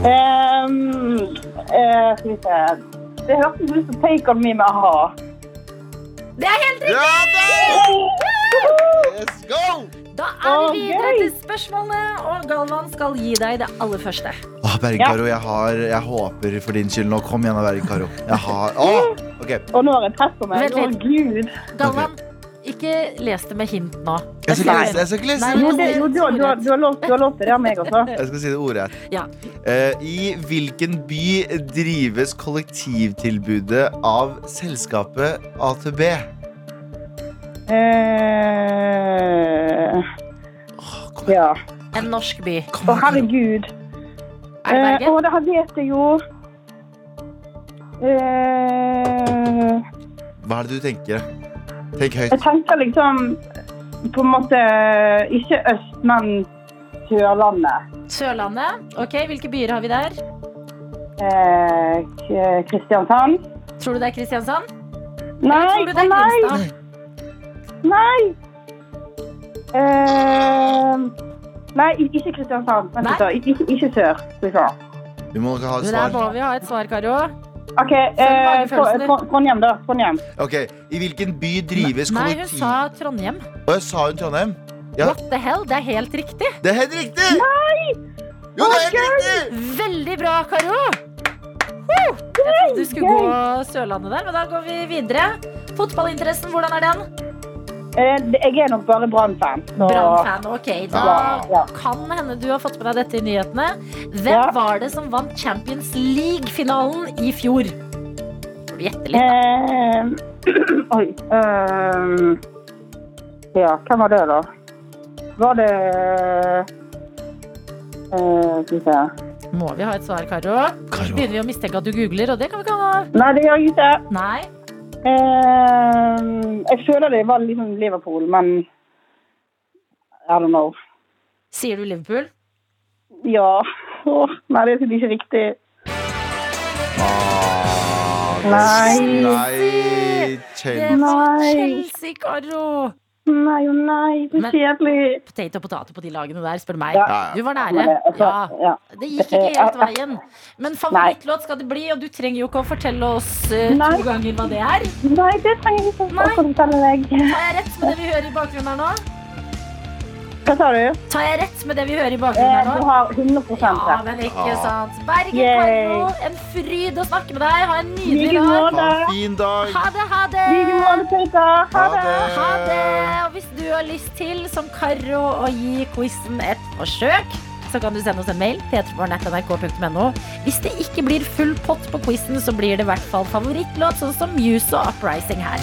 Ehm, 0.00 1.18
eh, 1.76 2.16
skal 2.18 2.30
vi 2.30 2.36
se. 2.42 2.58
Det 3.26 3.36
hørtes 3.36 3.70
ut 3.76 3.86
som 3.86 3.96
Take 4.02 4.30
On 4.32 4.38
Me 4.40 4.54
med 4.54 4.64
a-ha. 4.64 5.10
Det 6.40 6.48
er 6.48 6.62
helt 6.64 6.84
riktig! 6.86 6.94
Ja 6.96 7.08
da! 7.34 7.46
Let's 9.18 9.42
go! 9.50 9.66
Da 10.20 10.26
er 10.44 10.72
vi 10.72 10.80
videre 10.80 11.10
til 11.18 11.30
spørsmålene, 11.42 12.00
og 12.28 12.48
Galvan 12.48 12.88
skal 12.92 13.14
gi 13.16 13.34
deg 13.40 13.60
det 13.62 13.68
aller 13.80 14.00
første. 14.00 14.32
Åh, 14.64 14.74
Bergkaro, 14.82 15.24
jeg, 15.28 15.38
har, 15.44 15.82
jeg 15.92 16.00
håper 16.08 16.56
for 16.64 16.76
din 16.76 16.90
skyld 16.92 17.08
nå. 17.12 17.20
Kom 17.28 17.44
igjen, 17.44 17.60
Bergkaro. 17.60 18.08
Jeg 18.28 18.40
har 18.46 18.80
Åh, 18.80 19.22
ok. 19.40 19.52
Og 19.72 19.84
nå 19.86 19.94
har 19.96 20.08
jeg 20.08 20.16
press 20.18 20.34
på 20.40 20.48
meg. 20.50 20.64
Vent 20.64 20.76
Å, 20.76 20.88
litt. 20.88 21.00
gud. 21.04 21.54
Galvan, 21.80 22.16
ikke 22.64 22.92
les 23.24 23.44
det 23.48 23.56
med 23.56 23.66
hint 23.70 23.94
nå. 24.04 24.16
Jeg 24.46 24.56
skal 24.56 24.66
ikke 24.66 24.80
lese, 24.84 24.98
jeg 24.98 25.06
skal 25.08 25.18
ikke 25.20 25.28
lese 25.30 25.40
Nei, 25.40 25.52
det. 25.54 25.60
Jo, 25.62 25.70
det, 25.76 25.86
jo, 25.96 26.06
du, 26.12 26.18
har- 26.20 26.30
du, 26.36 26.42
har- 26.44 26.56
du, 26.60 26.68
har 26.70 26.76
lov, 26.82 26.94
du 27.00 27.06
har 27.12 27.18
lov 27.22 27.32
til 27.38 27.46
det 27.46 27.52
av 27.54 27.60
meg 27.64 27.78
også. 27.80 28.00
Jeg 28.18 28.26
skal 28.28 28.38
si 28.42 28.48
det 28.52 28.58
ordrett. 28.60 28.92
Ja. 29.14 29.22
Eh, 29.64 29.92
I 30.04 30.34
hvilken 30.48 30.92
by 31.08 31.24
drives 31.72 32.34
kollektivtilbudet 32.34 33.86
av 34.04 34.26
selskapet 34.50 35.30
AtB? 35.60 36.00
Eh, 37.70 37.74
ja. 41.32 41.54
En 41.96 42.04
norsk 42.12 42.42
by. 42.46 42.58
Å, 42.86 42.88
herregud. 43.06 43.64
Er 43.64 43.66
det 44.70 44.70
Eh, 44.70 44.74
Bergen? 44.84 45.08
Å, 45.08 45.10
det 45.24 45.30
her 45.32 45.42
vet 45.48 45.70
jeg 45.80 45.86
jo. 45.88 46.04
Eh, 48.00 49.76
Hva 50.46 50.54
er 50.60 50.64
det 50.68 50.74
du 50.76 50.80
tenker? 50.84 51.18
Tenk 51.98 52.14
høyt. 52.14 52.30
jeg 52.30 52.40
tenker 52.40 52.76
liksom 52.80 53.36
på 54.14 54.20
en 54.24 54.30
måte 54.32 54.58
ikke 55.36 55.58
øst, 55.74 55.96
men 56.04 56.46
Sørlandet. 57.10 57.96
Sørlandet. 58.08 58.78
Ok, 58.96 59.16
Hvilke 59.26 59.48
byer 59.50 59.72
har 59.74 59.80
vi 59.82 59.88
der? 59.90 60.14
Eh, 61.20 61.96
Kristiansand. 62.70 63.40
Tror 63.80 63.92
du 63.92 63.98
det 63.98 64.08
er 64.08 64.14
Kristiansand? 64.14 64.70
Nei, 65.42 65.66
Tror 65.66 65.86
du 65.86 65.92
det 65.92 66.04
er 66.04 66.08
nei, 66.08 66.38
nei. 67.82 68.20
Eh, 69.74 70.96
nei, 71.74 71.90
ikke 71.98 72.32
Kristiansand. 72.38 72.90
Vent 72.94 73.04
Nei. 73.04 73.10
litt 73.10 73.20
da. 73.20 73.28
Ikke, 73.28 73.66
ikke 73.74 73.90
sør. 73.94 74.22
Skal 74.36 74.48
vi 74.48 74.54
se. 74.56 74.66
Vi 75.34 75.38
må 75.42 75.56
ha 75.62 75.76
et 75.78 75.86
svar. 75.90 76.08
Der 76.10 76.18
må 76.18 76.24
vi 76.34 76.38
ha 76.46 76.54
et 76.56 76.66
svar, 76.66 76.88
Karo. 76.90 77.18
OK, 77.78 77.92
eh. 77.92 78.66
Trondheim, 78.70 79.60
da. 79.62 79.76
Trondheim. 79.86 80.18
Ok, 80.42 80.54
I 80.90 80.98
hvilken 80.98 81.36
by 81.38 81.52
drives 81.70 82.10
Nei, 82.10 82.32
hun 82.32 82.42
kollektiv... 82.42 82.58
sa 82.58 82.72
Trondheim. 82.98 83.38
Å, 83.66 83.76
jeg 83.76 83.84
sa 83.86 84.06
hun 84.08 84.18
Trondheim? 84.18 84.54
Ja. 84.98 85.12
What 85.12 85.22
the 85.30 85.38
hell? 85.38 85.62
Det 85.68 85.78
er 85.78 85.86
helt 85.86 86.16
riktig. 86.22 86.50
Det 86.64 86.72
er 86.72 86.80
helt 86.82 86.96
riktig! 86.98 87.28
Nei! 87.38 87.92
Jo, 88.58 88.66
det 88.66 88.74
er 88.74 88.82
helt 88.82 88.98
riktig! 88.98 89.62
Veldig 89.78 90.18
bra, 90.20 90.34
Karo. 90.50 90.80
Woo! 91.90 92.10
Jeg 92.10 92.42
trodde 92.42 92.74
du 92.76 92.84
skulle 92.88 93.14
gå 93.14 93.40
Sørlandet 93.70 94.16
der, 94.16 94.26
men 94.26 94.36
da 94.36 94.44
går 94.50 94.66
vi 94.66 94.78
videre. 94.90 95.28
Fotballinteressen, 95.78 96.50
hvordan 96.52 96.74
er 96.78 96.88
den? 96.88 97.29
Eh, 97.98 98.18
Jeg 98.32 98.58
er 98.64 98.68
nok 98.70 98.84
bare 98.86 99.06
Brann-fan. 99.10 99.62
Ok, 99.80 100.66
da 100.92 101.04
Ja, 101.04 101.40
ja. 101.50 101.62
kan 101.74 102.04
hende 102.10 102.36
du 102.40 102.48
har 102.50 102.58
fått 102.62 102.76
med 102.78 102.86
deg 102.86 102.94
dette 103.04 103.18
i 103.18 103.20
nyhetene. 103.20 103.66
Hvem 104.14 104.26
Ja. 104.32 104.50
var 104.54 104.78
det 104.78 104.90
som 104.92 105.10
vant 105.10 105.36
Champions 105.38 105.94
League-finalen 105.94 107.18
i 107.18 107.32
fjor? 107.32 107.64
Får 108.68 108.76
du 108.78 108.84
gjette 108.84 109.08
litt, 109.08 109.20
da. 109.20 109.20
Eh, 109.74 110.04
oi. 110.98 111.06
eh, 111.32 112.36
ja, 113.60 113.76
hvem 113.88 113.98
var 113.98 114.08
det, 114.08 114.22
da? 114.28 114.40
Var 115.40 115.54
det 115.54 115.70
eh, 115.70 116.64
Skal 118.64 118.78
vi 118.78 118.80
se 118.84 118.96
Må 119.52 119.74
vi 119.76 119.82
ha 119.82 119.92
et 119.96 120.04
svar, 120.04 120.24
Karo? 120.30 120.54
Karo. 120.90 121.14
Begynner 121.16 121.32
vi 121.32 121.40
å 121.42 121.46
mistenke 121.46 121.76
at 121.80 121.84
du 121.84 121.90
googler, 121.92 122.30
og 122.30 122.38
det 122.38 122.50
kan 122.52 122.60
vi 122.60 122.64
ikke 122.68 122.78
ha. 122.78 123.04
Nei, 123.14 123.32
det 123.34 123.42
gjør 123.44 123.56
jeg 123.58 123.70
ikke. 123.72 123.90
Nei. 124.14 124.40
Eh, 125.00 126.16
jeg 126.70 126.78
føler 126.86 127.08
det 127.08 127.26
var 127.26 127.38
liksom 127.38 127.76
Liverpool, 127.80 128.26
men 128.28 128.58
I 130.28 130.36
don't 130.38 130.48
know. 130.52 130.74
Sier 131.52 131.76
du 131.76 131.84
Liverpool? 131.84 132.28
Ja 133.24 133.60
Oh, 134.06 134.28
Nei, 134.48 134.62
det 134.64 134.72
er 134.80 134.92
ikke 134.96 135.08
riktig. 135.10 135.42
Ah, 137.04 138.38
Nei. 138.48 138.96
Nei. 139.26 140.38
Det 140.64 140.94
var 141.02 141.42
Chelsea, 141.44 142.14
Karo. 142.22 142.62
Nei 143.26 143.66
og 143.68 143.74
nei, 143.76 144.26
det 144.32 144.38
er 144.38 144.40
Men- 144.40 144.52
kjedelig. 144.52 145.24
Potet 145.26 145.56
og 145.56 145.62
potet 145.62 145.92
på 145.94 146.00
de 146.02 146.10
lagene 146.10 146.40
der, 146.42 146.56
spør 146.58 146.72
du 146.72 146.78
meg. 146.78 146.94
Ja. 146.94 147.06
Ja, 147.08 147.34
Du 147.34 147.42
var 147.42 147.54
nære. 147.54 147.72
det- 147.84 148.00
altså, 148.06 148.24
Ja. 148.24 148.48
ja. 148.62 148.74
Det 148.98 149.08
gikk 149.10 149.28
ikke 149.28 149.58
helt 149.60 149.76
veien. 149.76 150.18
Men 150.58 150.72
favorittlåt 150.74 151.42
skal 151.42 151.56
det 151.58 151.68
bli, 151.68 151.90
og 151.92 152.00
du 152.00 152.08
trenger 152.08 152.38
jo 152.40 152.48
ikke 152.48 152.62
å 152.64 152.66
fortelle 152.66 153.02
oss 153.04 153.52
eh, 153.52 153.70
Nei. 153.74 153.96
to 153.96 154.02
ganger 154.02 154.32
hva 154.32 154.48
det 154.48 154.58
er. 154.58 154.80
Nei, 155.04 155.32
det 155.38 155.60
trenger 155.60 155.82
jeg 155.84 155.92
ikke 155.92 156.08
å 156.08 156.34
fortelle 156.34 156.80
deg. 156.80 157.06
Har 157.10 157.52
jeg 157.52 157.56
rett 157.60 157.80
med 157.80 157.88
det 157.90 157.98
vi 157.98 158.10
hører 158.10 158.26
i 158.26 158.34
bakgrunnen 158.34 158.66
her 158.66 158.76
nå? 158.76 159.19
Hva 160.50 160.56
sa 160.58 160.68
du? 160.74 160.96
Tar 161.12 161.22
jeg 161.22 161.36
rett 161.44 161.60
med 161.68 161.76
det 161.78 161.84
vi 161.86 161.94
hører 161.94 162.14
i 162.16 162.16
bakgrunnen 162.18 162.50
Eh, 162.50 162.64
her 162.66 162.78
du 162.80 162.86
har 162.88 163.10
100 163.14 163.58
Ja, 163.60 163.68
rett. 163.86 164.04
men 164.08 164.22
ikke 164.26 164.54
sant. 164.64 164.96
Bergen 165.06 165.36
Yay. 165.38 166.00
En 166.26 166.38
fryd 166.54 166.98
å 166.98 167.04
snakke 167.06 167.36
med 167.36 167.42
deg. 167.44 167.66
Ha 167.70 167.76
en 167.84 167.92
nydelig 167.94 168.32
Like 168.32 168.48
dag. 168.50 168.80
Ha 168.80 168.88
en 168.96 169.12
fin 169.14 169.36
dag. 169.38 169.70
Ha 169.76 169.84
det, 169.94 170.06
ha 170.14 170.22
det. 170.32 170.46
Like 170.56 170.80
måte, 170.80 171.06
Peter. 171.12 171.52
Ha 171.76 171.84
det. 171.94 172.02
Ha 172.40 172.48
det! 172.66 172.80
Og 173.28 173.30
hvis 173.36 173.46
du 173.60 173.64
har 173.70 173.86
lyst 173.86 174.10
til, 174.18 174.42
som 174.50 174.66
Karo, 174.74 175.22
å 175.46 175.52
gi 175.54 175.86
quizen 175.94 176.42
et 176.42 176.66
forsøk, 176.80 177.38
så 177.70 177.78
kan 177.78 177.94
du 177.94 178.02
sende 178.02 178.24
oss 178.24 178.28
en 178.34 178.38
mail. 178.42 178.58
p3morgen.nrk.no. 178.72 180.10
Hvis 180.48 180.58
det 180.66 180.72
ikke 180.82 181.06
blir 181.06 181.20
full 181.38 181.54
pott 181.62 181.86
på 181.92 182.02
quizen, 182.08 182.40
så 182.42 182.50
blir 182.50 182.74
det 182.76 182.82
i 182.88 182.90
hvert 182.90 183.06
fall 183.14 183.22
favorittlåt, 183.30 184.02
sånn 184.02 184.16
som 184.18 184.34
Muse 184.34 184.74
og 184.74 184.90
Uprising 184.96 185.38
her. 185.38 185.62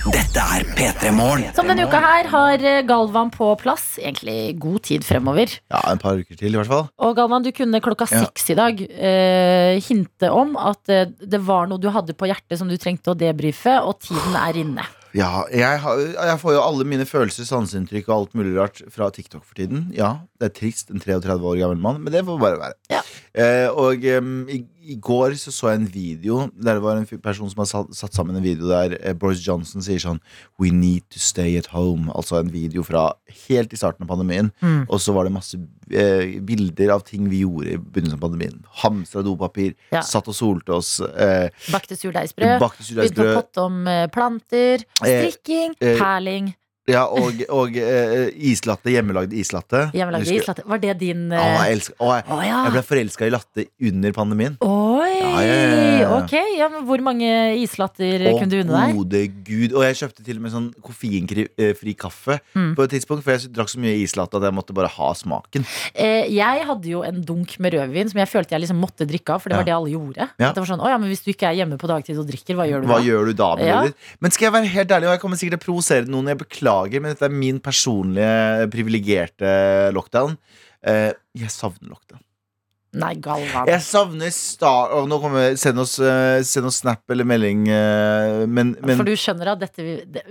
Dette 0.00 0.40
er 0.40 0.62
P3 0.78 1.10
Morgen. 1.12 1.50
Som 1.52 1.68
denne 1.68 1.84
uka 1.84 1.98
her 2.00 2.28
har 2.32 2.62
eh, 2.64 2.78
Galvan 2.88 3.28
på 3.34 3.50
plass, 3.60 3.98
egentlig 4.00 4.54
god 4.62 4.78
tid 4.88 5.04
fremover. 5.04 5.52
Ja, 5.68 5.82
en 5.92 6.00
par 6.00 6.16
uker 6.16 6.38
til, 6.40 6.54
i 6.54 6.56
hvert 6.56 6.70
fall. 6.70 6.86
Og 7.04 7.12
Galvan, 7.18 7.44
du 7.44 7.50
kunne 7.52 7.82
klokka 7.84 8.06
Ja. 8.08 8.22
seks 8.24 8.48
i 8.54 8.56
dag 8.56 8.80
eh, 8.80 9.76
hinte 9.84 10.30
om 10.32 10.56
at 10.56 10.88
eh, 10.88 11.04
det 11.20 11.42
var 11.44 11.68
noe 11.68 11.78
du 11.82 11.90
hadde 11.92 12.16
på 12.16 12.30
hjertet 12.30 12.56
som 12.60 12.70
du 12.70 12.78
trengte 12.80 13.12
å 13.12 13.18
debrife, 13.18 13.76
og 13.84 14.00
tiden 14.06 14.38
er 14.40 14.56
inne. 14.62 14.86
Ja, 15.12 15.42
jeg, 15.50 15.80
har, 15.82 16.00
jeg 16.00 16.38
får 16.38 16.54
jo 16.54 16.62
alle 16.62 16.84
mine 16.86 17.04
følelser, 17.04 17.44
sanseinntrykk 17.48 18.08
og 18.08 18.14
alt 18.16 18.36
mulig 18.38 18.54
rart 18.56 18.80
fra 18.94 19.10
TikTok 19.12 19.42
for 19.44 19.58
tiden. 19.58 19.88
Ja, 19.96 20.20
det 20.40 20.52
er 20.52 20.56
trist, 20.62 20.92
en 20.94 21.02
33 21.02 21.34
år 21.42 21.58
gammel 21.60 21.80
mann, 21.82 22.00
men 22.04 22.14
det 22.14 22.22
får 22.28 22.38
bare 22.40 22.60
være. 22.62 22.78
Ja. 22.94 22.99
Eh, 23.34 23.68
og 23.70 24.02
i, 24.02 24.60
i 24.90 24.96
går 24.98 25.36
så 25.38 25.52
så 25.54 25.68
jeg 25.70 25.80
en 25.80 25.90
video 25.92 26.38
der 26.58 26.78
det 26.78 26.82
var 26.82 26.98
en 26.98 27.06
person 27.22 27.50
som 27.50 27.62
har 27.62 27.68
satt, 27.70 27.92
satt 27.94 28.16
sammen 28.16 28.34
en 28.36 28.42
video 28.42 28.66
der 28.70 28.96
eh, 28.98 29.14
Boris 29.14 29.42
Johnson 29.44 29.84
sier 29.84 30.02
sånn 30.02 30.18
We 30.58 30.72
need 30.74 31.04
to 31.14 31.20
stay 31.22 31.56
at 31.60 31.70
home. 31.74 32.10
Altså 32.14 32.40
en 32.40 32.50
video 32.52 32.82
fra 32.86 33.12
helt 33.46 33.72
i 33.72 33.78
starten 33.78 34.06
av 34.06 34.10
pandemien. 34.10 34.50
Mm. 34.60 34.84
Og 34.88 34.98
så 35.02 35.14
var 35.16 35.28
det 35.28 35.34
masse 35.34 35.58
eh, 35.90 36.38
bilder 36.46 36.94
av 36.96 37.04
ting 37.06 37.28
vi 37.30 37.42
gjorde 37.44 37.74
i 37.76 37.80
begynnelsen 37.80 38.18
av 38.18 38.24
pandemien. 38.26 38.58
Hamstra 38.82 39.22
dopapir, 39.26 39.74
Ja. 39.94 40.02
satt 40.06 40.28
og 40.28 40.34
solte 40.36 40.74
oss. 40.76 40.98
Eh, 41.00 41.50
Bakte 41.70 41.96
surdeigsbrød. 41.98 42.58
Begynte 42.60 43.28
å 43.30 43.36
potte 43.38 43.66
om 43.66 43.86
eh, 43.90 44.06
planter, 44.12 44.84
strikking, 45.00 45.76
eh, 45.80 45.98
perling. 46.00 46.54
Ja, 46.90 47.04
og, 47.06 47.40
og 47.54 47.76
eh, 47.78 48.28
islatte. 48.50 48.92
Hjemmelagd 48.92 49.34
islatte. 49.36 49.86
Hjemmelagd 49.96 50.30
islatte. 50.34 50.64
Var 50.68 50.82
det 50.82 50.96
din 51.00 51.28
Å, 51.30 51.38
eh, 51.38 51.54
jeg, 51.54 51.76
elsker, 51.78 51.96
å, 52.00 52.10
jeg, 52.18 52.26
Å 52.26 52.40
ja. 52.44 52.60
jeg 52.66 52.76
ble 52.76 52.84
forelska 52.90 53.28
i 53.28 53.34
latte 53.34 53.66
under 53.90 54.16
pandemien. 54.16 54.58
Oi! 55.00 55.10
Ja, 55.20 55.40
ja. 56.00 56.08
Ok, 56.18 56.32
ja, 56.58 56.66
men 56.72 56.84
Hvor 56.88 57.00
mange 57.06 57.28
islatter 57.62 58.24
Å, 58.28 58.32
kunne 58.38 58.50
du 58.52 58.58
unne 58.60 58.80
deg? 58.86 58.96
gode 58.98 59.20
gud. 59.46 59.74
Og 59.78 59.84
jeg 59.86 59.96
kjøpte 60.00 60.24
til 60.26 60.36
og 60.40 60.42
med 60.44 60.52
sånn 60.54 60.68
koffeinfri 60.84 61.94
kaffe 61.96 62.38
Mm. 62.54 62.74
på 62.76 62.82
et 62.84 62.90
tidspunkt, 62.96 63.22
for 63.24 63.32
jeg 63.36 63.52
drakk 63.54 63.70
så 63.70 63.78
mye 63.80 63.94
islatter 64.02 64.38
at 64.40 64.48
jeg 64.48 64.54
måtte 64.56 64.74
bare 64.76 64.88
ha 64.90 65.08
smaken. 65.14 65.64
Eh, 65.94 66.26
jeg 66.34 66.64
hadde 66.66 66.88
jo 66.90 67.02
en 67.06 67.20
dunk 67.22 67.56
med 67.62 67.72
rødvin 67.74 68.10
som 68.10 68.18
jeg 68.20 68.28
følte 68.28 68.56
jeg 68.56 68.64
liksom 68.66 68.80
måtte 68.82 69.06
drikke 69.08 69.34
av, 69.36 69.40
for 69.42 69.48
det 69.50 69.54
Ja. 69.56 69.60
var 69.62 69.68
det 69.70 69.74
alle 69.78 69.90
gjorde. 69.94 70.28
Ja. 70.38 70.52
Det 70.52 70.60
var 70.62 70.66
sånn, 70.66 70.84
ja, 70.88 70.98
men 70.98 71.08
Hvis 71.10 71.24
du 71.24 71.30
ikke 71.32 71.48
er 71.50 71.54
hjemme 71.60 71.78
på 71.78 71.88
dagtid 71.88 72.18
og 72.18 72.26
drikker, 72.28 72.54
hva 72.58 72.66
gjør 72.68 72.82
du 72.82 72.86
Hva 72.88 72.98
da? 72.98 73.04
gjør 73.06 73.24
du 73.26 73.32
da? 73.34 73.92
Men 74.20 74.30
skal 74.30 74.46
jeg 74.50 74.52
være 74.52 74.66
helt 74.74 74.88
ærlig, 74.90 75.06
og 75.08 75.14
jeg 75.16 75.20
kommer 75.20 75.36
sikkert 75.36 75.60
til 75.60 75.62
å 75.62 75.66
provosere 75.70 76.06
noen, 76.08 76.26
jeg 76.28 76.38
beklager, 76.38 77.00
men 77.00 77.14
dette 77.14 77.24
er 77.24 77.34
min 77.34 77.60
personlige 77.60 78.68
privilegerte 78.70 79.92
lockdown. 79.94 80.36
Eh, 80.82 81.12
jeg 81.36 81.48
savner 81.52 81.88
lockdown. 81.90 82.20
Nei, 82.90 83.12
Galvan. 83.22 83.68
Jeg 83.70 83.82
savner 83.86 84.32
Star 84.34 84.90
oh, 84.96 85.04
nå 85.06 85.20
kommer 85.22 85.54
Send 85.60 85.78
oss, 85.78 85.92
uh, 86.02 86.40
send 86.46 86.66
oss 86.66 86.80
snap 86.82 87.04
eller 87.12 87.26
melding, 87.28 87.68
Uh, 87.70 88.46
men, 88.50 88.72
men 88.82 88.98
For 88.98 89.06
du 89.06 89.12
skjønner 89.18 89.52
at 89.52 89.60
dette, 89.60 89.84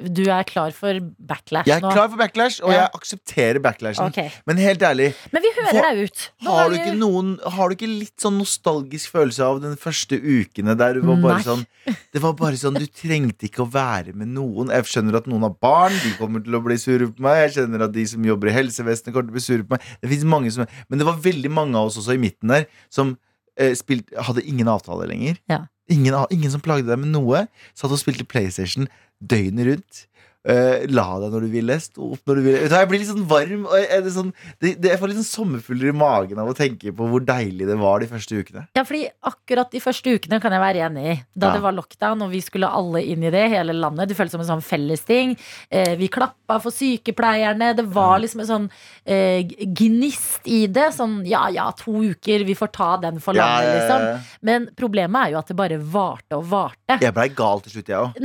du 0.09 0.21
er 0.27 0.43
klar 0.47 0.73
for 0.75 0.97
backlash 0.99 1.67
jeg 1.69 1.77
er 1.77 1.83
nå? 1.85 1.91
klar 1.93 2.09
for 2.09 2.19
backlash, 2.19 2.57
og 2.63 2.71
Ja. 2.73 2.81
jeg 2.81 2.89
aksepterer 2.97 3.59
backlashen. 3.63 4.09
Okay. 4.11 4.31
Men 4.49 4.59
helt 4.59 4.83
ærlig, 4.83 5.11
Men 5.31 5.43
vi 5.45 5.51
hører 5.55 5.87
deg 5.87 6.01
ut. 6.09 6.23
Har 6.47 6.69
du, 6.71 6.75
ikke 6.79 6.95
noen, 6.97 7.29
har 7.55 7.69
du 7.69 7.77
ikke 7.77 7.89
litt 7.91 8.23
sånn 8.23 8.39
nostalgisk 8.41 9.13
følelse 9.13 9.45
av 9.45 9.61
den 9.63 9.77
første 9.79 10.19
ukene 10.19 10.75
der 10.79 10.99
du 10.99 11.05
var 11.07 11.21
bare 11.23 11.39
Nei. 11.39 11.45
sånn 11.47 11.65
Det 12.13 12.21
var 12.23 12.35
bare 12.37 12.59
sånn, 12.59 12.77
Du 12.79 12.87
trengte 12.87 13.47
ikke 13.47 13.63
å 13.63 13.69
være 13.71 14.13
med 14.17 14.33
noen. 14.35 14.73
Jeg 14.73 14.89
skjønner 14.89 15.19
at 15.21 15.29
noen 15.31 15.47
har 15.47 15.55
barn, 15.61 15.95
de 16.03 16.11
kommer 16.19 16.43
til 16.43 16.57
å 16.57 16.63
bli 16.65 16.77
sure 16.81 17.07
på 17.13 17.23
meg. 17.25 17.43
Jeg 17.47 17.55
skjønner 17.57 17.85
at 17.87 17.95
de 17.95 18.05
som 18.09 18.25
jobber 18.25 18.51
i 18.51 18.55
helsevesenet, 18.57 19.13
kommer 19.13 19.29
til 19.29 19.35
å 19.35 19.37
bli 19.39 19.45
sure 19.47 19.65
på 19.65 19.77
meg. 19.77 19.87
Det 20.03 20.19
mange 20.29 20.51
som 20.53 20.67
Men 20.89 21.01
det 21.01 21.07
var 21.07 21.17
veldig 21.23 21.51
mange 21.53 21.77
av 21.79 21.89
oss 21.89 21.97
også 22.01 22.15
i 22.17 22.21
midten 22.21 22.48
der 22.51 22.67
som 22.93 23.15
eh, 23.59 23.73
spilt, 23.77 24.11
hadde 24.15 24.45
ingen 24.45 24.69
avtale 24.71 25.07
lenger. 25.09 25.39
Ja. 25.51 25.65
Ingen, 25.89 26.13
ingen 26.29 26.53
som 26.53 26.61
plagde 26.61 26.89
deg 26.89 27.01
med 27.01 27.13
noe. 27.15 27.47
Satt 27.77 27.93
og 27.93 28.01
spilte 28.01 28.27
PlayStation 28.27 28.89
døgnet 29.19 29.67
rundt. 29.71 30.03
Eh, 30.49 30.85
la 30.89 31.05
deg 31.21 31.33
når 31.35 31.43
du 31.45 31.49
ville, 31.53 31.75
stå 31.83 32.07
opp 32.15 32.29
når 32.29 32.39
du 32.39 32.43
ville. 32.47 32.61
Hva, 32.65 32.79
jeg 32.81 32.89
blir 32.89 33.01
litt 33.03 33.09
sånn 33.11 33.25
varm. 33.29 33.65
Og 33.69 33.75
er 33.77 34.07
sånn, 34.13 34.31
det, 34.63 34.71
det, 34.81 34.93
jeg 34.93 35.01
får 35.01 35.11
litt 35.11 35.19
sånn 35.21 35.27
sommerfugler 35.29 35.91
i 35.91 35.95
magen 35.99 36.41
av 36.41 36.49
å 36.49 36.55
tenke 36.57 36.93
på 36.95 37.09
hvor 37.11 37.23
deilig 37.25 37.67
det 37.69 37.77
var 37.79 38.01
de 38.01 38.09
første 38.09 38.39
ukene. 38.39 38.65
Ja, 38.77 38.83
fordi 38.87 39.03
akkurat 39.29 39.69
de 39.75 39.81
første 39.83 40.15
ukene 40.17 40.39
kan 40.41 40.55
jeg 40.55 40.63
være 40.63 40.85
enig 40.89 41.05
i. 41.05 41.15
Da 41.35 41.49
Ja. 41.49 41.53
det 41.57 41.63
var 41.65 41.73
lockdown 41.77 42.21
og 42.25 42.33
vi 42.33 42.41
skulle 42.45 42.69
alle 42.69 43.03
inn 43.05 43.23
i 43.25 43.31
det, 43.33 43.45
hele 43.53 43.73
landet. 43.77 44.09
Det 44.09 44.17
føltes 44.17 44.37
som 44.37 44.43
en 44.45 44.49
sånn 44.49 44.65
fellesting. 44.65 45.35
Eh, 45.71 45.95
vi 45.99 46.09
klappa 46.11 46.59
for 46.61 46.73
sykepleierne. 46.75 47.75
Det 47.77 47.85
var 47.93 48.19
liksom 48.23 48.41
en 48.43 48.49
sånn 48.49 48.69
eh, 49.05 49.43
gnist 49.45 50.47
i 50.49 50.65
det. 50.67 50.89
Sånn 50.97 51.19
ja 51.29 51.47
ja, 51.53 51.69
to 51.77 51.93
uker, 52.09 52.45
vi 52.47 52.57
får 52.57 52.73
ta 52.75 52.91
den 53.01 53.19
for 53.23 53.37
landet, 53.37 53.83
liksom. 53.83 54.25
Men 54.41 54.69
problemet 54.77 55.27
er 55.27 55.35
jo 55.35 55.41
at 55.43 55.47
det 55.51 55.57
bare 55.59 55.77
varte 55.79 56.37
og 56.39 56.47
varte. 56.49 56.99
Jeg 57.01 57.13
blei 57.13 57.29
gal 57.37 57.61
til 57.65 57.77
slutt, 57.77 57.93
jeg 57.93 57.97
òg. 57.99 58.19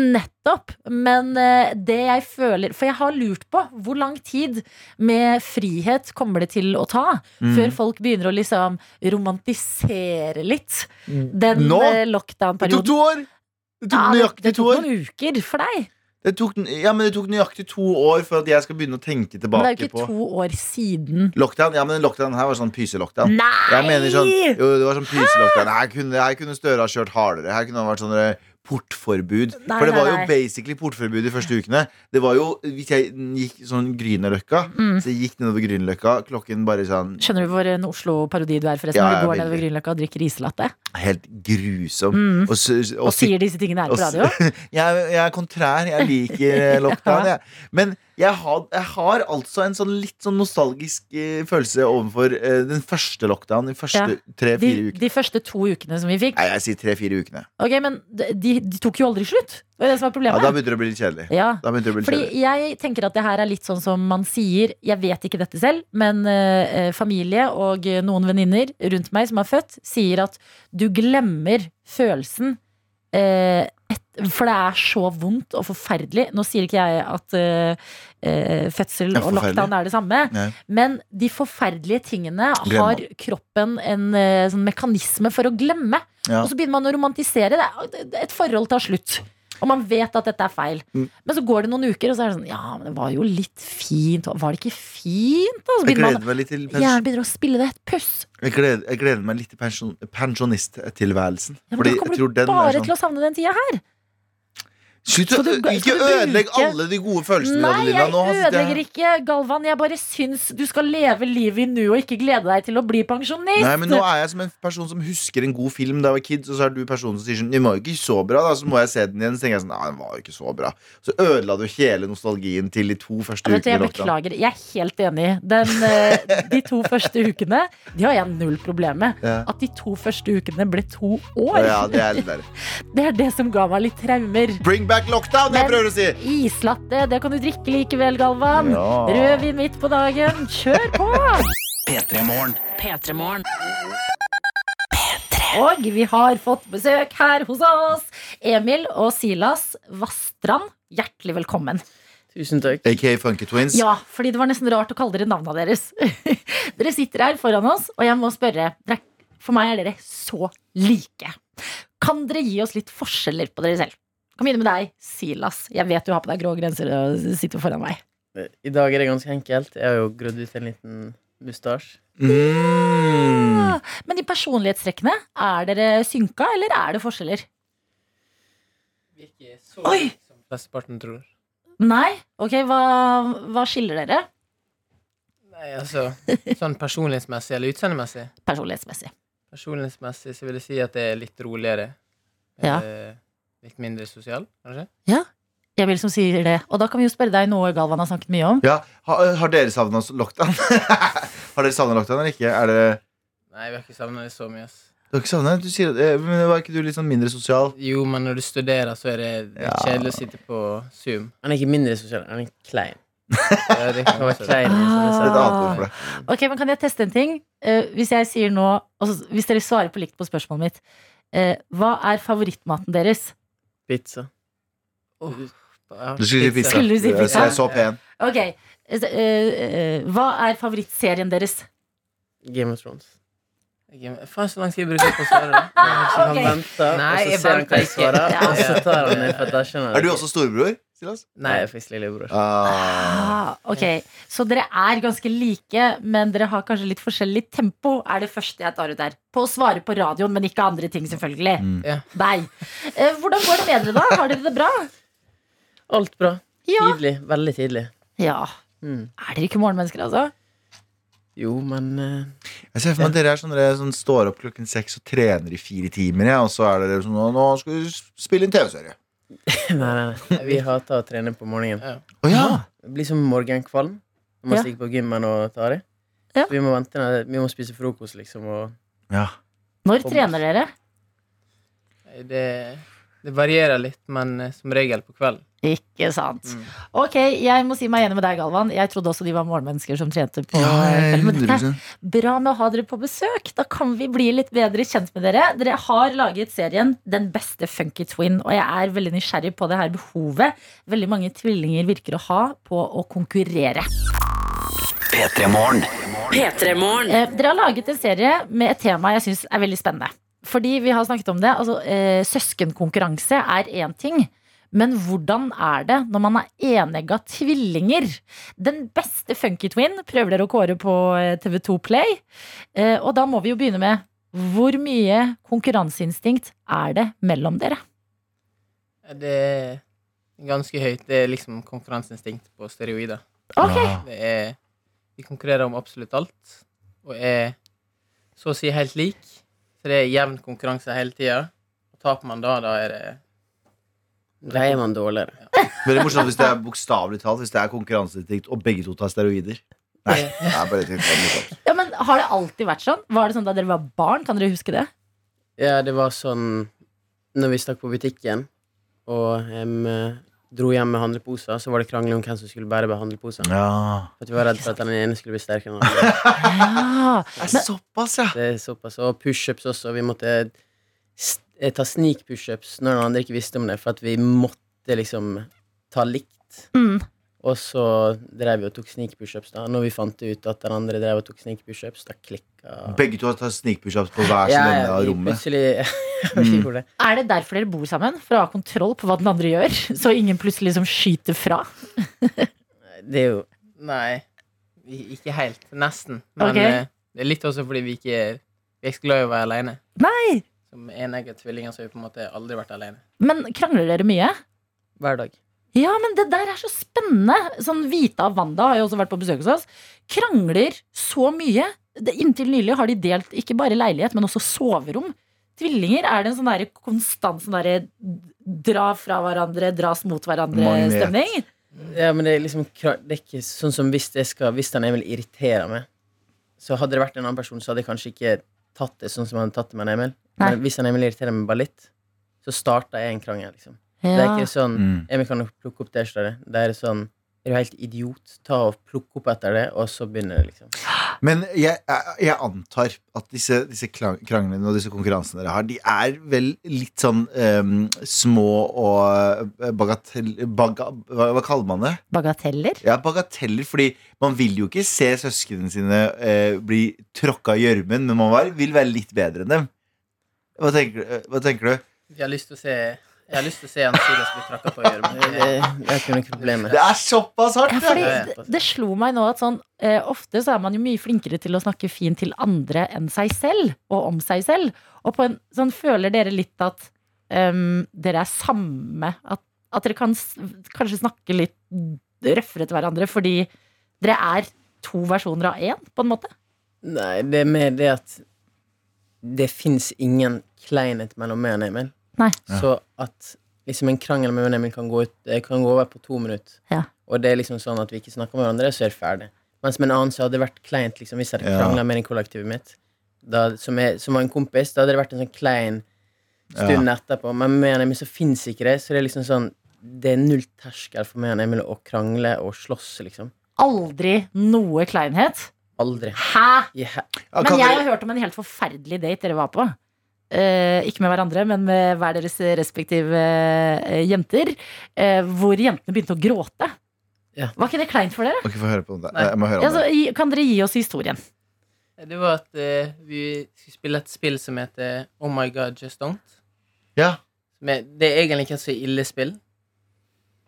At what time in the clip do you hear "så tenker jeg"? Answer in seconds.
119.36-119.64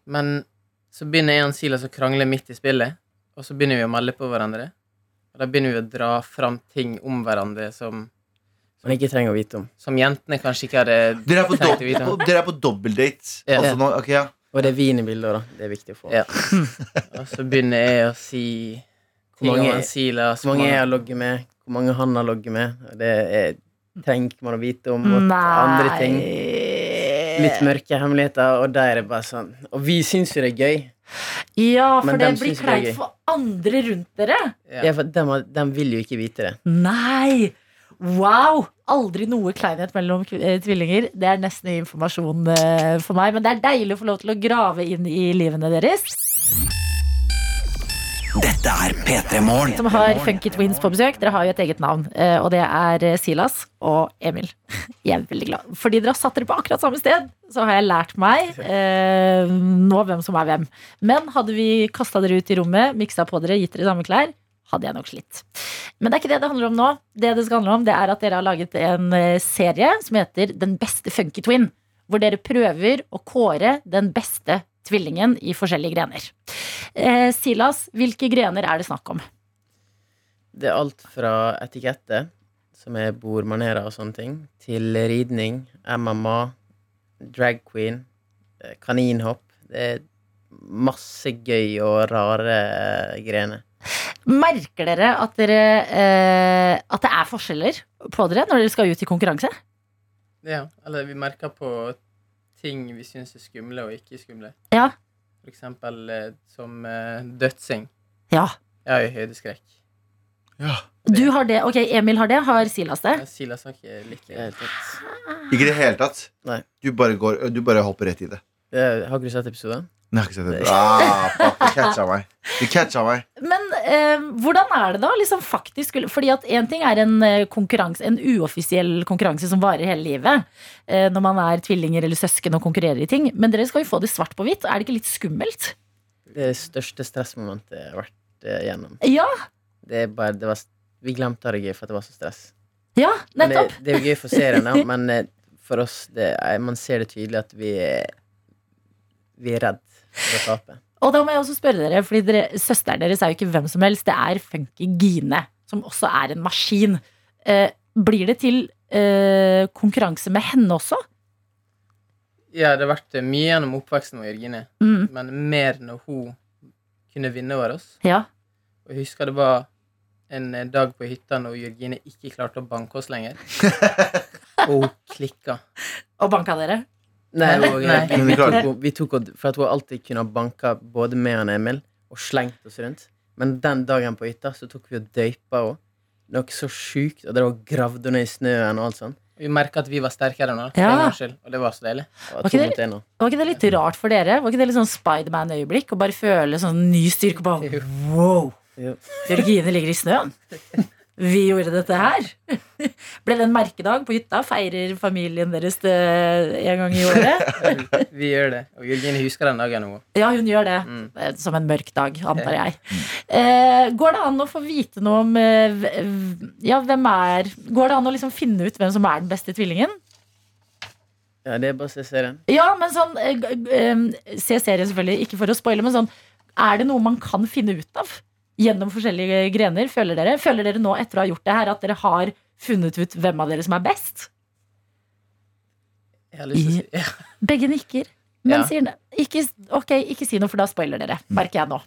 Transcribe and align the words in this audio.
Men 0.07 0.45
så 0.93 1.07
begynner 1.11 1.43
en 1.45 1.55
Silas 1.57 1.85
å 1.87 1.91
krangle 1.93 2.27
midt 2.29 2.51
i 2.51 2.57
spillet, 2.59 2.97
og 3.37 3.45
så 3.47 3.55
begynner 3.57 3.81
vi 3.81 3.87
å 3.87 3.91
melde 3.93 4.15
på 4.17 4.29
hverandre. 4.31 4.69
Og 5.35 5.43
da 5.43 5.47
begynner 5.51 5.75
vi 5.77 5.81
å 5.83 5.89
dra 5.93 6.11
fram 6.25 6.59
ting 6.73 6.97
om 7.05 7.23
hverandre 7.27 7.71
som, 7.75 8.07
man 8.87 8.95
ikke 8.97 9.11
trenger 9.13 9.33
å 9.33 9.37
vite 9.37 9.59
om. 9.61 9.69
som 9.79 9.97
jentene 9.99 10.39
kanskje 10.43 10.69
ikke 10.69 10.79
hadde 10.85 10.97
Dere 11.27 11.43
er 11.45 11.49
på, 11.51 11.57
trengt 11.61 11.83
å 11.83 11.87
vite 11.89 12.03
om. 12.07 12.19
dere 12.25 12.39
er 12.41 12.47
på 12.47 12.55
dobbeltdate. 12.61 13.43
Ja. 13.47 13.59
Altså 13.61 13.77
nå, 13.81 13.91
ok, 13.99 14.09
ja. 14.15 14.25
Og 14.57 14.63
det 14.65 14.71
er 14.73 14.77
vin 14.79 15.03
i 15.03 15.05
bildet, 15.05 15.35
da. 15.37 15.43
Det 15.59 15.65
er 15.67 15.73
viktig 15.75 15.93
å 15.97 15.99
få. 15.99 16.13
Ja. 16.15 16.23
Og 17.21 17.27
så 17.29 17.45
begynner 17.45 17.83
jeg 17.83 18.07
å 18.09 18.15
si 18.17 18.45
ting 19.37 19.51
Hvor 19.51 19.57
mange- 19.59 19.69
om 19.69 19.75
han 19.75 19.83
Silas. 19.85 20.43
Hvor 20.47 20.55
mange 20.55 20.69
jeg 20.71 20.79
har 20.79 20.87
logget 20.89 21.17
med, 21.21 21.45
hvor 21.67 21.73
mange 21.77 21.93
han 21.99 22.15
har 22.17 22.25
logget 22.25 22.53
med. 22.55 22.77
og 22.91 22.99
Det 22.99 23.11
er, 23.43 23.57
trenger 24.07 24.31
ikke 24.33 24.43
man 24.49 24.55
å 24.57 24.61
vite 24.63 24.93
om. 24.95 25.05
Og 25.13 25.31
andre 25.37 25.99
ting. 26.01 26.17
Litt 27.45 27.61
mørke 27.67 27.99
hemmeligheter, 28.01 28.63
og 28.63 28.73
da 28.73 28.87
er 28.89 29.03
det 29.03 29.09
bare 29.11 29.27
sånn. 29.29 29.51
Og 29.73 29.83
vi 29.85 29.99
syns 30.07 30.33
jo 30.33 30.41
det 30.47 30.55
er 30.55 30.63
gøy. 30.63 30.79
Ja, 31.61 32.01
for 32.01 32.07
Men 32.09 32.19
det 32.19 32.27
dem 32.31 32.39
blir 32.41 32.55
det 32.55 32.57
er 32.59 32.65
kleint 32.65 32.87
gøy. 32.89 32.95
for 32.97 33.13
andre 33.29 33.83
rundt 33.91 34.09
dere. 34.17 34.39
Ja. 34.73 34.83
Ja, 34.89 34.93
for 34.97 35.03
de, 35.05 35.25
har- 35.29 35.45
dem 35.61 35.73
vil 35.77 35.93
jo 35.93 36.01
ikke 36.01 36.17
vite 36.19 36.49
det. 36.49 36.55
Nei! 36.65 37.53
Wow! 38.03 38.67
Aldri 38.93 39.27
noe 39.27 39.55
kleinhet 39.57 39.95
mellom 39.97 40.23
eh, 40.37 40.59
tvillinger. 40.63 41.09
Det 41.17 41.31
er 41.31 41.41
nesten 41.43 41.73
informasjon 41.81 42.51
eh, 42.53 42.97
for 43.03 43.17
meg. 43.19 43.35
Men 43.35 43.45
det 43.45 43.55
er 43.55 43.65
deilig 43.65 43.97
å 43.97 44.03
få 44.03 44.11
lov 44.11 44.21
til 44.23 44.35
å 44.35 44.41
grave 44.41 44.85
inn 44.85 45.09
i 45.09 45.31
livene 45.37 45.71
deres. 45.73 46.05
Dette 48.37 48.69
er 48.69 48.93
P3 49.07 49.41
Morgen. 49.41 49.73
Som 49.79 49.89
har 49.95 50.21
Funky 50.21 50.53
Twins 50.53 50.81
på 50.83 50.91
besøk. 50.93 51.17
Dere 51.23 51.33
har 51.33 51.49
jo 51.49 51.55
et 51.55 51.65
eget 51.65 51.81
navn, 51.81 52.05
eh, 52.13 52.37
og 52.37 52.51
det 52.53 52.61
er 52.61 53.17
Silas 53.23 53.63
og 53.81 54.13
Emil. 54.21 54.51
Jeg 55.09 55.17
er 55.17 55.29
veldig 55.31 55.49
glad. 55.49 55.75
Fordi 55.81 56.03
dere 56.03 56.13
har 56.13 56.21
satt 56.21 56.37
dere 56.37 56.49
på 56.51 56.59
akkurat 56.61 56.85
samme 56.85 57.01
sted, 57.01 57.31
så 57.53 57.65
har 57.65 57.79
jeg 57.79 57.87
lært 57.87 58.17
meg 58.21 58.57
eh, 58.59 59.49
nå 59.49 60.03
hvem 60.09 60.21
som 60.27 60.37
er 60.37 60.49
hvem. 60.51 60.67
Men 61.07 61.31
hadde 61.33 61.55
vi 61.57 61.87
kasta 61.95 62.21
dere 62.21 62.43
ut 62.43 62.51
i 62.53 62.59
rommet, 62.59 62.99
miksa 62.99 63.25
på 63.29 63.41
dere, 63.41 63.57
gitt 63.63 63.79
dere 63.79 63.87
samme 63.89 64.05
klær, 64.05 64.35
hadde 64.73 64.89
jeg 64.89 64.97
nok 64.97 65.11
slitt. 65.11 65.43
Men 66.01 66.11
det 66.11 66.17
er 66.17 66.23
ikke 66.23 66.33
det 66.35 66.41
det 66.43 66.51
handler 66.53 66.69
om 66.71 66.79
nå. 66.79 66.89
Det 67.15 67.35
det 67.39 67.47
skal 67.47 67.61
handle 67.61 67.77
om, 67.79 67.85
det 67.87 67.95
er 67.97 68.13
at 68.13 68.23
dere 68.23 68.41
har 68.41 68.47
laget 68.47 68.77
en 68.81 69.13
eh, 69.17 69.41
serie 69.43 69.93
som 70.05 70.19
heter 70.21 70.55
Den 70.59 70.77
beste 70.81 71.13
funky 71.15 71.45
twin. 71.45 71.71
Hvor 72.07 72.23
dere 72.23 72.39
prøver 72.39 73.03
å 73.11 73.23
kåre 73.27 73.81
den 73.87 74.13
beste 74.15 74.61
tvillingen 74.87 75.35
i 75.43 75.55
forskjellige 75.57 75.97
grener. 75.97 76.29
Eh, 76.95 77.31
Silas, 77.35 77.87
hvilke 77.97 78.31
grener 78.33 78.67
er 78.67 78.79
det 78.79 78.87
snakk 78.89 79.11
om? 79.17 79.23
Det 80.57 80.71
er 80.71 80.79
alt 80.79 81.03
fra 81.13 81.57
etikette, 81.61 82.29
som 82.77 82.97
er 82.97 83.17
bordmanerer 83.17 83.89
og 83.89 83.95
sånne 83.95 84.17
ting, 84.17 84.37
til 84.63 84.97
ridning, 85.11 85.65
MMA, 85.85 86.39
drag 87.35 87.65
queen, 87.67 88.05
eh, 88.63 88.77
kaninhopp. 88.81 89.43
Det 89.67 89.89
er 89.91 90.05
masse 90.71 91.33
gøy 91.45 91.81
og 91.85 92.07
rare 92.13 92.57
eh, 92.57 93.25
grener. 93.27 93.66
Merker 94.27 94.89
dere 94.91 95.13
at, 95.23 95.37
dere 95.39 95.61
eh, 95.87 96.75
at 96.81 97.05
det 97.05 97.13
er 97.13 97.31
forskjeller 97.31 97.81
på 98.13 98.27
dere 98.33 98.47
når 98.51 98.63
dere 98.65 98.73
skal 98.75 98.91
ut 98.91 99.03
i 99.03 99.09
konkurranse? 99.09 99.51
Ja, 100.47 100.65
eller 100.87 101.07
vi 101.09 101.17
merker 101.19 101.51
på 101.55 101.71
ting 102.63 102.87
vi 102.97 103.05
syns 103.07 103.35
er 103.37 103.43
skumle 103.43 103.87
og 103.87 103.95
ikke 103.95 104.19
skumle. 104.21 104.53
Ja. 104.75 104.91
For 105.43 105.53
eksempel 105.53 106.05
eh, 106.11 106.29
som 106.51 106.85
eh, 106.89 107.27
dødsing. 107.41 107.89
Ja. 108.35 108.49
Jeg 108.87 108.95
har 108.95 109.03
jo 109.07 109.15
høydeskrekk. 109.21 109.65
Du 111.07 111.31
har 111.31 111.45
det. 111.45 111.61
Ok, 111.69 111.77
Emil 111.77 112.19
har 112.19 112.31
det. 112.31 112.39
Har 112.47 112.71
Silas 112.73 113.03
det? 113.05 113.17
Ja, 113.21 113.27
Silas 113.29 113.67
har 113.67 113.75
ikke 113.77 114.01
like 114.09 114.31
det. 114.31 114.71
Ikke 115.53 115.67
i 115.67 115.69
det 115.69 115.75
hele 115.77 115.99
tatt. 116.01 116.31
Nei. 116.49 116.63
Du 116.83 116.91
bare, 116.97 117.19
går, 117.21 117.49
du 117.53 117.61
bare 117.67 117.85
hopper 117.87 118.11
rett 118.11 118.23
i 118.25 118.31
det. 118.31 118.41
Jeg 118.75 119.05
Har 119.07 119.21
ikke 119.21 119.29
du 119.29 119.35
sett 119.37 119.51
episoden? 119.51 119.87
Nei, 120.15 120.25
jeg 120.25 120.25
har 120.25 120.31
ikke 120.31 120.39
sett 120.39 120.49
det. 120.55 120.71
Ah, 120.73 121.56
catcha 121.77 122.07
meg. 122.09 122.27
Du 122.57 122.67
catcha 122.73 123.03
meg. 123.07 123.25
Men 123.45 123.65
eh, 123.83 124.27
hvordan 124.43 124.75
er 124.79 124.97
det 124.97 125.03
da? 125.05 125.11
Liksom 125.21 125.43
faktisk, 125.45 125.99
fordi 126.13 126.31
at 126.35 126.45
En 126.57 126.69
ting 126.71 126.85
er 126.87 127.01
en 127.03 127.17
eh, 127.27 127.45
konkurranse 127.53 128.05
En 128.07 128.17
uoffisiell 128.19 129.03
konkurranse 129.09 129.49
som 129.51 129.61
varer 129.63 129.89
hele 129.93 130.05
livet. 130.05 130.47
Eh, 130.87 131.09
når 131.13 131.25
man 131.25 131.41
er 131.43 131.63
tvillinger 131.65 132.07
eller 132.07 132.19
søsken 132.19 132.57
og 132.59 132.65
konkurrerer 132.65 133.03
i 133.05 133.09
ting. 133.11 133.31
Men 133.35 133.53
dere 133.55 133.67
skal 133.69 133.85
jo 133.85 133.91
få 133.91 134.01
det 134.03 134.11
svart 134.13 134.37
på 134.39 134.47
hvitt. 134.47 134.65
Er 134.65 134.79
det 134.79 134.87
ikke 134.89 134.99
litt 134.99 135.11
skummelt? 135.11 135.73
Det 136.37 136.51
største 136.59 137.05
stressmomentet 137.07 137.79
jeg 137.79 137.93
har 137.93 138.01
vært 138.03 138.47
eh, 138.49 138.63
gjennom. 138.69 138.99
Ja, 139.09 139.29
Det 139.87 140.05
er 140.05 140.13
bare, 140.13 140.35
det 140.37 140.49
var, 140.51 140.61
vi 141.07 141.15
glemte 141.17 141.47
å 141.47 141.51
ha 141.51 141.57
det 141.57 141.65
gøy 141.65 141.75
for 141.77 141.87
at 141.87 141.93
det 141.93 141.99
var 141.99 142.07
så 142.07 142.17
stress. 142.17 142.41
ja 142.99 143.13
Men 143.35 143.53
det, 143.53 143.67
det 143.85 143.93
er 143.93 144.01
jo 144.01 144.11
gøy 144.11 144.19
for 144.21 144.33
serien, 144.33 144.69
men 144.91 145.11
eh, 145.13 145.27
for 145.67 145.83
oss 145.83 146.07
det 146.15 146.31
Man 146.63 146.77
ser 146.79 147.03
det 147.03 147.09
tydelig 147.11 147.41
at 147.41 147.55
vi 147.59 147.73
er 147.83 148.07
Vi 149.43 149.55
er 149.57 149.65
redd 149.65 149.81
for 150.17 150.37
å 150.37 150.57
tape. 150.57 150.77
Og 151.05 151.13
da 151.13 151.21
må 151.25 151.31
jeg 151.35 151.43
også 151.43 151.57
spørre 151.59 151.83
dere, 151.91 152.01
fordi 152.07 152.23
dere, 152.25 152.45
søsteren 152.61 153.03
deres 153.03 153.21
er 153.23 153.33
jo 153.33 153.37
ikke 153.37 153.51
hvem 153.53 153.67
som 153.69 153.83
helst. 153.85 154.07
Det 154.09 154.15
er 154.17 154.39
Funky 154.41 154.87
Gine, 155.01 155.43
som 155.69 155.83
også 155.85 156.09
er 156.09 156.33
en 156.33 156.41
maskin. 156.45 156.97
Eh, 157.45 157.69
blir 157.97 158.27
det 158.31 158.39
til 158.43 158.63
eh, 158.89 159.67
konkurranse 159.77 160.33
med 160.33 160.43
henne 160.53 160.73
også? 160.79 160.97
Ja, 162.57 162.73
det 162.79 162.87
har 162.87 162.95
vært 162.95 163.19
eh, 163.21 163.25
mye 163.27 163.51
gjennom 163.51 163.75
oppveksten 163.83 164.21
med 164.23 164.31
Jørgine, 164.33 164.63
Mm. 164.81 165.09
men 165.13 165.33
mer 165.53 165.77
når 165.85 166.01
hun 166.07 166.35
kunne 167.13 167.31
vinne 167.35 167.55
over 167.59 167.75
oss. 167.77 167.99
Ja. 168.05 168.23
Og 168.87 168.95
jeg 168.95 169.05
husker 169.05 169.29
det 169.29 169.37
var 169.37 169.67
en 170.33 170.49
eh, 170.57 170.65
dag 170.73 170.95
på 170.97 171.05
hytta 171.11 171.39
når 171.45 171.59
Jørgine 171.61 172.01
ikke 172.09 172.33
klarte 172.35 172.63
å 172.63 172.67
banke 172.69 172.97
oss 172.99 173.11
lenger. 173.13 173.37
Og 174.67 174.81
hun 174.81 174.89
klikka. 175.13 175.59
Og 176.25 176.31
banka 176.33 176.57
dere? 176.59 176.81
Nei, 177.37 177.53
og, 177.69 177.83
Nei. 177.85 177.99
Vi, 178.09 178.23
vi, 178.31 178.37
tok, 178.39 178.55
vi 178.81 178.93
tok, 178.97 179.17
For 179.37 179.51
at 179.53 179.59
hun 179.61 179.69
alltid 179.69 180.05
kunne 180.07 180.23
ha 180.25 180.29
banka 180.39 180.75
både 180.81 181.19
meg 181.21 181.43
og 181.43 181.53
Emil 181.53 181.83
og 182.13 182.21
slengt 182.23 182.65
oss 182.69 182.79
rundt. 182.81 183.09
Men 183.37 183.59
den 183.61 183.85
dagen 183.89 184.17
på 184.17 184.25
hytta 184.29 184.55
så 184.57 184.69
tok 184.71 184.87
vi 184.89 185.01
og 185.01 185.11
døypa 185.13 185.61
henne. 185.61 185.77
Noe 186.33 186.51
så 186.51 186.67
sjukt. 186.73 187.27
Og 187.29 187.37
det 187.37 187.45
var 187.45 187.55
gravd 187.69 188.09
henne 188.09 188.19
ned 188.23 188.27
i 188.27 188.31
snøen 188.33 188.81
og 188.81 188.89
alt 188.89 189.01
sånt. 189.03 189.19
Vi 189.37 189.51
merka 189.53 189.83
at 189.83 189.89
vi 189.93 190.01
var 190.01 190.09
sterkere 190.15 190.55
nå, 190.57 190.71
Ja. 190.81 191.11
Og 191.13 191.53
det 191.53 191.61
var 191.61 191.75
så 191.77 191.85
deilig. 191.85 192.07
Var 192.33 192.41
var 192.41 192.49
ikke 192.49 192.63
det- 192.63 192.89
Var 193.21 193.29
ikke 193.31 193.39
det 193.43 193.47
litt 193.51 193.67
rart 193.75 193.97
for 194.01 194.09
dere? 194.09 194.41
Var 194.41 194.51
ikke 194.51 194.59
det 194.63 194.69
litt 194.71 194.79
sånn 194.79 194.89
Spiderman-øyeblikk? 194.89 195.93
Å 195.93 195.99
bare 195.99 196.13
føle 196.17 196.57
sånn 196.59 196.91
ny 196.91 197.05
styrke 197.13 197.43
på. 197.45 197.59
Wow! 198.15 198.55
Georgine 199.29 199.73
ligger 199.73 199.93
i 199.93 199.97
snøen. 199.97 200.33
Vi 201.17 201.47
gjorde 201.49 201.73
dette 201.73 201.97
her. 201.97 202.33
Ble 203.27 203.35
det 203.35 203.47
en 203.49 203.55
merkedag 203.55 204.05
på 204.07 204.15
hytta? 204.15 204.39
Feirer 204.47 204.93
familien 205.01 205.51
deres 205.51 205.81
det 205.83 205.93
en 206.63 206.83
gang 206.85 206.93
i 206.95 207.03
året? 207.09 207.49
Vi 208.21 208.29
gjør 208.31 208.53
det. 208.55 208.61
Og 208.79 208.87
Jørgine 208.87 209.23
husker 209.25 209.51
den 209.51 209.59
dagen 209.59 209.83
nå. 209.83 209.99
Ja, 210.15 210.29
hun 210.37 210.47
gjør 210.47 210.69
det. 210.69 210.77
Mm. 210.87 211.09
Som 211.43 211.57
en 211.59 211.67
mørk 211.67 211.91
dag, 211.97 212.21
antar 212.23 212.55
jeg. 212.55 212.77
Eh, 213.27 213.89
går 213.99 214.15
det 214.15 214.23
an 214.29 214.39
å 214.45 214.47
få 214.47 214.63
vite 214.63 215.03
noe 215.03 215.25
om 215.25 215.35
eh, 215.41 215.89
Ja, 216.63 216.79
hvem 216.87 217.09
er 217.11 217.51
Går 217.75 217.91
det 217.91 217.97
an 217.97 218.07
å 218.07 218.13
liksom 218.15 218.31
finne 218.31 218.69
ut 218.69 218.79
hvem 218.79 218.95
som 218.95 219.11
er 219.11 219.25
den 219.25 219.33
beste 219.33 219.57
tvillingen? 219.57 219.91
Ja, 221.47 221.59
det 221.63 221.73
er 221.73 221.77
bare 221.79 221.91
å 221.91 221.95
se 221.97 222.07
serien. 222.07 222.39
Ja, 222.51 222.69
men 222.79 222.95
sånn 222.95 223.19
eh, 223.19 224.39
Se 224.39 224.63
serien, 224.63 224.87
selvfølgelig, 224.87 225.27
ikke 225.27 225.43
for 225.43 225.51
å 225.51 225.59
spoile, 225.59 225.83
men 225.83 225.95
sånn 225.99 226.11
Er 226.55 226.79
det 226.79 226.87
noe 226.87 227.03
man 227.03 227.19
kan 227.23 227.51
finne 227.51 227.75
ut 227.75 228.03
av? 228.03 228.21
Gjennom 228.63 228.95
forskjellige 228.95 229.49
grener, 229.53 229.91
føler 229.93 230.17
dere? 230.17 230.39
Føler 230.41 230.71
dere 230.71 230.81
nå 230.81 230.95
etter 230.97 231.19
å 231.19 231.27
ha 231.27 231.31
gjort 231.35 231.45
det 231.45 231.57
her 231.59 231.75
at 231.75 231.83
dere 231.83 232.03
har 232.07 232.37
funnet 232.59 232.99
ut 232.99 233.13
hvem 233.21 233.41
av 233.45 233.49
dere 233.53 233.63
som 233.67 233.75
er 233.79 233.85
best? 233.87 234.17
Jeg 236.33 236.39
har 236.43 236.49
lyst 236.53 236.65
til 236.67 236.73
å 236.73 236.75
si 236.77 236.83
ja. 237.01 237.07
Begge 237.53 237.67
nikker. 237.73 238.07
Men 238.47 238.61
Ja. 238.61 238.67
sier 238.69 238.83
ne- 238.87 238.95
ikke, 239.19 239.41
ok, 239.75 239.91
ikke 240.13 240.27
si 240.29 240.39
noe, 240.39 240.47
for 240.49 240.57
da 240.61 240.67
spoiler 240.71 240.99
dere. 241.03 241.17
Merker 241.35 241.59
jeg 241.65 241.69
nå. 241.73 241.79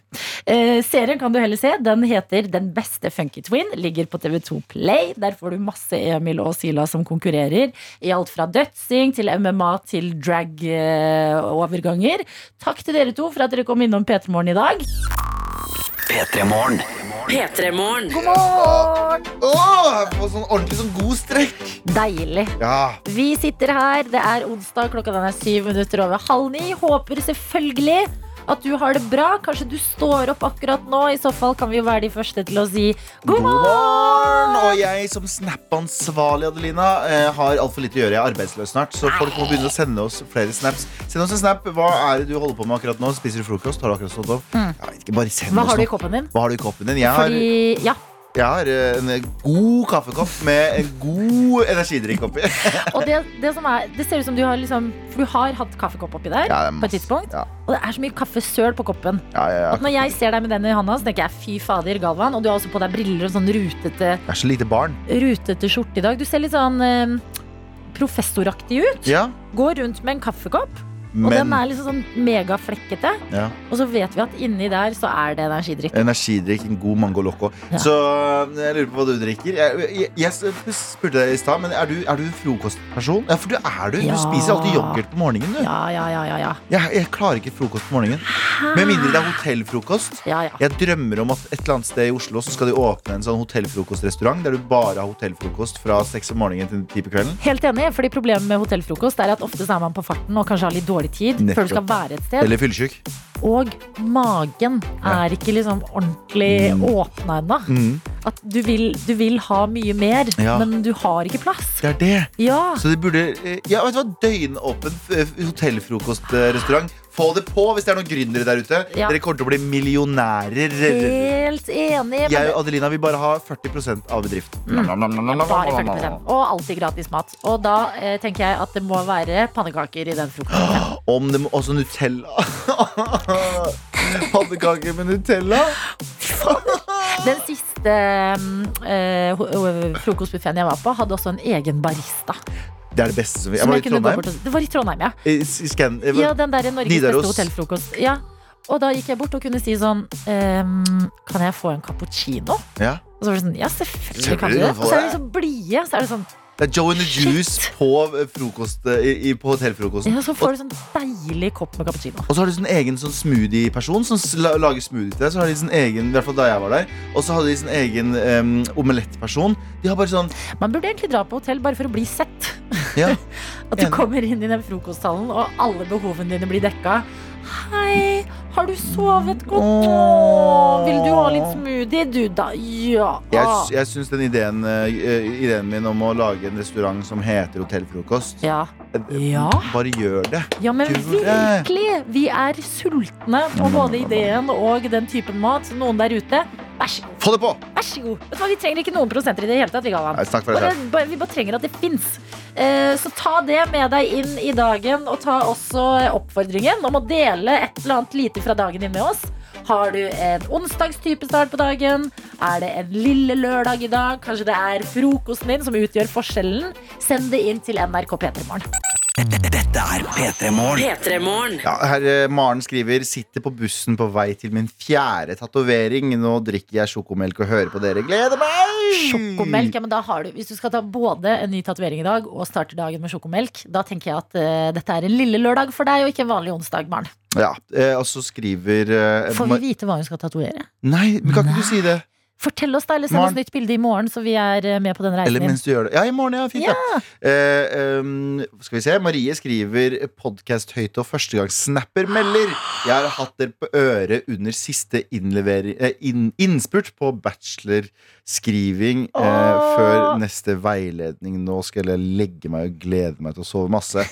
Eh, 0.44 0.82
serien 0.84 1.16
kan 1.18 1.32
du 1.32 1.38
heller 1.40 1.56
se. 1.56 1.70
Den 1.80 2.02
heter 2.04 2.42
Den 2.52 2.66
beste 2.76 3.08
Funky 3.14 3.40
Twin. 3.46 3.64
Ligger 3.80 4.04
på 4.12 4.18
TV2 4.20 4.58
Play. 4.68 5.14
Der 5.16 5.32
får 5.38 5.50
du 5.54 5.58
masse 5.64 5.96
Emil 5.96 6.36
og 6.44 6.52
Sila 6.58 6.84
som 6.90 7.00
konkurrerer. 7.08 7.72
I 8.04 8.12
alt 8.12 8.28
fra 8.28 8.44
dødsing 8.50 9.14
til 9.16 9.32
MMA 9.40 9.70
til 9.88 10.12
drag-overganger. 10.20 12.18
Takk 12.60 12.84
til 12.84 12.92
dere 12.98 13.16
to 13.16 13.30
for 13.32 13.40
at 13.46 13.50
dere 13.56 13.64
kom 13.64 13.80
innom 13.86 14.04
P3 14.04 14.28
Morgen 14.28 14.52
i 14.52 14.58
dag. 14.60 14.84
P3 16.10 16.44
Morgen. 16.44 16.80
P3morgen. 17.28 18.08
God 18.10 18.24
morgen! 18.24 19.26
Åh, 19.46 19.84
jeg 19.94 20.08
får 20.16 20.30
sånn 20.32 20.46
ordentlig 20.48 20.78
sånn 20.80 20.88
god 20.96 21.12
strekk. 21.20 21.60
Deilig. 21.94 22.46
Ja. 22.58 22.96
Vi 23.14 23.26
sitter 23.38 23.70
her, 23.76 24.10
det 24.10 24.18
er 24.18 24.46
onsdag, 24.48 24.90
klokka 24.90 25.14
den 25.14 25.28
er 25.28 25.36
syv 25.36 25.68
minutter 25.70 26.02
over 26.02 26.18
halv 26.26 26.48
ni. 26.56 26.72
Håper 26.80 27.22
selvfølgelig 27.28 28.00
at 28.48 28.62
du 28.64 28.72
har 28.80 28.96
det 28.96 29.02
bra. 29.10 29.28
Kanskje 29.44 29.66
du 29.70 29.76
står 29.80 30.32
opp 30.34 30.44
akkurat 30.50 30.84
nå. 30.90 31.02
I 31.14 31.18
så 31.20 31.32
fall 31.34 31.56
kan 31.58 31.70
vi 31.70 31.80
jo 31.80 31.86
være 31.86 32.06
de 32.06 32.12
første 32.14 32.44
til 32.48 32.60
å 32.62 32.66
si 32.70 32.90
god 33.28 33.44
morgen! 33.44 34.56
Og 34.60 34.78
jeg 34.80 35.08
som 35.12 35.26
Snap-ansvarlig, 35.30 36.50
Adelina, 36.50 36.88
eh, 37.08 37.28
har 37.36 37.62
altfor 37.62 37.84
lite 37.84 38.00
å 38.00 38.02
gjøre. 38.04 38.16
Jeg 38.16 38.22
er 38.22 38.32
arbeidsløs 38.32 38.74
snart, 38.74 38.96
så 38.96 39.12
folk 39.18 39.36
må 39.38 39.48
begynne 39.48 39.70
å 39.70 39.74
sende 39.74 40.04
oss 40.04 40.20
flere 40.32 40.52
snaps. 40.56 40.86
Send 41.06 41.24
oss 41.24 41.34
en 41.36 41.42
snap. 41.42 41.64
Hva 41.64 41.90
er 42.10 42.22
det 42.22 42.30
du 42.32 42.38
holder 42.38 42.56
på 42.58 42.68
med 42.68 42.78
akkurat 42.80 43.02
nå? 43.02 43.12
Spiser 43.16 43.44
du 43.44 43.48
frokost? 43.48 43.82
Har 43.82 43.92
du 43.92 43.98
akkurat 43.98 44.14
stått 44.14 44.36
opp? 44.38 44.46
Mm. 44.54 44.70
Jeg 44.70 44.92
vet 44.92 45.02
ikke, 45.04 45.18
bare 45.20 45.34
send 45.34 45.56
Hva 45.56 45.64
oss 45.64 45.74
har 45.74 45.80
du 45.80 45.86
i 45.86 45.90
koppen 45.90 46.16
din? 46.18 46.30
Hva 46.34 46.46
har 46.46 46.52
du 46.52 46.58
i 46.58 46.62
koppen 46.64 46.90
din? 46.92 47.02
Jeg 47.02 47.10
har, 47.16 47.28
Fordi, 47.28 47.84
ja, 47.86 47.96
jeg 48.38 48.46
har 48.46 48.68
eh, 48.70 48.98
en 49.00 49.24
god 49.42 49.86
kaffekopp 49.90 50.34
med 50.46 50.76
en 50.78 50.90
god 51.02 51.64
energidrikk 51.72 52.22
oppi. 52.28 52.44
og 52.94 53.02
det, 53.08 53.16
det 53.42 53.50
som 53.56 53.64
er 53.66 53.88
Det 53.96 54.06
ser 54.06 54.22
ut 54.22 54.28
som 54.28 54.36
du 54.38 54.44
har 54.46 54.54
liksom 54.60 54.92
For 55.10 55.24
du 55.24 55.30
har 55.32 55.56
hatt 55.58 55.72
kaffekopp 55.80 56.14
oppi 56.20 56.30
der 56.30 56.46
Ja, 56.46 56.60
på 56.70 56.86
et 56.86 56.94
tidspunkt. 56.94 57.34
Ja. 57.34 57.42
Og 57.66 57.72
det 57.74 57.80
er 57.82 57.96
så 57.96 58.04
mye 58.04 58.14
kaffesøl 58.20 58.76
på 58.78 58.86
koppen. 58.92 59.18
Ja, 59.34 59.48
ja, 59.50 59.58
ja. 59.64 59.72
At 59.74 59.82
når 59.82 59.94
jeg 59.96 60.14
ser 60.14 60.30
deg 60.36 60.46
med 60.46 60.54
den 60.54 60.68
i 60.70 60.76
hånda, 60.78 60.98
så 61.00 61.08
tenker 61.08 61.26
jeg 61.26 61.40
fy 61.42 61.56
fader, 61.64 61.98
Galvan. 62.02 62.38
Og 62.38 62.44
du 62.44 62.50
har 62.52 62.60
også 62.60 62.70
på 62.70 62.82
deg 62.82 62.94
briller 62.94 63.26
og 63.26 63.34
sånn 63.34 63.50
rutete, 63.50 64.12
Jeg 64.14 64.34
er 64.36 64.40
så 64.44 64.50
lite 64.52 64.68
barn. 64.68 64.94
rutete 65.10 65.70
skjorte 65.74 65.98
i 65.98 66.06
dag. 66.06 66.18
Du 66.20 66.24
ser 66.28 66.42
litt 66.44 66.54
sånn 66.54 66.78
eh, 66.86 67.16
professoraktig 67.98 68.84
ut. 68.86 69.10
Ja, 69.10 69.26
Går 69.58 69.82
rundt 69.82 70.04
med 70.06 70.18
en 70.18 70.22
kaffekopp. 70.30 70.70
Og 71.10 71.32
den 71.34 71.52
er 71.56 71.66
liksom 71.70 71.86
sånn 71.90 72.24
megaflekkete. 72.26 73.10
ja. 73.34 73.48
Og 73.70 73.78
så 73.78 73.86
vet 73.90 74.14
vi 74.14 74.22
at 74.22 74.34
inni 74.42 74.68
der 74.70 74.94
så 74.98 75.10
er 75.10 75.34
det 75.38 75.44
energidrikk. 75.46 75.94
Energidrikk, 75.98 76.64
en 76.66 76.78
god 76.82 77.00
Mango 77.04 77.22
Loco. 77.22 77.50
Ja. 77.70 77.78
Så 77.82 77.94
eh, 77.94 78.60
jeg 78.60 78.76
lurer 78.76 78.90
på 78.90 78.98
hva 79.00 79.06
du 79.08 79.12
drikker. 79.20 79.58
Jeg, 79.58 79.88
jeg, 79.96 80.10
jeg 80.18 80.74
spurte 80.76 81.18
deg 81.20 81.34
i 81.34 81.38
stad, 81.40 81.62
men 81.62 81.74
er 81.74 81.90
du, 81.90 81.96
er 82.04 82.18
du 82.20 82.24
en 82.26 82.32
frokostperson? 82.42 83.24
Ja, 83.30 83.38
for 83.40 83.52
du 83.52 83.56
er 83.58 83.94
du. 83.94 83.98
Ja. 84.04 84.14
Du 84.14 84.22
spiser 84.22 84.54
alltid 84.56 84.78
yoghurt 84.78 85.10
på 85.12 85.20
morgenen. 85.22 85.54
Du. 85.54 85.62
Ja, 85.64 85.78
ja, 85.94 86.06
ja, 86.14 86.22
ja. 86.30 86.38
ja. 86.44 86.52
Jeg, 86.74 86.94
jeg 86.98 87.10
klarer 87.14 87.40
ikke 87.42 87.54
frokost 87.58 87.86
på 87.90 87.98
morgenen. 87.98 88.22
Med 88.76 88.90
mindre 88.90 89.10
det 89.10 89.18
er 89.20 89.26
hotellfrokost. 89.30 90.22
ja, 90.28 90.44
ja. 90.46 90.54
Jeg 90.60 90.76
drømmer 90.80 91.22
om 91.24 91.34
at 91.34 91.42
et 91.50 91.60
eller 91.62 91.78
annet 91.78 91.88
sted 91.88 92.10
i 92.10 92.14
Oslo 92.14 92.42
så 92.44 92.54
skal 92.54 92.70
de 92.70 92.76
åpne 92.78 93.18
en 93.18 93.24
sånn 93.26 93.38
hotellfrokostrestaurant 93.40 94.44
der 94.46 94.56
du 94.56 94.62
bare 94.70 94.98
har 95.00 95.08
hotellfrokost 95.08 95.80
fra 95.82 96.00
seks 96.06 96.30
om 96.34 96.40
morgenen 96.42 96.68
til 96.70 96.82
ti 96.90 97.02
på 97.06 97.12
kvelden. 97.14 97.34
Helt 97.46 97.64
enig, 97.66 97.88
fordi 97.96 98.10
problemet 98.12 98.46
med 98.50 98.60
hotellfrokost 98.62 99.22
er 99.24 99.32
at 99.34 99.42
ofte 99.46 99.64
så 99.64 99.78
er 99.78 99.84
man 99.86 99.96
på 99.96 100.04
farten 100.04 100.36
og 100.36 100.46
kanskje 100.48 100.68
har 100.68 100.76
litt 100.76 100.88
dårlig 100.88 100.99
tid 101.08 101.40
Nettopp. 101.40 101.54
før 101.56 101.62
du 101.62 101.68
skal 101.68 101.88
være 101.88 102.12
et 102.12 102.22
sted. 102.26 102.42
Eller 102.44 102.56
fyllesyk. 102.56 103.00
Og 103.42 103.68
magen 104.04 104.82
er 105.02 105.30
ikke 105.32 105.52
liksom 105.56 105.80
ordentlig 105.94 106.74
Mm. 106.76 106.82
åpna 106.84 107.38
ennå. 107.40 107.58
Mm, 107.68 108.00
At 108.26 108.34
du 108.44 108.60
vil, 108.62 108.92
du 109.06 109.14
vil 109.14 109.38
ha 109.38 109.66
mye 109.66 109.94
mer, 109.94 110.24
Ja. 110.38 110.58
men 110.58 110.82
du 110.82 110.92
har 110.92 111.24
ikke 111.24 111.38
plass. 111.40 111.80
det 111.80 111.88
er 111.88 111.98
det. 111.98 112.26
Ja. 112.38 112.74
Så 112.76 112.90
det 112.90 113.00
burde 113.00 113.34
eh, 113.44 113.58
Ja, 113.66 113.82
vet 113.84 113.94
du 113.94 114.02
hva? 114.02 114.14
Døgnåpen 114.20 114.92
hotellfrokostrestaurant. 115.46 116.90
Få 117.10 117.32
det 117.34 117.42
på 117.48 117.64
hvis 117.74 117.84
det 117.86 117.90
er 117.92 117.98
noen 117.98 118.06
gründere 118.06 118.44
der 118.46 118.60
ute. 118.62 118.78
Ja. 118.94 119.08
Dere 119.10 119.18
kommer 119.22 119.40
til 119.40 119.46
å 119.46 119.50
bli 119.50 119.58
millionærer. 119.58 120.74
Helt 120.78 121.68
enig. 121.74 122.20
Jeg 122.30 122.52
og 122.52 122.60
Adelina 122.62 122.90
vil 122.92 123.00
bare 123.02 123.18
ha 123.18 123.32
40% 123.42 124.12
av 124.14 124.22
bedriften. 124.26 124.62
Bare 124.70 125.74
40 125.74 126.20
Og 126.30 126.44
alltid 126.44 126.78
gratis 126.78 127.10
mat. 127.10 127.34
Og 127.42 127.58
da 127.64 127.76
eh, 127.98 128.16
tenker 128.22 128.46
jeg 128.46 128.60
at 128.62 128.76
det 128.78 128.84
må 128.86 129.02
være 129.08 129.48
pannekaker 129.54 130.12
i 130.12 130.16
den 130.20 130.30
frokosten. 130.30 130.98
Om 131.10 131.32
det 131.34 131.42
må 131.42 131.50
også 131.56 131.74
Nutella. 131.74 132.30
Pannekaker 134.32 134.94
med 134.98 135.10
Nutella. 135.10 135.64
Den 137.26 137.40
siste 137.46 137.94
mm, 138.40 138.60
eh, 138.86 139.36
ho- 139.36 139.98
frokostbuffeen 140.04 140.56
jeg 140.62 140.66
var 140.70 140.78
på, 140.82 140.94
hadde 140.96 141.16
også 141.18 141.34
en 141.34 141.42
egen 141.58 141.82
barista. 141.84 142.36
Det 142.90 143.04
er 143.04 143.12
det 143.12 143.16
beste 143.16 143.38
som 143.38 143.54
Som 143.54 143.54
Jeg 143.54 143.68
var 143.68 143.76
i 143.76 143.84
Trondheim. 143.86 144.22
Det 144.44 144.52
var 144.52 144.60
i 144.60 144.66
Trondheim, 144.66 145.00
ja. 145.06 145.10
I 145.24 145.36
i 145.40 145.68
Scan, 145.70 146.00
Ja, 146.04 146.32
den 146.34 146.50
der 146.52 146.70
Norges 146.74 146.90
Nidaros. 146.90 147.22
beste 147.22 147.32
hotellfrokost. 147.32 147.98
Ja. 148.00 148.16
Og 148.68 148.80
da 148.82 148.90
gikk 148.94 149.08
jeg 149.08 149.18
bort 149.18 149.34
og 149.34 149.42
kunne 149.42 149.58
si 149.62 149.72
sånn 149.78 150.04
ehm, 150.30 151.08
Kan 151.26 151.42
jeg 151.42 151.54
få 151.56 151.72
en 151.74 151.80
cappuccino? 151.82 152.58
Ja. 152.78 152.98
Og 153.18 153.24
så 153.24 153.30
var 153.32 153.38
det 153.38 153.44
sånn 153.46 153.56
Ja, 153.58 153.68
selvfølgelig 153.72 154.38
kan 154.42 154.50
du 154.52 154.58
det. 154.58 154.70
Og 154.76 154.84
så 154.84 154.94
er 154.98 155.06
de 155.06 155.10
så 155.16 155.22
blide. 155.38 155.84
Så 155.88 155.96
er 155.96 156.04
det 156.06 156.10
sånn 156.12 156.26
Det 156.60 156.66
er 156.68 156.72
Joe 156.76 156.90
and 156.92 157.00
the 157.00 157.06
Juice 157.08 157.70
på, 157.78 157.86
eh, 158.20 158.26
frokost, 158.28 158.84
eh, 158.84 158.98
i, 159.00 159.12
i, 159.30 159.32
på 159.32 159.48
hotellfrokosten. 159.48 160.12
Ja, 160.12 160.20
så 160.20 160.34
får 160.36 160.52
du 160.52 160.58
sånn 160.60 160.72
deilig 160.92 161.54
kopp 161.56 161.78
med 161.78 161.88
cappuccino. 161.88 162.20
Og 162.26 162.36
så 162.36 162.42
har 162.42 162.50
de 162.50 162.56
sånn 162.58 162.68
egen 162.68 162.98
sånn 163.00 163.14
smoothie-person 163.16 164.04
som 164.04 164.20
lager 164.44 164.84
smoothie 164.84 165.14
til 165.14 165.22
deg. 165.24 165.32
Så 165.32 165.40
har 165.40 165.48
de 165.48 165.54
sin 165.56 165.72
egen, 165.72 166.10
i 166.10 166.18
hvert 166.18 166.28
fall 166.28 166.36
da 166.36 166.50
jeg 166.50 166.60
var 166.60 166.74
der 166.74 166.92
Og 167.14 167.24
så 167.24 167.38
hadde 167.38 167.48
de 167.48 167.56
sin 167.62 167.72
egen 167.72 168.12
um, 168.12 168.52
omelettperson. 168.76 169.56
De 169.80 169.88
har 169.88 169.96
bare 169.96 170.12
sånn 170.12 170.28
Man 170.60 170.74
burde 170.74 170.90
egentlig 170.90 171.08
dra 171.14 171.24
på 171.24 171.40
hotell 171.40 171.64
bare 171.64 171.80
for 171.80 171.88
å 171.88 171.94
bli 171.96 172.04
sett. 172.04 172.52
Ja, 173.00 173.14
At 173.72 173.80
du 173.80 173.88
kommer 173.94 174.20
inn 174.20 174.44
i 174.44 174.52
den 174.52 174.60
frokosthallen, 174.66 175.32
og 175.32 175.48
alle 175.56 175.88
behovene 175.88 176.36
dine 176.36 176.50
blir 176.50 176.60
dekka. 176.60 177.00
Hei, 177.70 178.20
har 178.54 178.66
du 178.66 178.74
sovet 178.76 179.42
godt? 179.46 179.86
Åh, 179.86 180.84
vil 180.86 180.98
du 181.04 181.10
ha 181.14 181.26
litt 181.34 181.48
smoothie, 181.52 182.04
du 182.10 182.22
da? 182.34 182.48
Ja. 182.56 183.10
jeg, 183.32 183.46
jeg 183.76 183.86
syns 183.90 184.10
den 184.12 184.24
ideen, 184.26 184.62
eh, 184.66 184.88
ideen 185.44 185.68
min 185.70 185.86
om 185.90 186.02
å 186.06 186.12
lage 186.16 186.48
en 186.50 186.58
restaurant 186.60 187.04
som 187.06 187.22
heter 187.24 187.62
Hotellfrokost 187.64 188.42
Ja. 188.46 188.62
eh, 188.94 189.30
Ja. 189.32 189.48
Bare 189.72 189.92
gjør 189.94 190.26
det. 190.30 190.42
ja, 190.60 190.72
men 190.72 190.88
Gjør 190.90 191.12
det. 191.12 191.36
virkelig! 191.68 192.02
Vi 192.08 192.26
er 192.28 192.58
sultne 192.66 193.44
på 193.56 193.70
både 193.72 194.02
ideen 194.02 194.50
og 194.50 194.90
den 194.90 195.06
typen 195.06 195.38
mat. 195.40 195.70
Noen 195.78 195.96
der 196.00 196.10
ute, 196.18 196.42
vær 196.80 196.88
så 196.90 197.02
god. 197.06 197.16
Få 197.20 197.32
det 197.36 197.40
på! 197.44 197.54
Vær 197.76 197.84
så 197.86 198.02
god. 198.02 198.18
Vet 198.18 198.36
du 198.38 198.42
hva, 198.42 198.48
Vi 198.50 198.56
trenger 198.56 198.82
ikke 198.82 198.94
noen 198.96 199.08
prosenter 199.12 199.44
i 199.44 199.50
det 199.50 199.58
hele 199.60 199.70
tatt. 199.70 199.84
Vi, 199.84 199.90
Nei, 199.94 200.26
bare, 200.54 200.74
bare, 200.90 201.06
vi 201.06 201.16
bare 201.20 201.30
trenger 201.34 201.54
at 201.60 201.62
det 201.62 201.70
fins. 201.78 202.18
Eh, 202.56 202.96
så 202.98 203.12
ta 203.14 203.40
det 203.46 203.60
med 203.70 203.90
deg 203.92 204.10
inn 204.10 204.32
i 204.42 204.50
dagen, 204.56 205.06
og 205.08 205.20
ta 205.22 205.38
også 205.46 205.84
oppfordringen 206.16 206.82
om 206.84 206.98
å 206.98 207.02
dele 207.06 207.54
et 207.68 207.78
eller 207.84 208.00
annet 208.00 208.16
lite 208.18 208.39
fra 208.44 208.56
dagen 208.58 208.82
din 208.82 208.92
med 208.92 209.04
oss. 209.04 209.24
Har 209.68 209.92
du 209.94 210.00
en 210.08 210.46
onsdagstype 210.50 211.28
start 211.28 211.52
på 211.52 211.60
dagen? 211.60 212.10
Er 212.42 212.60
det 212.62 212.70
en 212.80 212.94
lille 212.94 213.36
lørdag 213.38 213.84
i 213.84 213.90
dag? 213.92 214.20
Kanskje 214.24 214.48
det 214.50 214.56
er 214.56 214.86
frokosten 214.94 215.54
din 215.54 215.66
som 215.66 215.76
utgjør 215.78 216.10
forskjellen? 216.10 216.72
Send 216.98 217.30
det 217.34 217.44
inn 217.50 217.62
til 217.62 217.82
NRK 217.82 218.16
P3morgen. 218.18 218.89
Dette 219.80 219.94
er 219.96 220.02
P3 220.12 220.50
Morgen. 221.24 221.54
Ja, 221.62 221.72
her, 221.88 222.04
eh, 222.04 222.28
Maren 222.28 222.60
skriver 222.60 223.00
Sitter 223.08 223.40
på 223.40 223.48
bussen 223.56 223.96
på 223.96 224.10
vei 224.12 224.34
til 224.36 224.52
min 224.52 224.66
fjerde 224.68 225.32
tatovering. 225.38 226.12
Nå 226.20 226.34
drikker 226.44 226.82
jeg 226.82 226.90
sjokomelk 226.92 227.40
og 227.40 227.48
hører 227.48 227.70
på 227.72 227.80
dere. 227.80 228.02
Gleder 228.04 228.36
meg! 228.36 228.90
Sjokomelk, 229.08 229.72
ja, 229.72 229.80
men 229.80 229.88
da 229.88 230.02
har 230.04 230.26
du 230.26 230.34
Hvis 230.36 230.50
du 230.50 230.56
skal 230.58 230.74
ta 230.74 230.82
både 230.84 231.32
en 231.46 231.50
ny 231.54 231.62
tatovering 231.64 232.02
i 232.02 232.04
dag 232.04 232.28
og 232.28 232.44
starte 232.50 232.76
dagen 232.76 233.00
med 233.00 233.08
sjokomelk, 233.08 233.62
da 233.72 233.80
tenker 233.86 234.10
jeg 234.10 234.18
at 234.20 234.36
uh, 234.36 234.68
dette 234.76 234.98
er 234.98 235.08
en 235.08 235.16
lille 235.16 235.40
lørdag 235.40 235.72
for 235.72 235.88
deg, 235.88 236.04
og 236.04 236.12
ikke 236.12 236.26
en 236.26 236.32
vanlig 236.34 236.52
onsdag, 236.58 236.90
Maren. 236.92 237.08
Ja, 237.38 237.54
eh, 237.72 237.96
Og 237.96 238.04
så 238.10 238.20
skriver 238.26 238.90
uh, 238.92 239.32
Får 239.32 239.48
vi 239.54 239.60
vite 239.70 239.88
hva 239.88 239.96
hun 239.96 240.04
skal 240.04 240.20
tatovere? 240.20 240.66
Nei, 240.82 241.22
men 241.22 241.32
kan 241.32 241.48
ikke 241.48 241.62
du 241.62 241.68
si 241.72 241.80
det? 241.80 242.02
Fortell 242.40 242.72
oss 242.78 242.86
da, 242.88 242.96
eller 242.96 243.10
send 243.10 243.20
oss 243.20 243.34
nytt 243.36 243.50
bilde 243.52 243.74
i 243.74 243.80
morgen, 243.80 244.06
så 244.08 244.22
vi 244.24 244.32
er 244.40 244.64
eh, 244.64 244.78
med 244.80 244.96
på 244.96 245.04
den 245.04 245.12
reisen 245.12 245.28
Eller 245.28 245.44
mens 245.44 245.60
du 245.60 245.68
gjør 245.74 245.90
det. 245.90 245.92
Ja, 245.98 246.06
i 246.08 246.14
morgen, 246.14 246.38
ja. 246.38 246.46
Fint, 246.48 246.64
ja. 246.70 247.00
Eh, 247.20 247.98
um, 248.00 248.40
skal 248.64 248.78
vi 248.78 248.82
se. 248.86 248.94
Marie 249.04 249.34
skriver 249.36 249.98
podkast 250.16 250.72
høyt 250.72 250.96
og 251.02 251.04
førstegangssnapper 251.10 252.08
melder. 252.08 252.54
Jeg 252.88 252.94
har 252.96 253.10
hatt 253.18 253.34
dere 253.36 253.52
på 253.52 253.68
øret 253.76 254.30
under 254.32 254.56
siste 254.56 255.02
eh, 255.04 255.90
inn, 256.00 256.30
innspurt 256.40 256.94
på 256.96 257.12
bachelorskriving 257.26 259.10
uh, 259.12 259.20
oh. 259.20 259.68
før 259.76 260.06
neste 260.22 260.56
veiledning. 260.64 261.42
Nå 261.44 261.60
skal 261.68 261.92
jeg 261.92 262.00
legge 262.00 262.48
meg 262.48 262.70
og 262.70 262.80
glede 262.80 263.20
meg 263.20 263.36
til 263.36 263.44
å 263.44 263.50
sove 263.50 263.68
masse. 263.76 264.06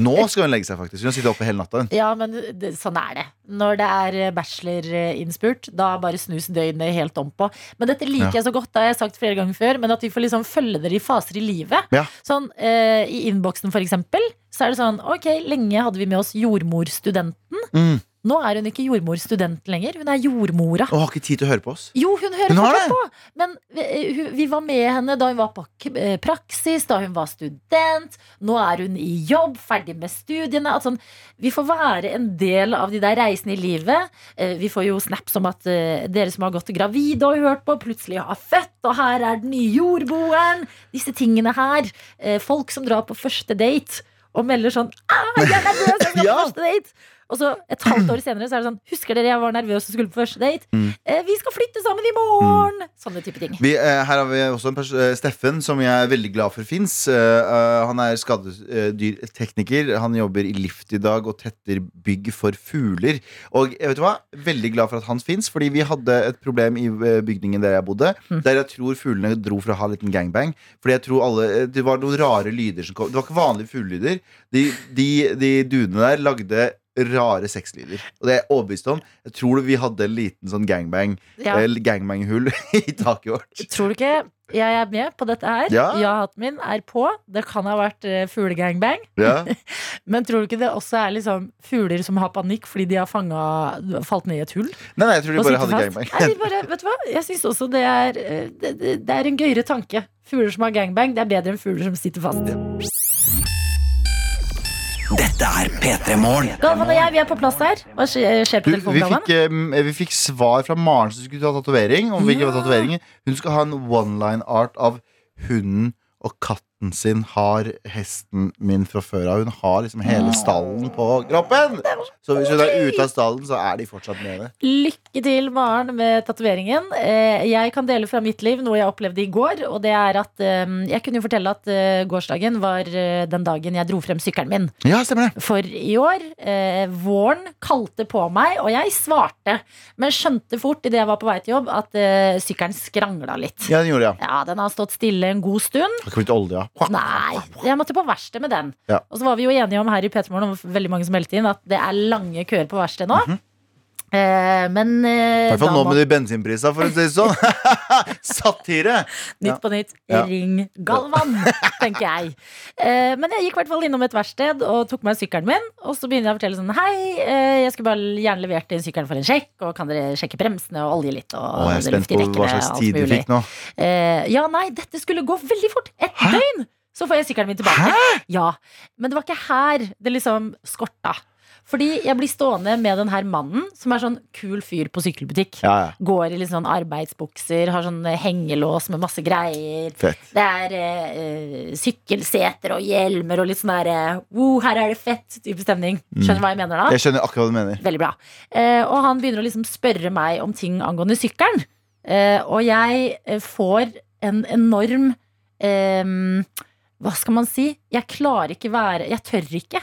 Nå 0.00 0.16
skal 0.32 0.46
hun 0.46 0.54
legge 0.54 0.70
seg, 0.70 0.80
faktisk. 0.80 1.04
Hun 1.04 1.12
har 1.12 1.18
sittet 1.18 1.32
oppe 1.34 1.44
hele 1.44 1.60
natta. 1.60 1.84
Ja, 1.92 2.08
men 2.16 2.40
det, 2.56 2.72
sånn 2.80 2.96
er 3.04 3.20
det. 3.20 3.28
Når 3.60 3.76
det 3.78 3.92
er 4.00 4.34
bachelorinnspurt, 4.34 5.68
da 5.76 5.92
bare 6.00 6.18
snus 6.18 6.48
døgnet 6.48 6.96
helt 6.96 7.20
om 7.20 7.28
på. 7.36 7.52
Men 7.78 7.88
dette 7.88 8.06
liker 8.08 8.30
Ja. 8.30 8.38
jeg 8.40 8.44
så 8.44 8.52
godt, 8.52 8.70
det 8.72 8.82
har 8.82 8.88
jeg 8.92 8.98
sagt 9.00 9.16
flere 9.20 9.34
ganger 9.38 9.54
før, 9.54 9.78
men 9.80 9.90
at 9.90 10.00
vi 10.02 10.10
får 10.10 10.22
liksom 10.26 10.44
følge 10.44 10.80
dere 10.82 10.94
i 10.94 11.02
faser 11.02 11.36
i 11.36 11.44
livet. 11.44 11.88
Ja. 11.92 12.04
Sånn 12.26 12.50
eh, 12.56 13.04
i 13.08 13.26
innboksen, 13.30 13.70
for 13.72 13.80
eksempel, 13.80 14.20
så 14.50 14.64
er 14.66 14.70
det 14.72 14.78
sånn 14.80 15.00
Ok, 15.04 15.26
lenge 15.46 15.82
hadde 15.82 15.98
vi 16.00 16.06
med 16.06 16.18
oss 16.18 16.32
jordmorstudenten. 16.34 17.34
Mm. 17.74 18.00
Nå 18.26 18.40
er 18.42 18.58
hun 18.58 18.66
ikke 18.66 18.82
jordmorstudent 18.88 19.68
lenger, 19.70 20.00
hun 20.00 20.08
er 20.10 20.18
jordmora. 20.18 20.88
Og 20.90 20.98
har 21.04 21.12
ikke 21.12 21.22
tid 21.28 21.38
til 21.40 21.46
å 21.46 21.50
høre 21.52 21.62
på 21.62 21.72
oss. 21.76 21.84
Jo, 21.94 22.16
hun 22.18 22.34
hører 22.34 22.54
Hun 22.56 22.58
fortsatt 22.64 22.90
på. 22.90 22.98
Men 23.38 23.52
vi, 23.76 24.26
vi 24.40 24.46
var 24.50 24.64
med 24.66 24.82
henne 24.96 25.14
da 25.20 25.28
hun 25.30 25.38
var 25.38 25.52
på 25.54 25.64
eh, 25.94 26.16
praksis, 26.24 26.86
da 26.90 26.98
hun 27.04 27.14
var 27.14 27.28
student. 27.30 28.18
Nå 28.42 28.56
er 28.58 28.82
hun 28.82 28.96
i 28.98 29.12
jobb, 29.30 29.54
ferdig 29.62 29.94
med 30.00 30.10
studiene. 30.10 30.74
At 30.74 30.86
sånn, 30.88 30.98
vi 31.38 31.52
får 31.54 31.68
være 31.70 32.12
en 32.16 32.26
del 32.40 32.74
av 32.74 32.90
de 32.90 32.98
der 33.04 33.16
reisene 33.22 33.54
i 33.54 33.60
livet. 33.62 34.10
Eh, 34.36 34.56
Vi 34.58 34.72
får 34.72 34.88
jo 34.88 34.98
snaps 35.06 35.36
om 35.38 35.46
at 35.46 35.66
eh, 35.70 36.08
dere 36.10 36.32
som 36.34 36.48
har 36.48 36.54
gått 36.58 36.74
gravide 36.74 37.28
og 37.30 37.38
hørt 37.46 37.64
på, 37.68 37.78
plutselig 37.86 38.18
har 38.26 38.34
født, 38.40 38.74
og 38.88 38.96
her 38.98 39.22
er 39.32 39.40
den 39.44 39.52
nye 39.54 39.70
jordboeren. 39.76 40.66
Disse 40.96 41.14
tingene 41.16 41.54
her. 41.56 41.88
Eh, 42.18 42.40
Folk 42.42 42.70
som 42.74 42.84
drar 42.86 43.06
på 43.06 43.14
første 43.16 43.54
date 43.54 44.02
og 44.36 44.44
melder 44.44 44.68
sånn 44.74 44.90
ah, 45.08 45.30
'Jeg 45.40 45.48
er 45.48 45.62
nervøs, 45.64 45.88
jeg 45.88 46.10
skal 46.12 46.26
på 46.26 46.34
første 46.42 46.60
date'. 46.60 46.92
Og 47.32 47.40
så 47.40 47.52
et 47.72 47.86
halvt 47.88 48.12
år 48.14 48.22
senere 48.24 48.48
så 48.48 48.58
er 48.58 48.62
det 48.62 48.70
sånn 48.70 48.80
Husker 48.92 49.18
dere 49.18 49.32
jeg 49.32 49.42
var 49.42 49.54
nervøs 49.56 49.88
og 49.88 49.96
skulle 49.96 50.12
på 50.12 50.20
første 50.20 50.42
date? 50.42 50.68
Mm. 50.74 50.90
Eh, 51.02 51.22
vi 51.26 51.36
skal 51.40 51.54
flytte 51.54 51.82
sammen 51.84 52.06
i 52.06 52.14
morgen! 52.16 52.86
Sånne 53.02 53.22
type 53.24 53.40
ting. 53.42 53.56
Vi, 53.62 53.72
eh, 53.74 54.02
her 54.06 54.22
har 54.22 54.28
vi 54.30 54.42
også 54.46 54.70
en 54.70 54.78
pers 54.78 54.92
eh, 54.94 55.14
Steffen, 55.18 55.60
som 55.64 55.80
jeg 55.82 55.90
er 55.90 56.10
veldig 56.12 56.32
glad 56.36 56.54
for 56.54 56.66
fins. 56.66 56.94
han 57.06 58.00
er 58.02 58.16
skadedyrtekniker. 58.20 59.96
Han 60.02 60.16
jobber 60.18 60.46
i 60.46 60.54
Lift 60.56 60.94
i 60.96 61.00
dag 61.02 61.26
og 61.26 61.38
tetter 61.40 61.82
bygg 61.82 62.30
for 62.34 62.56
fugler. 62.56 63.20
Og 63.56 63.74
jeg 63.76 63.90
vet 63.90 63.98
du 63.98 64.04
hva? 64.04 64.14
Veldig 64.46 64.72
glad 64.74 64.90
for 64.92 65.00
at 65.00 65.08
han 65.10 65.20
fins, 65.22 65.50
fordi 65.52 65.70
vi 65.74 65.84
hadde 65.86 66.16
et 66.30 66.40
problem 66.44 66.78
i 66.80 66.86
eh, 66.88 67.20
bygningen 67.26 67.62
der 67.62 67.76
jeg 67.78 67.86
bodde. 67.88 68.14
Der 68.30 68.60
jeg 68.60 68.70
tror 68.76 68.98
fuglene 68.98 69.36
dro 69.38 69.60
for 69.62 69.74
å 69.74 69.78
ha 69.80 69.88
en 69.88 69.96
liten 69.96 70.14
gangbang. 70.14 70.54
Fordi 70.82 70.96
jeg 70.96 71.06
tror 71.08 71.26
alle 71.26 71.46
eh, 71.52 71.68
Det 71.72 71.84
var 71.86 72.00
noen 72.02 72.18
rare 72.20 72.54
lyder 72.54 72.86
som 72.86 72.96
kom. 72.96 73.10
Det 73.10 73.18
var 73.18 73.26
ikke 73.26 73.38
vanlige 73.40 73.72
fuglelyder. 73.72 74.20
De, 74.54 74.66
de, 74.96 75.08
de 75.38 75.52
duene 75.68 76.02
der 76.02 76.22
lagde 76.22 76.66
rare 77.12 77.50
sexlyder. 77.50 78.00
Og 78.20 78.28
det 78.28 78.34
er 78.34 78.40
jeg 78.40 78.48
overbevist 78.50 78.88
om. 78.92 79.02
Jeg 79.26 79.36
tror 79.40 79.60
vi 79.66 79.80
hadde 79.80 80.06
en 80.06 80.16
liten 80.16 80.52
sånn 80.52 80.68
gangbang 80.68 81.18
Ja. 81.42 81.58
eller 81.58 81.82
gangbang-hull 81.84 82.50
i 82.80 82.96
taket 82.96 83.36
vårt. 83.36 83.68
Tror 83.70 83.92
du 83.92 83.98
ikke 83.98 84.14
jeg 84.54 84.76
er 84.78 84.90
med 84.92 85.14
på 85.18 85.26
dette 85.26 85.42
her? 85.42 85.72
Ja. 85.74 85.86
Ja-hatten 85.98 86.38
min 86.38 86.58
er 86.62 86.82
på. 86.86 87.08
Det 87.26 87.42
kan 87.48 87.66
ha 87.66 87.74
vært 87.80 88.06
uh, 88.06 88.28
fuglegangbang. 88.30 89.02
Ja. 89.18 89.40
Men 90.10 90.26
tror 90.26 90.44
du 90.44 90.46
ikke 90.46 90.60
det 90.60 90.70
også 90.70 91.00
er 91.00 91.16
liksom 91.16 91.48
fugler 91.66 92.04
som 92.06 92.20
har 92.22 92.30
panikk 92.34 92.68
fordi 92.70 92.86
de 92.92 93.00
har 93.00 93.10
fanga, 93.10 93.40
falt 94.06 94.28
ned 94.30 94.38
i 94.38 94.44
et 94.44 94.54
hull? 94.54 94.68
Nei, 94.94 95.08
nei, 95.08 95.16
jeg 95.18 95.26
tror 95.26 95.34
de 95.34 95.46
bare 95.48 95.62
hadde 95.64 95.80
gangbang. 95.82 96.12
Nei, 96.14 96.36
bare, 96.44 96.62
vet 96.70 96.84
du 96.84 96.86
hva? 96.86 96.94
Jeg 97.10 97.26
syns 97.26 97.48
også 97.50 97.70
det 97.72 97.82
er, 97.82 98.20
eh, 98.22 98.46
det, 98.54 98.76
det, 99.02 99.16
er 99.16 99.32
en 99.32 99.40
gøyere 99.40 99.66
tanke. 99.66 100.06
Fugler 100.26 100.54
som 100.54 100.66
har 100.68 100.78
gangbang, 100.78 101.16
det 101.16 101.26
er 101.26 101.32
bedre 101.34 101.56
enn 101.56 101.62
fugler 101.62 101.90
som 101.90 101.98
sitter 101.98 102.22
fast. 102.22 102.54
Dette 105.36 105.48
er 105.52 105.68
P3 105.68 106.14
Morgen. 106.16 106.54
Galvan 106.62 106.88
og 106.88 106.96
jeg, 106.96 107.12
vi 107.12 107.18
er 107.20 107.26
på 107.28 107.36
plass 107.36 107.58
der. 107.60 107.80
Hva 107.92 108.06
skjer 108.08 108.62
på 108.64 108.70
vi, 108.70 108.78
telefonen, 108.78 108.96
vi, 108.96 109.08
fikk, 109.10 109.26
eh, 109.76 109.82
vi 109.84 109.92
fikk 109.98 110.14
svar 110.16 110.64
fra 110.64 110.76
Maren 110.80 111.12
som 111.12 111.26
skulle 111.26 111.42
ta 111.42 111.52
tatovering. 111.52 112.08
Om 112.16 112.24
Ja. 112.30 112.98
Hun 113.28 113.36
skal 113.36 113.52
ha 113.52 113.64
en 113.66 113.74
one-line 113.84 114.40
art 114.48 114.72
av 114.80 114.96
hunden 115.48 115.92
og 116.24 116.38
katten 116.40 116.65
sin 116.92 117.22
har 117.24 117.70
hesten 117.88 118.50
min 118.60 118.82
fra 118.88 119.00
før 119.00 119.26
av. 119.32 119.38
Hun 119.40 119.52
har 119.62 119.82
liksom 119.86 120.02
hele 120.04 120.32
stallen 120.36 120.90
på 120.92 121.06
kroppen. 121.30 121.78
Så 122.20 122.36
hvis 122.36 122.50
hun 122.52 122.60
er 122.60 122.74
ute 122.90 123.00
av 123.02 123.08
stallen, 123.08 123.46
så 123.48 123.56
er 123.56 123.78
de 123.80 123.86
fortsatt 123.88 124.20
nede. 124.20 124.50
Lykke 124.60 125.22
til, 125.24 125.48
Maren, 125.56 125.94
med 125.96 126.26
tatoveringen. 126.28 126.90
Eh, 127.00 127.46
Jeg 127.48 127.72
kan 127.72 127.86
dele 127.88 128.06
fra 128.10 128.20
mitt 128.20 128.42
liv 128.44 128.60
noe 128.62 128.76
jeg 128.76 128.90
opplevde 128.90 129.22
i 129.24 129.28
går. 129.32 129.64
Og 129.70 129.80
det 129.86 129.94
er 129.96 130.18
at 130.20 130.44
eh, 130.44 130.66
Jeg 130.92 131.00
kunne 131.06 131.20
jo 131.22 131.24
fortelle 131.24 131.54
at 131.56 131.72
eh, 131.72 132.04
gårsdagen 132.10 132.60
var 132.60 132.84
den 132.84 133.46
dagen 133.48 133.80
jeg 133.80 133.88
dro 133.88 134.02
frem 134.04 134.20
sykkelen 134.20 134.52
min. 134.52 134.68
Ja, 134.84 135.00
stemmer 135.06 135.30
det. 135.32 135.42
For 135.42 135.64
i 135.64 135.96
år, 135.96 136.22
våren 137.02 137.48
kalte 137.62 138.04
på 138.08 138.26
meg, 138.32 138.60
og 138.62 138.68
jeg 138.74 138.92
svarte. 138.94 139.58
Men 139.96 140.12
skjønte 140.14 140.60
fort 140.60 140.84
idet 140.86 141.00
jeg 141.00 141.08
var 141.08 141.18
på 141.22 141.28
vei 141.30 141.38
til 141.40 141.56
jobb, 141.56 141.72
at 141.72 141.96
sykkelen 142.44 142.76
skrangla 142.76 143.38
litt. 143.40 143.64
Ja, 143.72 143.80
den 143.80 143.94
gjorde 143.94 144.12
det, 144.12 144.12
ja. 144.20 144.28
Ja, 144.28 144.44
Den 144.48 144.60
har 144.62 144.72
stått 144.74 144.94
stille 144.96 145.32
en 145.32 145.40
god 145.44 145.64
stund. 145.64 146.00
Har 146.04 146.12
ikke 146.12 146.22
blitt 146.24 146.34
olje. 146.36 146.65
Nei, 146.92 147.40
jeg 147.64 147.76
måtte 147.80 147.94
på 147.96 148.04
verksted 148.06 148.42
med 148.44 148.50
den. 148.52 148.74
Ja. 148.90 149.00
Og 149.10 149.18
så 149.20 149.24
var 149.28 149.36
vi 149.38 149.46
jo 149.46 149.50
enige 149.54 149.80
om 149.80 149.88
her 149.92 150.04
i 150.06 150.10
Petermorgen 150.12 150.54
og 150.54 150.62
veldig 150.76 150.90
mange 150.92 151.06
som 151.08 151.16
meldte 151.16 151.36
inn, 151.38 151.46
at 151.50 151.60
det 151.68 151.78
er 151.80 151.92
lange 152.12 152.44
køer 152.48 152.66
på 152.70 152.78
verkstedet 152.80 153.10
nå. 153.12 153.38
Eh, 154.14 154.66
men 154.72 154.90
eh, 155.08 155.50
hvert 155.52 155.62
fall 155.62 155.74
nå 155.74 155.82
med 155.88 155.98
de 156.00 156.04
bensinprisene, 156.10 156.72
for 156.76 156.86
å 156.86 156.90
si 156.92 157.00
det 157.00 157.10
sånn. 157.14 157.32
Satire! 158.36 159.00
Nytt 159.44 159.62
på 159.62 159.70
nytt. 159.72 159.94
Ja. 160.10 160.22
Ring 160.28 160.66
Galvan, 160.86 161.34
tenker 161.80 162.04
jeg. 162.04 162.30
Eh, 162.78 163.14
men 163.18 163.34
jeg 163.36 163.46
gikk 163.46 163.56
i 163.56 163.60
hvert 163.62 163.72
fall 163.72 163.86
innom 163.88 164.04
et 164.06 164.16
verksted 164.16 164.62
og 164.66 164.86
tok 164.90 165.04
meg 165.06 165.18
sykkelen 165.20 165.48
min. 165.50 165.68
Og 165.86 165.98
så 165.98 166.10
begynner 166.10 166.30
jeg 166.32 166.36
å 166.36 166.40
fortelle 166.40 166.60
sånn 166.60 166.72
Hei, 166.76 166.94
eh, 167.24 167.58
jeg 167.64 167.74
skulle 167.74 167.90
bare 167.90 168.14
gjerne 168.22 168.46
levert 168.46 168.76
inn 168.76 168.84
sykkelen 168.84 169.10
for 169.10 169.20
en 169.20 169.26
sjekk. 169.26 169.50
Og 169.66 169.74
kan 169.78 169.90
dere 169.90 170.14
sjekke 170.20 170.40
bremsene 170.40 170.86
og 170.86 171.00
olje 171.00 171.16
litt? 171.18 171.36
Og 171.36 171.42
Å, 171.42 171.68
jeg 171.74 171.82
er 171.82 171.86
spent 171.90 172.10
på 172.36 172.40
hva 172.40 172.50
slags 172.54 172.72
tid 172.80 172.96
du 172.98 173.04
fikk 173.10 173.30
nå. 173.32 173.42
Eh, 173.76 174.24
ja, 174.32 174.46
nei, 174.52 174.68
dette 174.76 175.02
skulle 175.02 175.26
gå 175.26 175.38
veldig 175.42 175.72
fort. 175.72 175.92
Et 176.02 176.26
døgn! 176.26 176.66
Så 176.96 177.04
får 177.04 177.20
jeg 177.20 177.26
sykkelen 177.28 177.50
min 177.50 177.58
tilbake. 177.58 177.90
Ja, 178.32 178.54
Men 178.96 179.12
det 179.12 179.18
var 179.18 179.26
ikke 179.26 179.36
her 179.50 179.82
det 180.00 180.12
liksom 180.14 180.54
skorta. 180.64 181.12
Fordi 181.66 181.88
jeg 182.04 182.14
blir 182.14 182.30
stående 182.30 182.76
med 182.78 183.00
den 183.00 183.08
her 183.10 183.24
mannen 183.26 183.64
som 183.74 183.90
er 183.90 184.02
sånn 184.02 184.16
kul 184.36 184.60
fyr 184.62 184.86
på 184.94 185.02
sykkelbutikk. 185.02 185.58
Ja, 185.64 185.72
ja. 185.82 185.86
Går 185.98 186.36
i 186.36 186.38
litt 186.38 186.52
sånn 186.52 186.68
arbeidsbukser, 186.70 187.72
har 187.74 187.82
sånn 187.82 188.04
hengelås 188.06 188.86
med 188.92 189.02
masse 189.02 189.24
greier. 189.26 189.90
Fett. 189.98 190.28
Det 190.36 190.44
er 190.44 190.74
eh, 190.78 191.06
eh, 191.10 191.72
sykkelseter 191.78 192.76
og 192.76 192.84
hjelmer 192.86 193.42
og 193.42 193.48
litt 193.50 193.58
sånn 193.58 193.72
der 193.74 193.90
eh, 193.90 194.20
wow, 194.36 194.60
her 194.62 194.78
er 194.84 194.92
det 194.92 195.00
fett 195.00 195.40
type 195.40 195.58
stemning. 195.64 195.98
Skjønner 196.14 196.38
du 196.38 196.44
hva 196.44 196.52
jeg 196.54 196.60
mener 196.60 196.82
da? 196.84 196.84
Jeg 196.94 197.02
skjønner 197.02 197.26
akkurat 197.26 197.42
hva 197.42 197.50
du 197.50 197.56
mener. 197.58 197.80
Veldig 197.88 198.02
bra. 198.04 198.10
Eh, 198.62 198.82
og 198.84 199.02
han 199.08 199.22
begynner 199.22 199.42
å 199.42 199.46
liksom 199.48 199.64
spørre 199.66 200.12
meg 200.14 200.44
om 200.44 200.54
ting 200.54 200.78
angående 200.86 201.16
sykkelen. 201.18 201.64
Eh, 202.06 202.38
og 202.46 202.62
jeg 202.62 203.08
eh, 203.26 203.42
får 203.42 203.90
en 204.26 204.44
enorm 204.54 205.14
Hva 205.56 207.12
skal 207.16 207.32
man 207.32 207.46
si? 207.48 207.70
Jeg 207.92 208.04
klarer 208.12 208.52
ikke 208.52 208.68
være 208.68 209.06
Jeg 209.08 209.22
tør 209.24 209.54
ikke 209.56 209.80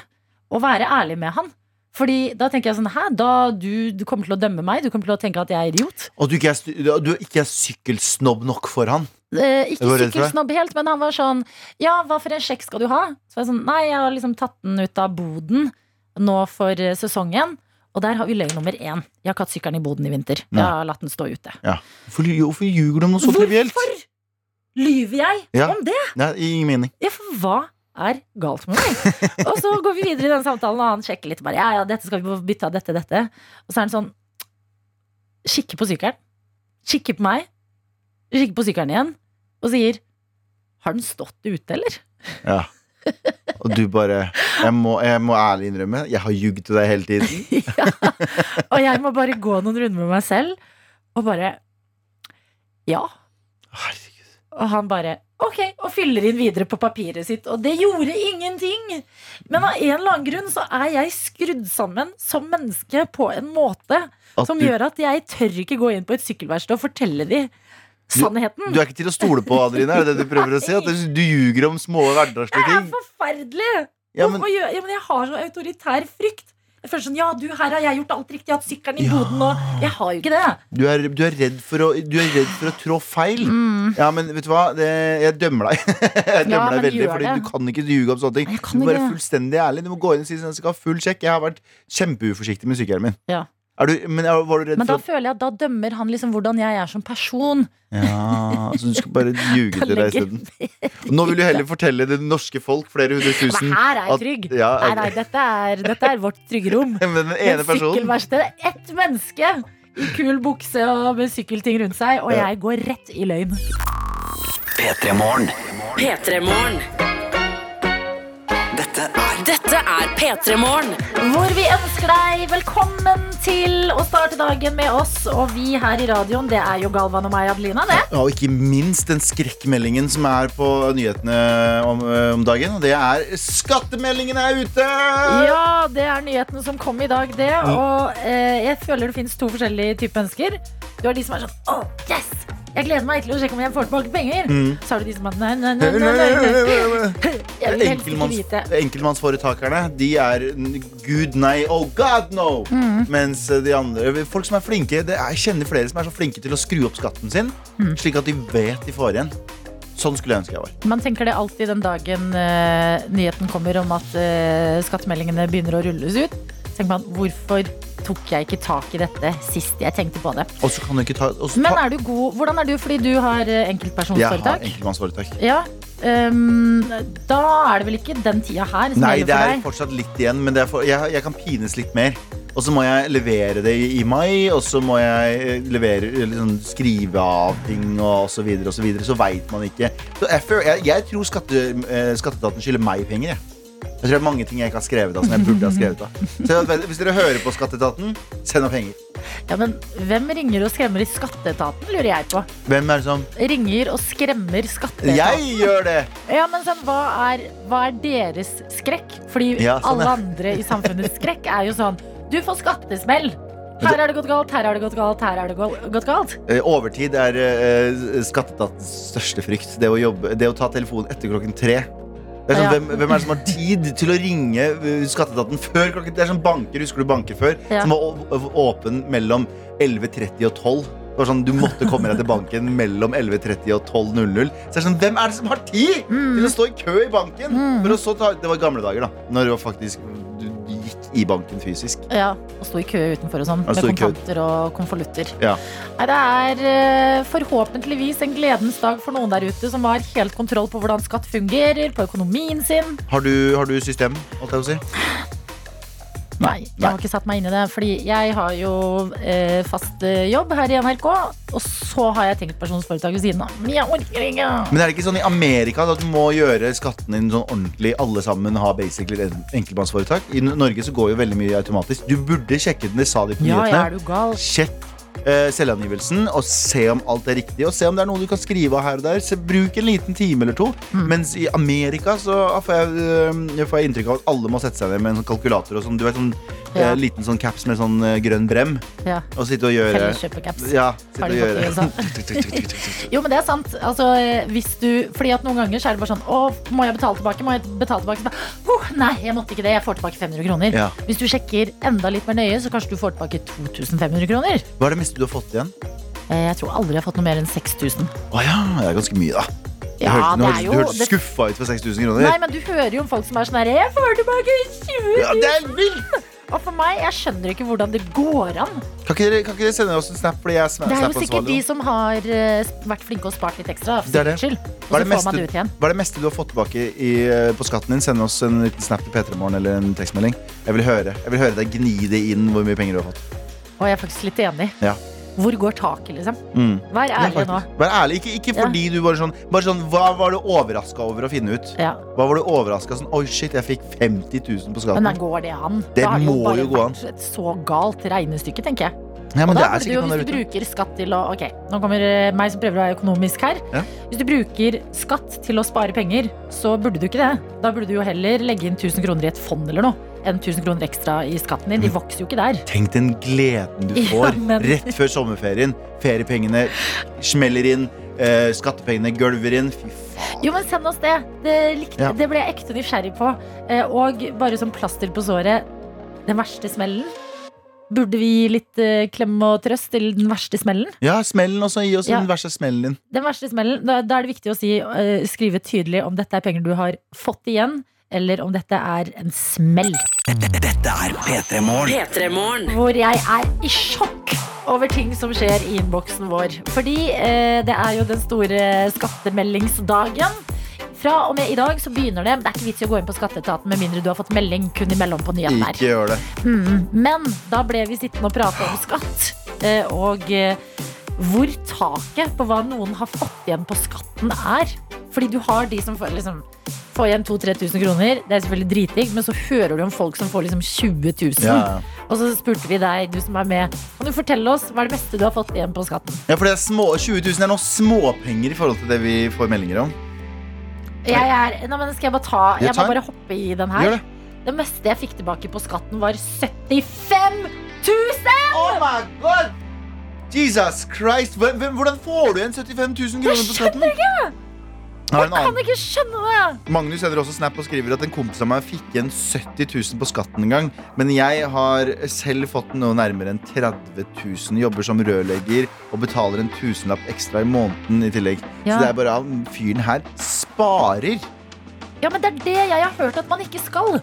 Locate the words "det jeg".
84.75-85.38, 299.68-299.84, 462.47-462.81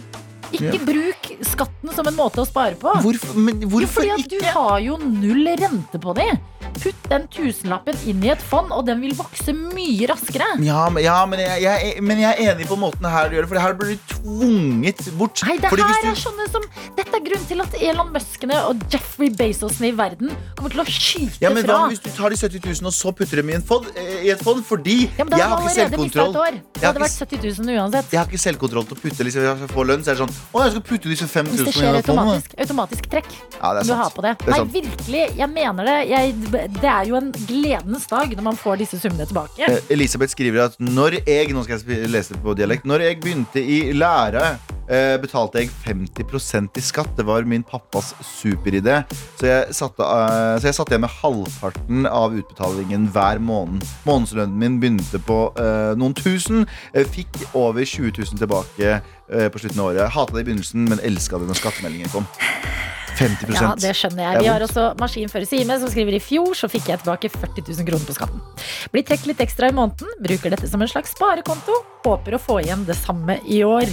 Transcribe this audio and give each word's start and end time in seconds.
Ikke 0.51 0.73
Ja. 0.79 0.85
bruk 0.85 1.29
skatten 1.47 1.93
som 1.95 2.07
en 2.11 2.17
måte 2.17 2.43
å 2.43 2.47
spare 2.47 2.75
på. 2.79 2.91
Hvorfor, 3.03 3.35
men 3.39 3.61
Jo, 3.63 3.83
fordi 3.87 4.11
at 4.15 4.19
ikke? 4.25 4.39
du 4.41 4.47
har 4.55 4.79
jo 4.83 4.97
null 4.99 5.47
rente 5.59 5.99
på 6.03 6.15
det. 6.15 6.31
Putt 6.81 6.97
den 7.11 7.27
tusenlappen 7.33 7.97
inn 8.09 8.23
i 8.25 8.31
et 8.33 8.41
fond, 8.43 8.71
og 8.73 8.87
den 8.87 9.01
vil 9.03 9.15
vokse 9.19 9.53
mye 9.57 10.07
raskere. 10.09 10.47
Ja, 10.65 10.87
men, 10.93 11.03
ja 11.05 11.17
men, 11.29 11.41
jeg, 11.43 11.63
jeg, 11.65 12.03
men 12.07 12.21
jeg 12.23 12.31
er 12.37 12.53
enig 12.55 12.69
på 12.71 12.77
måten 12.81 13.05
her 13.11 13.29
du 13.29 13.37
gjør 13.37 13.47
det, 13.47 13.51
for 13.53 13.61
her 13.61 13.75
blir 13.77 13.95
du 13.97 14.15
tvunget 14.15 15.03
bort. 15.19 15.43
Nei, 15.47 15.57
det 15.61 15.71
her 15.71 15.77
du- 15.77 16.09
er 16.11 16.21
sånne 16.21 16.47
som 16.53 16.63
Dette 16.97 17.17
er 17.17 17.23
grunnen 17.25 17.47
til 17.49 17.61
at 17.65 17.75
Elon 17.81 18.13
Muskene 18.15 18.57
og 18.69 18.81
Jeffrey 18.93 19.31
Bezosene 19.35 19.91
i 19.91 19.95
verden 19.97 20.31
kommer 20.57 20.71
til 20.75 20.81
å 20.83 20.87
skyte 20.87 21.41
Ja, 21.43 21.51
men 21.51 21.65
fra. 21.65 21.77
hva 21.79 21.89
hvis 21.93 22.03
du 22.05 22.11
tar 22.15 22.31
de 22.31 22.37
70 22.37 22.61
000 22.81 22.87
og 22.91 22.95
så 22.97 23.13
putter 23.17 23.41
dem 23.43 23.51
i, 23.51 23.59
fond, 23.67 23.87
eh, 23.97 24.25
i 24.27 24.31
et 24.35 24.41
fond? 24.43 24.63
Fordi 24.65 25.09
Ja, 25.19 25.25
jeg 25.25 25.49
har 25.51 25.61
ikke 25.61 25.75
selvkontroll. 25.77 26.33
Det 26.75 26.85
hadde 26.85 27.01
vært 27.01 27.17
ikke, 27.17 27.41
70 27.41 27.65
000 27.65 27.79
uansett. 27.81 28.11
jeg 28.13 28.21
har 28.21 28.27
ikke 28.31 28.43
selvkontroll 28.45 28.87
til 28.89 28.97
å 28.97 29.01
putte 29.01 29.25
liksom, 29.27 29.41
Hvis 29.41 29.61
jeg 29.65 29.71
får 29.75 29.87
lønn, 29.91 30.05
så 30.05 30.11
er 30.11 30.15
det 30.15 30.23
sånn 30.25 30.35
Å, 30.55 30.63
jeg 30.65 30.71
skal 30.77 30.85
putte 30.91 31.09
disse 31.13 31.27
5000 31.29 31.65
Hvis 31.67 31.81
det 31.81 31.85
i 31.85 31.99
et 32.01 32.07
fond. 32.07 32.17
da.» 32.17 32.23
automatisk, 32.25 32.55
automatisk 32.59 33.11
trekk. 33.11 33.31
Ja, 33.61 33.73
det 33.75 33.81
er 33.83 33.85
du 33.91 33.95
har 33.95 34.11
på 34.11 34.23
det. 34.23 34.33
Det 34.39 34.49
Nei, 34.55 34.61
virkelig. 34.81 35.23
Jeg 35.37 35.49
mener 35.51 35.85
det. 35.91 35.97
Jeg, 36.11 36.35
det 36.51 36.89
er 36.89 37.07
jo 37.09 37.17
en 37.19 37.31
gledens 37.47 38.07
dag 38.11 38.33
når 38.35 38.45
man 38.51 38.59
får 38.59 38.81
disse 38.83 38.99
summene 39.01 39.27
tilbake. 39.29 39.67
Eh, 39.67 39.93
Elisabeth 39.95 40.35
skriver 40.35 40.67
at 40.69 40.77
når 40.83 41.21
jeg 41.21 41.55
Nå 41.55 41.65
skal 41.67 41.81
jeg 41.83 42.11
lese 42.11 42.37
på 42.43 42.55
dialekt. 42.59 42.87
Når 42.89 43.05
jeg 43.05 43.19
begynte 43.23 43.63
i 43.63 43.93
lære, 43.97 44.43
eh, 44.91 45.17
betalte 45.23 45.63
jeg 45.63 45.71
50% 45.85 46.79
i 46.79 46.85
skatt. 46.85 47.11
Det 47.19 47.27
var 47.27 47.47
min 47.49 47.65
pappas 47.67 48.13
superidé. 48.25 49.01
Så 49.41 49.49
jeg 49.49 49.75
satte, 49.75 50.07
satt 50.63 50.93
igjen 50.93 51.05
med 51.05 51.17
halvparten 51.21 52.07
av 52.07 52.37
utbetalingen 52.39 53.09
hver 53.15 53.43
måned. 53.43 53.85
Månedslønnen 54.07 54.59
min 54.61 54.79
begynte 54.83 55.23
på 55.27 55.41
noen 55.99 56.15
tusen. 56.15 56.67
Jeg 56.95 57.11
fikk 57.17 57.43
over 57.55 57.85
20 57.85 58.15
000 58.23 58.41
tilbake 58.41 59.01
på 59.27 59.63
slutten 59.63 59.83
av 59.83 59.93
året. 59.93 60.15
Hata 60.15 60.39
det 60.39 60.47
i 60.47 60.51
begynnelsen, 60.51 60.89
men 60.91 61.03
elska 61.03 61.39
det 61.39 61.51
når 61.51 61.63
skattemeldingen 61.63 62.15
kom. 62.15 62.27
50 63.21 63.53
Ja, 63.57 63.73
det 63.79 63.93
skjønner 63.99 64.25
jeg. 64.25 64.43
Vi 64.45 64.49
har 64.51 64.65
også 64.65 64.87
maskinfører 65.01 65.49
Sime 65.49 65.77
som 65.83 65.93
skriver 65.93 66.17
i 66.17 66.23
fjor 66.25 66.55
så 66.57 66.71
fikk 66.73 66.89
jeg 66.93 67.03
tilbake 67.03 67.31
40 67.35 67.67
000 67.69 67.89
kroner 67.91 68.09
på 68.09 68.17
skatten. 68.17 68.41
Blir 68.95 69.05
trukket 69.07 69.29
litt 69.31 69.43
ekstra 69.45 69.69
i 69.71 69.77
måneden, 69.77 70.15
bruker 70.25 70.55
dette 70.55 70.71
som 70.71 70.83
en 70.83 70.91
slags 70.91 71.13
sparekonto. 71.17 71.77
Håper 72.07 72.39
å 72.39 72.41
få 72.41 72.61
igjen 72.65 72.87
det 72.89 72.97
samme 73.01 73.39
i 73.45 73.61
år. 73.67 73.91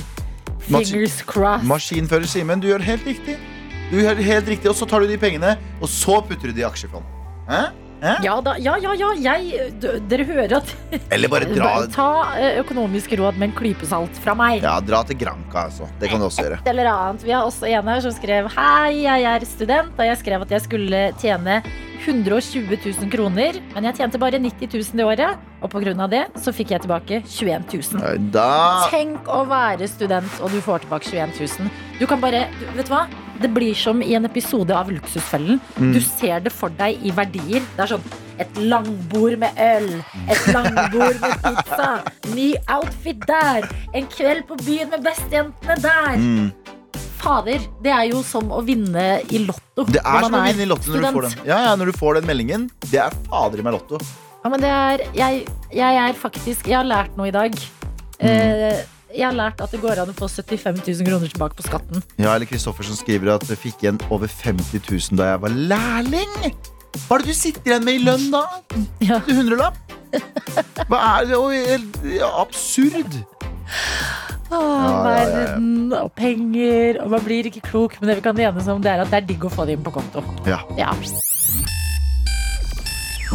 Fingers 0.68 1.22
crossed. 1.28 1.68
Maskinfører 1.68 2.28
Simen, 2.30 2.64
du 2.64 2.70
gjør 2.72 2.84
helt 2.88 3.06
riktig. 3.08 3.38
Du 3.92 4.00
gjør 4.02 4.20
helt 4.20 4.50
riktig, 4.52 4.70
Og 4.72 4.76
så 4.76 4.88
tar 4.90 5.04
du 5.04 5.08
de 5.08 5.20
pengene, 5.20 5.56
og 5.80 5.92
så 5.92 6.20
putter 6.22 6.52
du 6.52 6.58
de 6.58 6.66
i 6.66 6.68
aksjefond. 6.68 7.06
Hæ? 7.48 7.68
Ja, 8.24 8.36
da, 8.46 8.54
ja, 8.62 8.76
ja, 8.82 8.94
ja. 8.94 9.10
Jeg, 9.18 9.72
dere 10.10 10.26
hører 10.28 10.60
at 10.60 10.74
Eller 11.14 11.32
bare 11.32 11.50
dra, 11.58 11.72
Ta 11.94 12.10
økonomisk 12.62 12.78
økonomiske 12.78 13.18
råd 13.20 13.40
med 13.42 13.50
en 13.50 13.56
klype 13.58 13.88
salt 13.90 14.20
fra 14.22 14.36
meg. 14.38 14.62
ja, 14.64 14.78
dra 14.86 15.02
til 15.08 15.18
Granca, 15.18 15.66
altså. 15.68 15.88
Det 16.00 16.12
kan 16.12 16.22
du 16.22 16.28
også 16.28 16.46
gjøre. 16.46 16.60
Et 16.62 16.72
eller 16.72 16.90
annet. 16.92 17.26
Vi 17.26 17.34
har 17.34 17.48
også 17.48 17.68
en 17.72 17.92
her 17.92 18.02
som 18.06 18.14
skrev 18.16 18.50
Hei, 18.54 19.04
jeg 19.04 19.28
er 19.32 19.46
student. 19.46 19.94
og 19.98 20.06
jeg 20.06 20.18
skrev 20.22 20.42
at 20.46 20.52
jeg 20.52 20.62
skulle 20.68 21.02
tjene 21.22 21.62
120 22.06 22.78
000 22.86 23.10
kroner, 23.12 23.58
men 23.74 23.90
jeg 23.90 23.98
tjente 23.98 24.20
bare 24.22 24.40
90 24.40 24.94
000 24.94 25.02
i 25.02 25.08
året. 25.08 25.48
Og 25.62 25.72
pga. 25.74 26.08
det 26.08 26.26
så 26.38 26.54
fikk 26.54 26.72
jeg 26.76 26.84
tilbake 26.86 27.22
21 27.26 27.66
000. 27.98 28.30
Da 28.34 28.88
Tenk 28.92 29.26
å 29.28 29.44
være 29.50 29.88
student, 29.90 30.30
og 30.42 30.54
du 30.54 30.60
får 30.62 30.86
tilbake 30.86 31.10
21 31.10 31.34
000. 31.40 31.72
Du 31.98 32.06
kan 32.06 32.22
bare, 32.22 32.46
du, 32.60 32.66
vet 32.78 32.90
du 32.90 32.94
hva? 32.94 33.08
Det 33.42 33.50
blir 33.54 33.74
som 33.78 34.02
i 34.02 34.14
en 34.18 34.26
episode 34.26 34.74
av 34.74 34.90
Luksusfellen. 34.94 35.60
Mm. 35.78 35.92
Du 35.94 36.00
ser 36.02 36.42
det 36.46 36.54
for 36.54 36.74
deg 36.78 37.02
i 37.06 37.14
verdier. 37.14 37.66
Det 37.76 37.86
er 37.86 37.94
sånn 37.96 38.08
et 38.38 38.60
langbord 38.62 39.38
med 39.42 39.58
øl, 39.58 39.88
et 40.30 40.44
langbord 40.54 41.18
med 41.24 41.40
pizza, 41.42 41.88
ny 42.36 42.52
outfit 42.70 43.24
der, 43.26 43.66
en 43.98 44.10
kveld 44.14 44.46
på 44.50 44.60
byen 44.62 44.94
med 44.94 45.06
bestejentene 45.06 45.80
der. 45.82 46.18
mm. 46.22 46.50
Fader, 47.18 47.64
det 47.82 47.90
er 47.90 48.04
jo 48.12 48.22
som 48.22 48.52
å 48.54 48.60
vinne 48.62 49.08
i 49.34 49.40
Lotto. 49.42 49.88
Det 49.90 50.04
er 50.04 50.22
som 50.22 50.38
å 50.38 50.44
vinne 50.46 50.64
i 50.64 50.70
Lotto 50.70 50.94
når 50.94 51.02
du 51.02 51.08
får 51.16 51.26
den. 51.26 51.36
Ja, 51.50 51.58
ja, 51.66 51.74
når 51.80 51.90
du 51.90 51.98
får 51.98 52.20
den 52.20 52.30
meldingen. 52.30 52.70
Det 52.92 53.02
er 53.02 53.18
fader 53.26 53.58
i 53.58 53.66
meg 53.66 53.74
Lotto. 53.74 53.98
Ja, 54.44 54.52
men 54.54 54.62
det 54.64 54.70
er 54.70 55.04
jeg, 55.18 55.48
jeg 55.76 55.98
er 56.04 56.14
faktisk 56.16 56.68
Jeg 56.70 56.78
har 56.80 56.88
lært 56.88 57.18
noe 57.18 57.28
i 57.30 57.36
dag. 57.36 57.58
Mm. 58.22 58.28
Eh, 58.30 58.86
jeg 59.18 59.24
har 59.24 59.36
lært 59.36 59.62
at 59.64 59.72
det 59.72 59.80
går 59.82 60.02
an 60.04 60.12
å 60.12 60.16
få 60.18 60.28
75 60.30 60.82
000 60.84 61.08
kroner 61.08 61.32
tilbake 61.32 61.58
på 61.58 61.66
skatten. 61.66 62.04
Ja, 62.20 62.34
eller 62.36 62.50
Kristoffersen 62.50 62.98
skriver 63.00 63.38
at 63.38 63.46
jeg 63.50 63.60
fikk 63.62 63.86
igjen 63.86 64.00
over 64.12 64.28
50 64.30 64.84
000 64.84 65.20
da 65.20 65.32
jeg 65.32 65.44
var 65.46 65.56
lærling. 65.74 66.36
Hva 67.08 67.18
er 67.18 67.24
det 67.24 67.34
du 67.34 67.38
sitter 67.38 67.72
igjen 67.72 67.88
med 67.88 68.00
i 68.00 68.04
lønn 68.04 68.28
da? 68.34 68.44
Ja. 69.04 69.22
Du 69.26 69.34
hundrelapp? 69.38 69.80
Hva 70.88 71.00
er 71.20 71.32
det? 71.32 71.80
Ja, 72.18 72.30
absurd. 72.42 73.20
Ja. 74.48 74.60
verden 75.04 75.92
og 75.92 76.12
penger, 76.16 77.02
og 77.04 77.12
man 77.12 77.24
blir 77.26 77.50
ikke 77.50 77.66
klok. 77.68 77.98
Men 78.00 78.12
det 78.12 78.20
vi 78.22 78.28
kan 78.30 78.40
enes 78.40 78.70
om, 78.72 78.84
det 78.84 78.94
er 78.94 79.04
at 79.04 79.12
det 79.12 79.22
er 79.22 79.28
digg 79.34 79.48
å 79.48 79.52
få 79.52 79.68
det 79.68 79.78
inn 79.78 79.84
på 79.84 79.96
konto. 80.00 80.24
Ja. 80.48 80.62
Ja. 80.80 80.94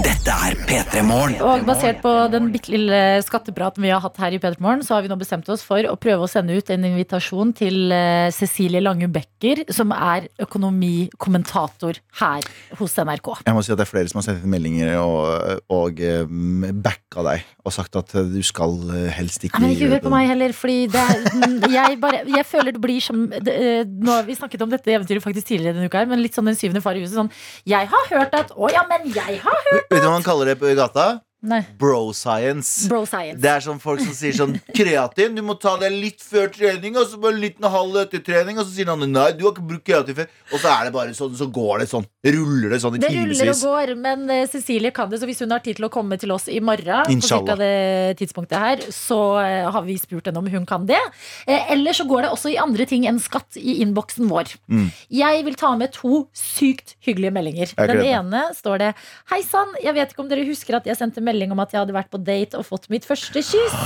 Dette 0.01 0.33
er 0.33 0.55
P3 0.65 1.03
Morgen. 1.05 1.35
Og 1.45 1.67
basert 1.69 1.99
på 2.01 2.11
den 2.33 2.47
bitte 2.55 2.73
lille 2.73 2.99
skattepraten 3.27 3.85
vi 3.85 3.91
har 3.93 4.01
hatt 4.01 4.17
her 4.23 4.33
i 4.33 4.39
P3 4.41 4.57
Morgen, 4.65 4.81
så 4.87 4.97
har 4.97 5.05
vi 5.05 5.11
nå 5.11 5.19
bestemt 5.21 5.49
oss 5.53 5.61
for 5.67 5.85
å 5.85 5.99
prøve 6.01 6.25
å 6.25 6.31
sende 6.31 6.57
ut 6.57 6.71
en 6.73 6.87
invitasjon 6.89 7.53
til 7.59 7.93
eh, 7.93 8.31
Cecilie 8.33 8.81
Lange 8.81 9.11
Becker, 9.13 9.67
som 9.75 9.93
er 9.93 10.31
økonomikommentator 10.41 12.01
her 12.23 12.49
hos 12.79 12.97
NRK. 12.97 13.29
Jeg 13.45 13.57
må 13.59 13.65
si 13.67 13.75
at 13.75 13.83
det 13.83 13.85
er 13.85 13.91
flere 13.91 14.09
som 14.09 14.23
har 14.23 14.27
sendt 14.31 14.47
inn 14.47 14.55
meldinger 14.55 14.95
og, 15.03 15.61
og 15.77 16.01
um, 16.25 16.65
backa 16.81 17.27
deg 17.29 17.45
og 17.63 17.77
sagt 17.77 18.01
at 18.01 18.17
du 18.33 18.41
skal 18.47 18.79
uh, 18.89 19.11
helst 19.13 19.45
ikke 19.45 19.61
men 19.61 19.75
ikke 19.77 19.93
hør 19.93 20.05
på 20.07 20.15
meg 20.15 20.31
heller, 20.33 20.57
fordi 20.57 20.89
det 20.95 21.05
er, 21.05 21.21
jeg, 21.77 22.01
bare, 22.01 22.25
jeg 22.33 22.49
føler 22.49 22.73
det 22.73 22.83
blir 22.83 23.05
som 23.05 23.27
det, 23.29 23.53
eh, 23.53 23.85
Nå 23.85 24.17
har 24.17 24.25
vi 24.25 24.39
snakket 24.39 24.65
om 24.65 24.73
dette 24.73 24.97
eventyret 24.97 25.23
faktisk 25.25 25.53
tidligere 25.53 25.77
denne 25.77 25.93
uka, 25.93 26.07
men 26.09 26.23
litt 26.25 26.39
sånn 26.39 26.49
den 26.49 26.57
syvende 26.59 26.81
far 26.85 26.97
i 26.97 27.05
huset. 27.05 27.19
Sånn, 27.21 27.31
jeg 27.69 27.93
har 27.93 28.09
hørt 28.09 28.35
at 28.41 28.57
Å 28.57 28.73
ja, 28.73 28.87
men 28.89 29.05
jeg 29.13 29.39
har 29.45 29.65
hørt 29.69 29.82
Vet 29.91 30.01
du 30.01 30.07
hva 30.07 30.15
man 30.15 30.25
kaller 30.27 30.53
det 30.53 30.59
på 30.61 30.71
gata? 30.79 31.07
Nei. 31.43 31.65
Bro 31.79 32.13
science. 32.15 32.87
Bro 32.87 33.03
science. 33.11 33.41
Det 33.43 33.51
er 33.51 33.63
sånn 33.65 33.81
folk 33.83 33.99
som 33.99 34.13
sier 34.15 34.35
sånn 34.37 34.53
Kreatin, 34.77 35.35
du 35.35 35.43
må 35.43 35.57
ta 35.59 35.73
det 35.81 35.89
litt 35.91 36.23
før 36.23 36.47
trening, 36.55 36.95
og 36.95 37.09
så 37.11 37.19
bare 37.19 37.35
litt 37.43 37.59
og 37.59 37.73
halv 37.75 37.97
etter 38.05 38.23
trening. 38.23 38.61
Og 38.63 38.69
så 38.69 38.77
sier 38.77 38.91
han 38.93 39.03
nei, 39.11 39.25
du 39.35 39.43
har 39.49 39.51
ikke 39.51 39.65
brukt 39.67 39.85
kreatin 39.89 40.21
før. 40.21 40.29
Og 40.53 40.63
så 40.63 40.71
er 40.71 40.87
det 40.87 40.93
bare 40.95 41.17
sånn, 41.19 41.35
så 41.35 41.49
går 41.51 41.83
det 41.83 41.89
sånn. 41.91 42.07
Ruller 42.23 42.77
det 42.77 42.79
sånn 42.85 42.95
i 42.95 43.01
Det 43.03 43.11
ruller 43.17 43.51
og 43.57 43.65
går, 43.67 43.95
men 44.05 44.23
uh, 44.31 44.45
Cecilie 44.53 44.93
kan 44.95 45.11
det, 45.11 45.19
så 45.19 45.27
hvis 45.27 45.43
hun 45.43 45.55
har 45.57 45.65
tid 45.65 45.81
til 45.81 45.89
å 45.89 45.91
komme 45.93 46.19
til 46.23 46.31
oss 46.35 46.47
i 46.47 46.61
morgen, 46.63 47.11
Inshallah. 47.11 47.51
på 47.51 47.59
det 47.59 48.21
tidspunktet 48.23 48.63
her, 48.63 48.87
så 48.95 49.19
uh, 49.43 49.73
har 49.75 49.87
vi 49.89 49.99
spurt 49.99 50.31
henne 50.31 50.39
om 50.39 50.51
hun 50.53 50.69
kan 50.69 50.87
det. 50.87 51.03
Uh, 51.49 51.59
Eller 51.75 51.99
så 51.99 52.07
går 52.07 52.29
det 52.29 52.33
også 52.37 52.55
i 52.55 52.59
andre 52.63 52.87
ting 52.87 53.09
enn 53.11 53.19
skatt 53.23 53.59
i 53.59 53.81
innboksen 53.83 54.31
vår. 54.31 54.55
Mm. 54.71 54.87
Jeg 55.11 55.43
vil 55.51 55.59
ta 55.59 55.75
med 55.75 55.91
to 55.99 56.23
sykt 56.39 56.95
hyggelige 57.03 57.35
meldinger. 57.35 57.75
Den 57.83 58.07
ene 58.07 58.47
står 58.55 58.79
det 58.79 58.95
Hei 59.33 59.43
sann, 59.43 59.75
jeg 59.83 59.99
vet 59.99 60.15
ikke 60.15 60.23
om 60.23 60.31
dere 60.31 60.47
husker 60.47 60.79
at 60.79 60.87
jeg 60.87 60.99
sendte 60.99 61.19
melding 61.19 61.32
om 61.53 61.63
at 61.65 61.73
jeg 61.73 61.83
hadde 61.83 61.97
vært 61.97 62.13
på 62.13 62.21
date 62.23 62.59
og 62.59 62.69
fått 62.69 62.91
mitt 62.93 63.07
første 63.09 63.43
kyss. 63.43 63.79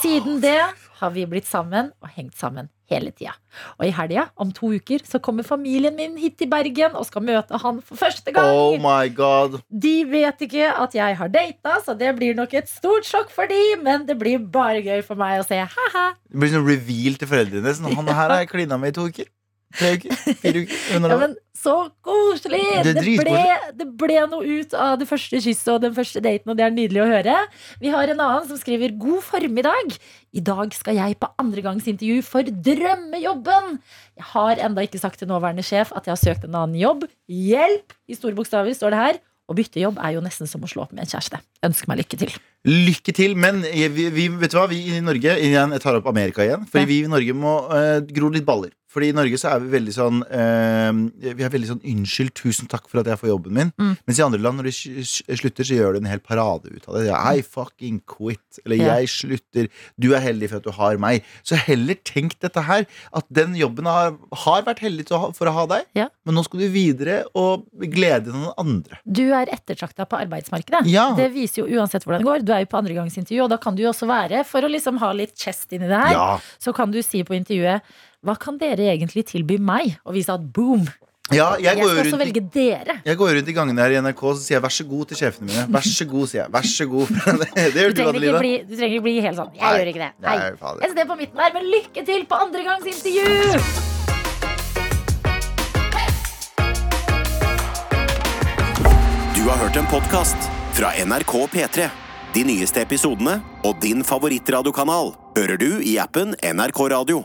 Siden 0.00 0.40
det 0.42 0.60
har 1.02 1.10
vi 1.14 1.26
blitt 1.26 1.48
sammen 1.48 1.90
og 2.02 2.12
hengt 2.14 2.38
sammen 2.38 2.70
hele 2.92 3.10
tida. 3.14 3.32
Og 3.78 3.86
i 3.88 3.92
helga, 3.94 4.26
om 4.40 4.52
to 4.54 4.72
uker, 4.76 5.02
så 5.08 5.20
kommer 5.22 5.46
familien 5.46 5.96
min 5.96 6.18
hit 6.20 6.36
til 6.40 6.50
Bergen 6.52 6.96
og 6.98 7.06
skal 7.08 7.24
møte 7.24 7.58
han 7.62 7.80
for 7.84 8.00
første 8.00 8.34
gang. 8.34 8.52
Oh 8.52 8.76
my 8.80 9.10
god. 9.16 9.58
De 9.68 9.94
vet 10.08 10.46
ikke 10.46 10.70
at 10.70 10.96
jeg 10.96 11.18
har 11.18 11.32
data, 11.32 11.78
så 11.84 11.96
det 11.98 12.12
blir 12.18 12.36
nok 12.38 12.54
et 12.58 12.70
stort 12.70 13.08
sjokk 13.08 13.32
for 13.34 13.50
de, 13.50 13.60
men 13.82 14.06
det 14.08 14.18
blir 14.20 14.42
bare 14.42 14.82
gøy 14.84 15.02
for 15.06 15.18
meg 15.20 15.40
å 15.40 15.46
se. 15.46 15.58
Ha-ha. 15.58 16.08
Det 16.28 16.42
blir 16.44 16.54
sånn 16.54 16.68
reveal 16.68 17.20
til 17.20 17.32
foreldrene. 17.32 17.76
Sånn, 17.78 17.94
han 17.96 18.12
her 18.12 18.26
har 18.28 18.44
jeg 18.44 18.52
klina 18.52 18.80
med 18.80 18.94
i 18.94 18.98
to 19.00 19.08
uker. 19.10 19.30
Tre 19.78 19.94
uker. 19.96 20.20
Fire 20.42 20.62
uker. 20.64 20.82
Under 20.96 21.14
Ja, 21.14 21.18
men 21.22 21.34
så 21.62 21.74
koselig! 22.02 22.62
Det 22.82 22.94
Det, 22.98 23.14
ble, 23.20 23.42
det 23.78 23.86
ble 24.00 24.18
noe 24.30 24.58
ut 24.60 24.74
av 24.74 24.96
det 24.98 25.06
første 25.10 25.38
kysset 25.42 25.70
og 25.74 25.82
den 25.84 25.94
første 25.94 26.22
daten, 26.24 26.50
og 26.50 26.58
det 26.58 26.66
er 26.66 26.74
nydelig 26.74 27.04
å 27.04 27.08
høre. 27.10 27.36
Vi 27.82 27.92
har 27.94 28.10
en 28.10 28.22
annen 28.24 28.48
som 28.48 28.58
skriver 28.58 28.94
God 28.98 29.22
formiddag. 29.26 29.96
I 30.32 30.42
dag 30.42 30.74
skal 30.74 30.98
jeg 30.98 31.20
på 31.22 31.30
andregangsintervju 31.42 32.22
for 32.26 32.48
drømmejobben. 32.68 33.76
Jeg 34.18 34.30
har 34.34 34.64
enda 34.66 34.86
ikke 34.86 35.02
sagt 35.02 35.22
til 35.22 35.30
nåværende 35.30 35.64
sjef 35.66 35.94
at 35.94 36.08
jeg 36.08 36.16
har 36.16 36.22
søkt 36.22 36.48
en 36.48 36.56
annen 36.58 36.80
jobb. 36.80 37.06
Hjelp! 37.30 37.94
I 38.10 38.18
store 38.18 38.36
bokstaver 38.38 38.74
står 38.74 38.96
det 38.96 39.04
her. 39.04 39.22
Å 39.50 39.56
bytte 39.58 39.82
jobb 39.82 39.98
er 40.00 40.14
jo 40.16 40.22
nesten 40.24 40.48
som 40.48 40.62
å 40.64 40.68
slå 40.70 40.86
opp 40.86 40.92
med 40.94 41.04
en 41.04 41.10
kjæreste. 41.10 41.40
Ønsker 41.66 41.90
meg 41.90 42.00
lykke 42.00 42.18
til. 42.20 42.36
Lykke 42.68 43.14
til, 43.16 43.34
men 43.38 43.60
vi, 43.66 44.06
vi, 44.14 44.28
vet 44.38 44.54
du 44.54 44.56
hva? 44.56 44.68
vi 44.70 44.78
i 44.94 45.00
Norge 45.02 45.34
Jeg 45.34 45.82
tar 45.82 45.98
opp 45.98 46.06
Amerika 46.08 46.44
igjen. 46.44 46.62
Ja. 46.70 46.84
vi 46.88 47.02
i 47.02 47.10
Norge 47.10 47.34
må 47.34 47.56
uh, 47.68 47.98
gro 48.06 48.30
litt 48.32 48.46
baller. 48.46 48.70
Fordi 48.92 49.08
i 49.08 49.16
Norge 49.16 49.38
så 49.40 49.48
er 49.54 49.60
vi 49.64 49.70
veldig 49.72 49.92
sånn 49.96 50.18
eh, 50.28 50.92
Vi 51.32 51.44
er 51.46 51.52
veldig 51.52 51.68
sånn 51.70 51.80
'unnskyld, 51.82 52.32
tusen 52.36 52.68
takk 52.68 52.88
for 52.90 53.00
at 53.00 53.06
jeg 53.08 53.18
får 53.22 53.30
jobben 53.32 53.52
min'. 53.56 53.72
Mm. 53.80 53.96
Mens 54.06 54.18
i 54.18 54.22
andre 54.26 54.40
land, 54.42 54.58
når 54.60 54.68
de 54.68 54.72
sl- 54.76 55.00
sl- 55.08 55.36
slutter, 55.40 55.64
så 55.64 55.74
gjør 55.78 55.92
de 55.96 56.02
en 56.02 56.10
hel 56.12 56.20
parade 56.20 56.68
ut 56.68 56.84
av 56.88 56.94
det. 57.00 57.08
I 57.10 57.40
fucking 57.42 58.02
quit. 58.06 58.58
Eller 58.66 58.76
Ja. 58.76 58.96
'jeg 59.00 59.08
slutter'. 59.08 59.68
Du 59.98 60.12
er 60.14 60.20
heldig 60.20 60.48
for 60.50 60.56
at 60.56 60.62
du 60.64 60.70
har 60.72 60.96
meg. 60.98 61.22
Så 61.42 61.56
heller 61.56 61.94
tenk 62.04 62.38
dette 62.40 62.60
her. 62.62 62.86
At 63.14 63.24
den 63.32 63.54
jobben 63.54 63.84
har, 63.86 64.16
har 64.32 64.62
vært 64.62 64.80
heldig 64.80 65.08
for 65.08 65.46
å 65.46 65.52
ha 65.52 65.66
deg, 65.66 65.84
Ja. 65.94 66.08
men 66.26 66.34
nå 66.34 66.44
skal 66.44 66.60
du 66.60 66.68
videre 66.68 67.24
og 67.34 67.64
glede 67.80 68.26
noen 68.32 68.52
andre. 68.58 68.98
Du 69.10 69.32
er 69.32 69.46
ettertrakta 69.46 70.04
på 70.06 70.18
arbeidsmarkedet. 70.20 70.86
Ja. 70.86 71.14
Det 71.14 71.32
viser 71.32 71.64
jo 71.66 71.78
uansett 71.80 72.04
hvordan 72.04 72.18
det 72.20 72.26
går. 72.26 72.44
Du 72.44 72.52
er 72.52 72.60
jo 72.60 72.66
på 72.66 72.78
andregangsintervju, 72.82 73.42
og 73.44 73.50
da 73.50 73.56
kan 73.56 73.74
du 73.74 73.82
jo 73.82 73.88
også 73.90 74.06
være, 74.06 74.44
for 74.44 74.60
å 74.62 74.70
liksom 74.70 74.98
ha 74.98 75.12
litt 75.12 75.34
chest 75.36 75.72
inni 75.72 75.88
det 75.88 75.96
her, 75.98 76.12
Ja. 76.12 76.38
så 76.60 76.74
kan 76.74 76.90
du 76.90 77.00
si 77.02 77.22
på 77.24 77.34
intervjuet 77.34 77.80
hva 78.22 78.36
kan 78.38 78.58
dere 78.60 78.92
egentlig 78.92 79.24
tilby 79.26 79.56
meg? 79.58 79.96
Og 80.06 80.14
vise 80.14 80.30
at 80.34 80.44
boom, 80.54 80.84
Ja, 81.32 81.54
jeg, 81.56 81.64
jeg 81.78 81.78
skal 81.86 81.98
også 82.02 82.18
velge 82.20 82.40
i- 82.42 82.48
dere. 82.52 82.94
Jeg 83.06 83.16
går 83.16 83.30
rundt 83.38 83.48
i 83.48 83.52
gangene 83.56 83.80
her 83.80 83.90
i 83.94 84.00
NRK 84.02 84.22
og 84.22 84.34
så 84.36 84.42
sier 84.42 84.56
jeg 84.58 84.62
'vær 84.62 84.74
så 84.74 84.84
god' 84.90 85.08
til 85.08 85.16
sjefene 85.16 85.46
mine. 85.48 85.66
Vær 85.72 85.80
så 85.86 86.04
god, 86.10 86.26
sier 86.28 86.42
jeg. 86.42 86.50
Vær 86.52 86.66
så 86.66 86.86
god. 86.90 87.06
det 87.54 87.72
gjør 87.74 87.94
du, 87.94 88.02
Adelina. 88.08 88.38
bli, 88.38 88.52
du 88.68 88.76
trenger 88.76 88.94
ikke 88.98 89.02
bli 89.06 89.20
helt 89.22 89.36
sånn. 89.38 89.50
Jeg 89.54 89.62
Nei. 89.62 89.78
gjør 89.78 89.88
ikke 89.92 90.02
det. 90.04 90.12
Nei. 90.20 90.36
Nei. 90.36 90.84
Et 90.84 90.90
sted 90.92 91.06
på 91.08 91.16
midten 91.16 91.38
her, 91.40 91.50
men 91.54 91.64
lykke 91.72 92.04
til 92.04 92.26
på 92.26 92.36
andregangsintervju! 92.36 93.92
Du 99.34 99.48
har 99.48 99.56
hørt 99.56 99.76
en 99.76 99.86
podkast 99.86 100.36
fra 100.76 100.92
NRK 101.04 101.32
P3. 101.52 101.88
De 102.34 102.44
nyeste 102.44 102.80
episodene 102.84 103.40
og 103.64 103.80
din 103.82 104.04
favorittradiokanal 104.04 105.12
hører 105.36 105.58
du 105.60 105.80
i 105.84 105.98
appen 106.00 106.36
NRK 106.42 106.80
Radio. 106.92 107.24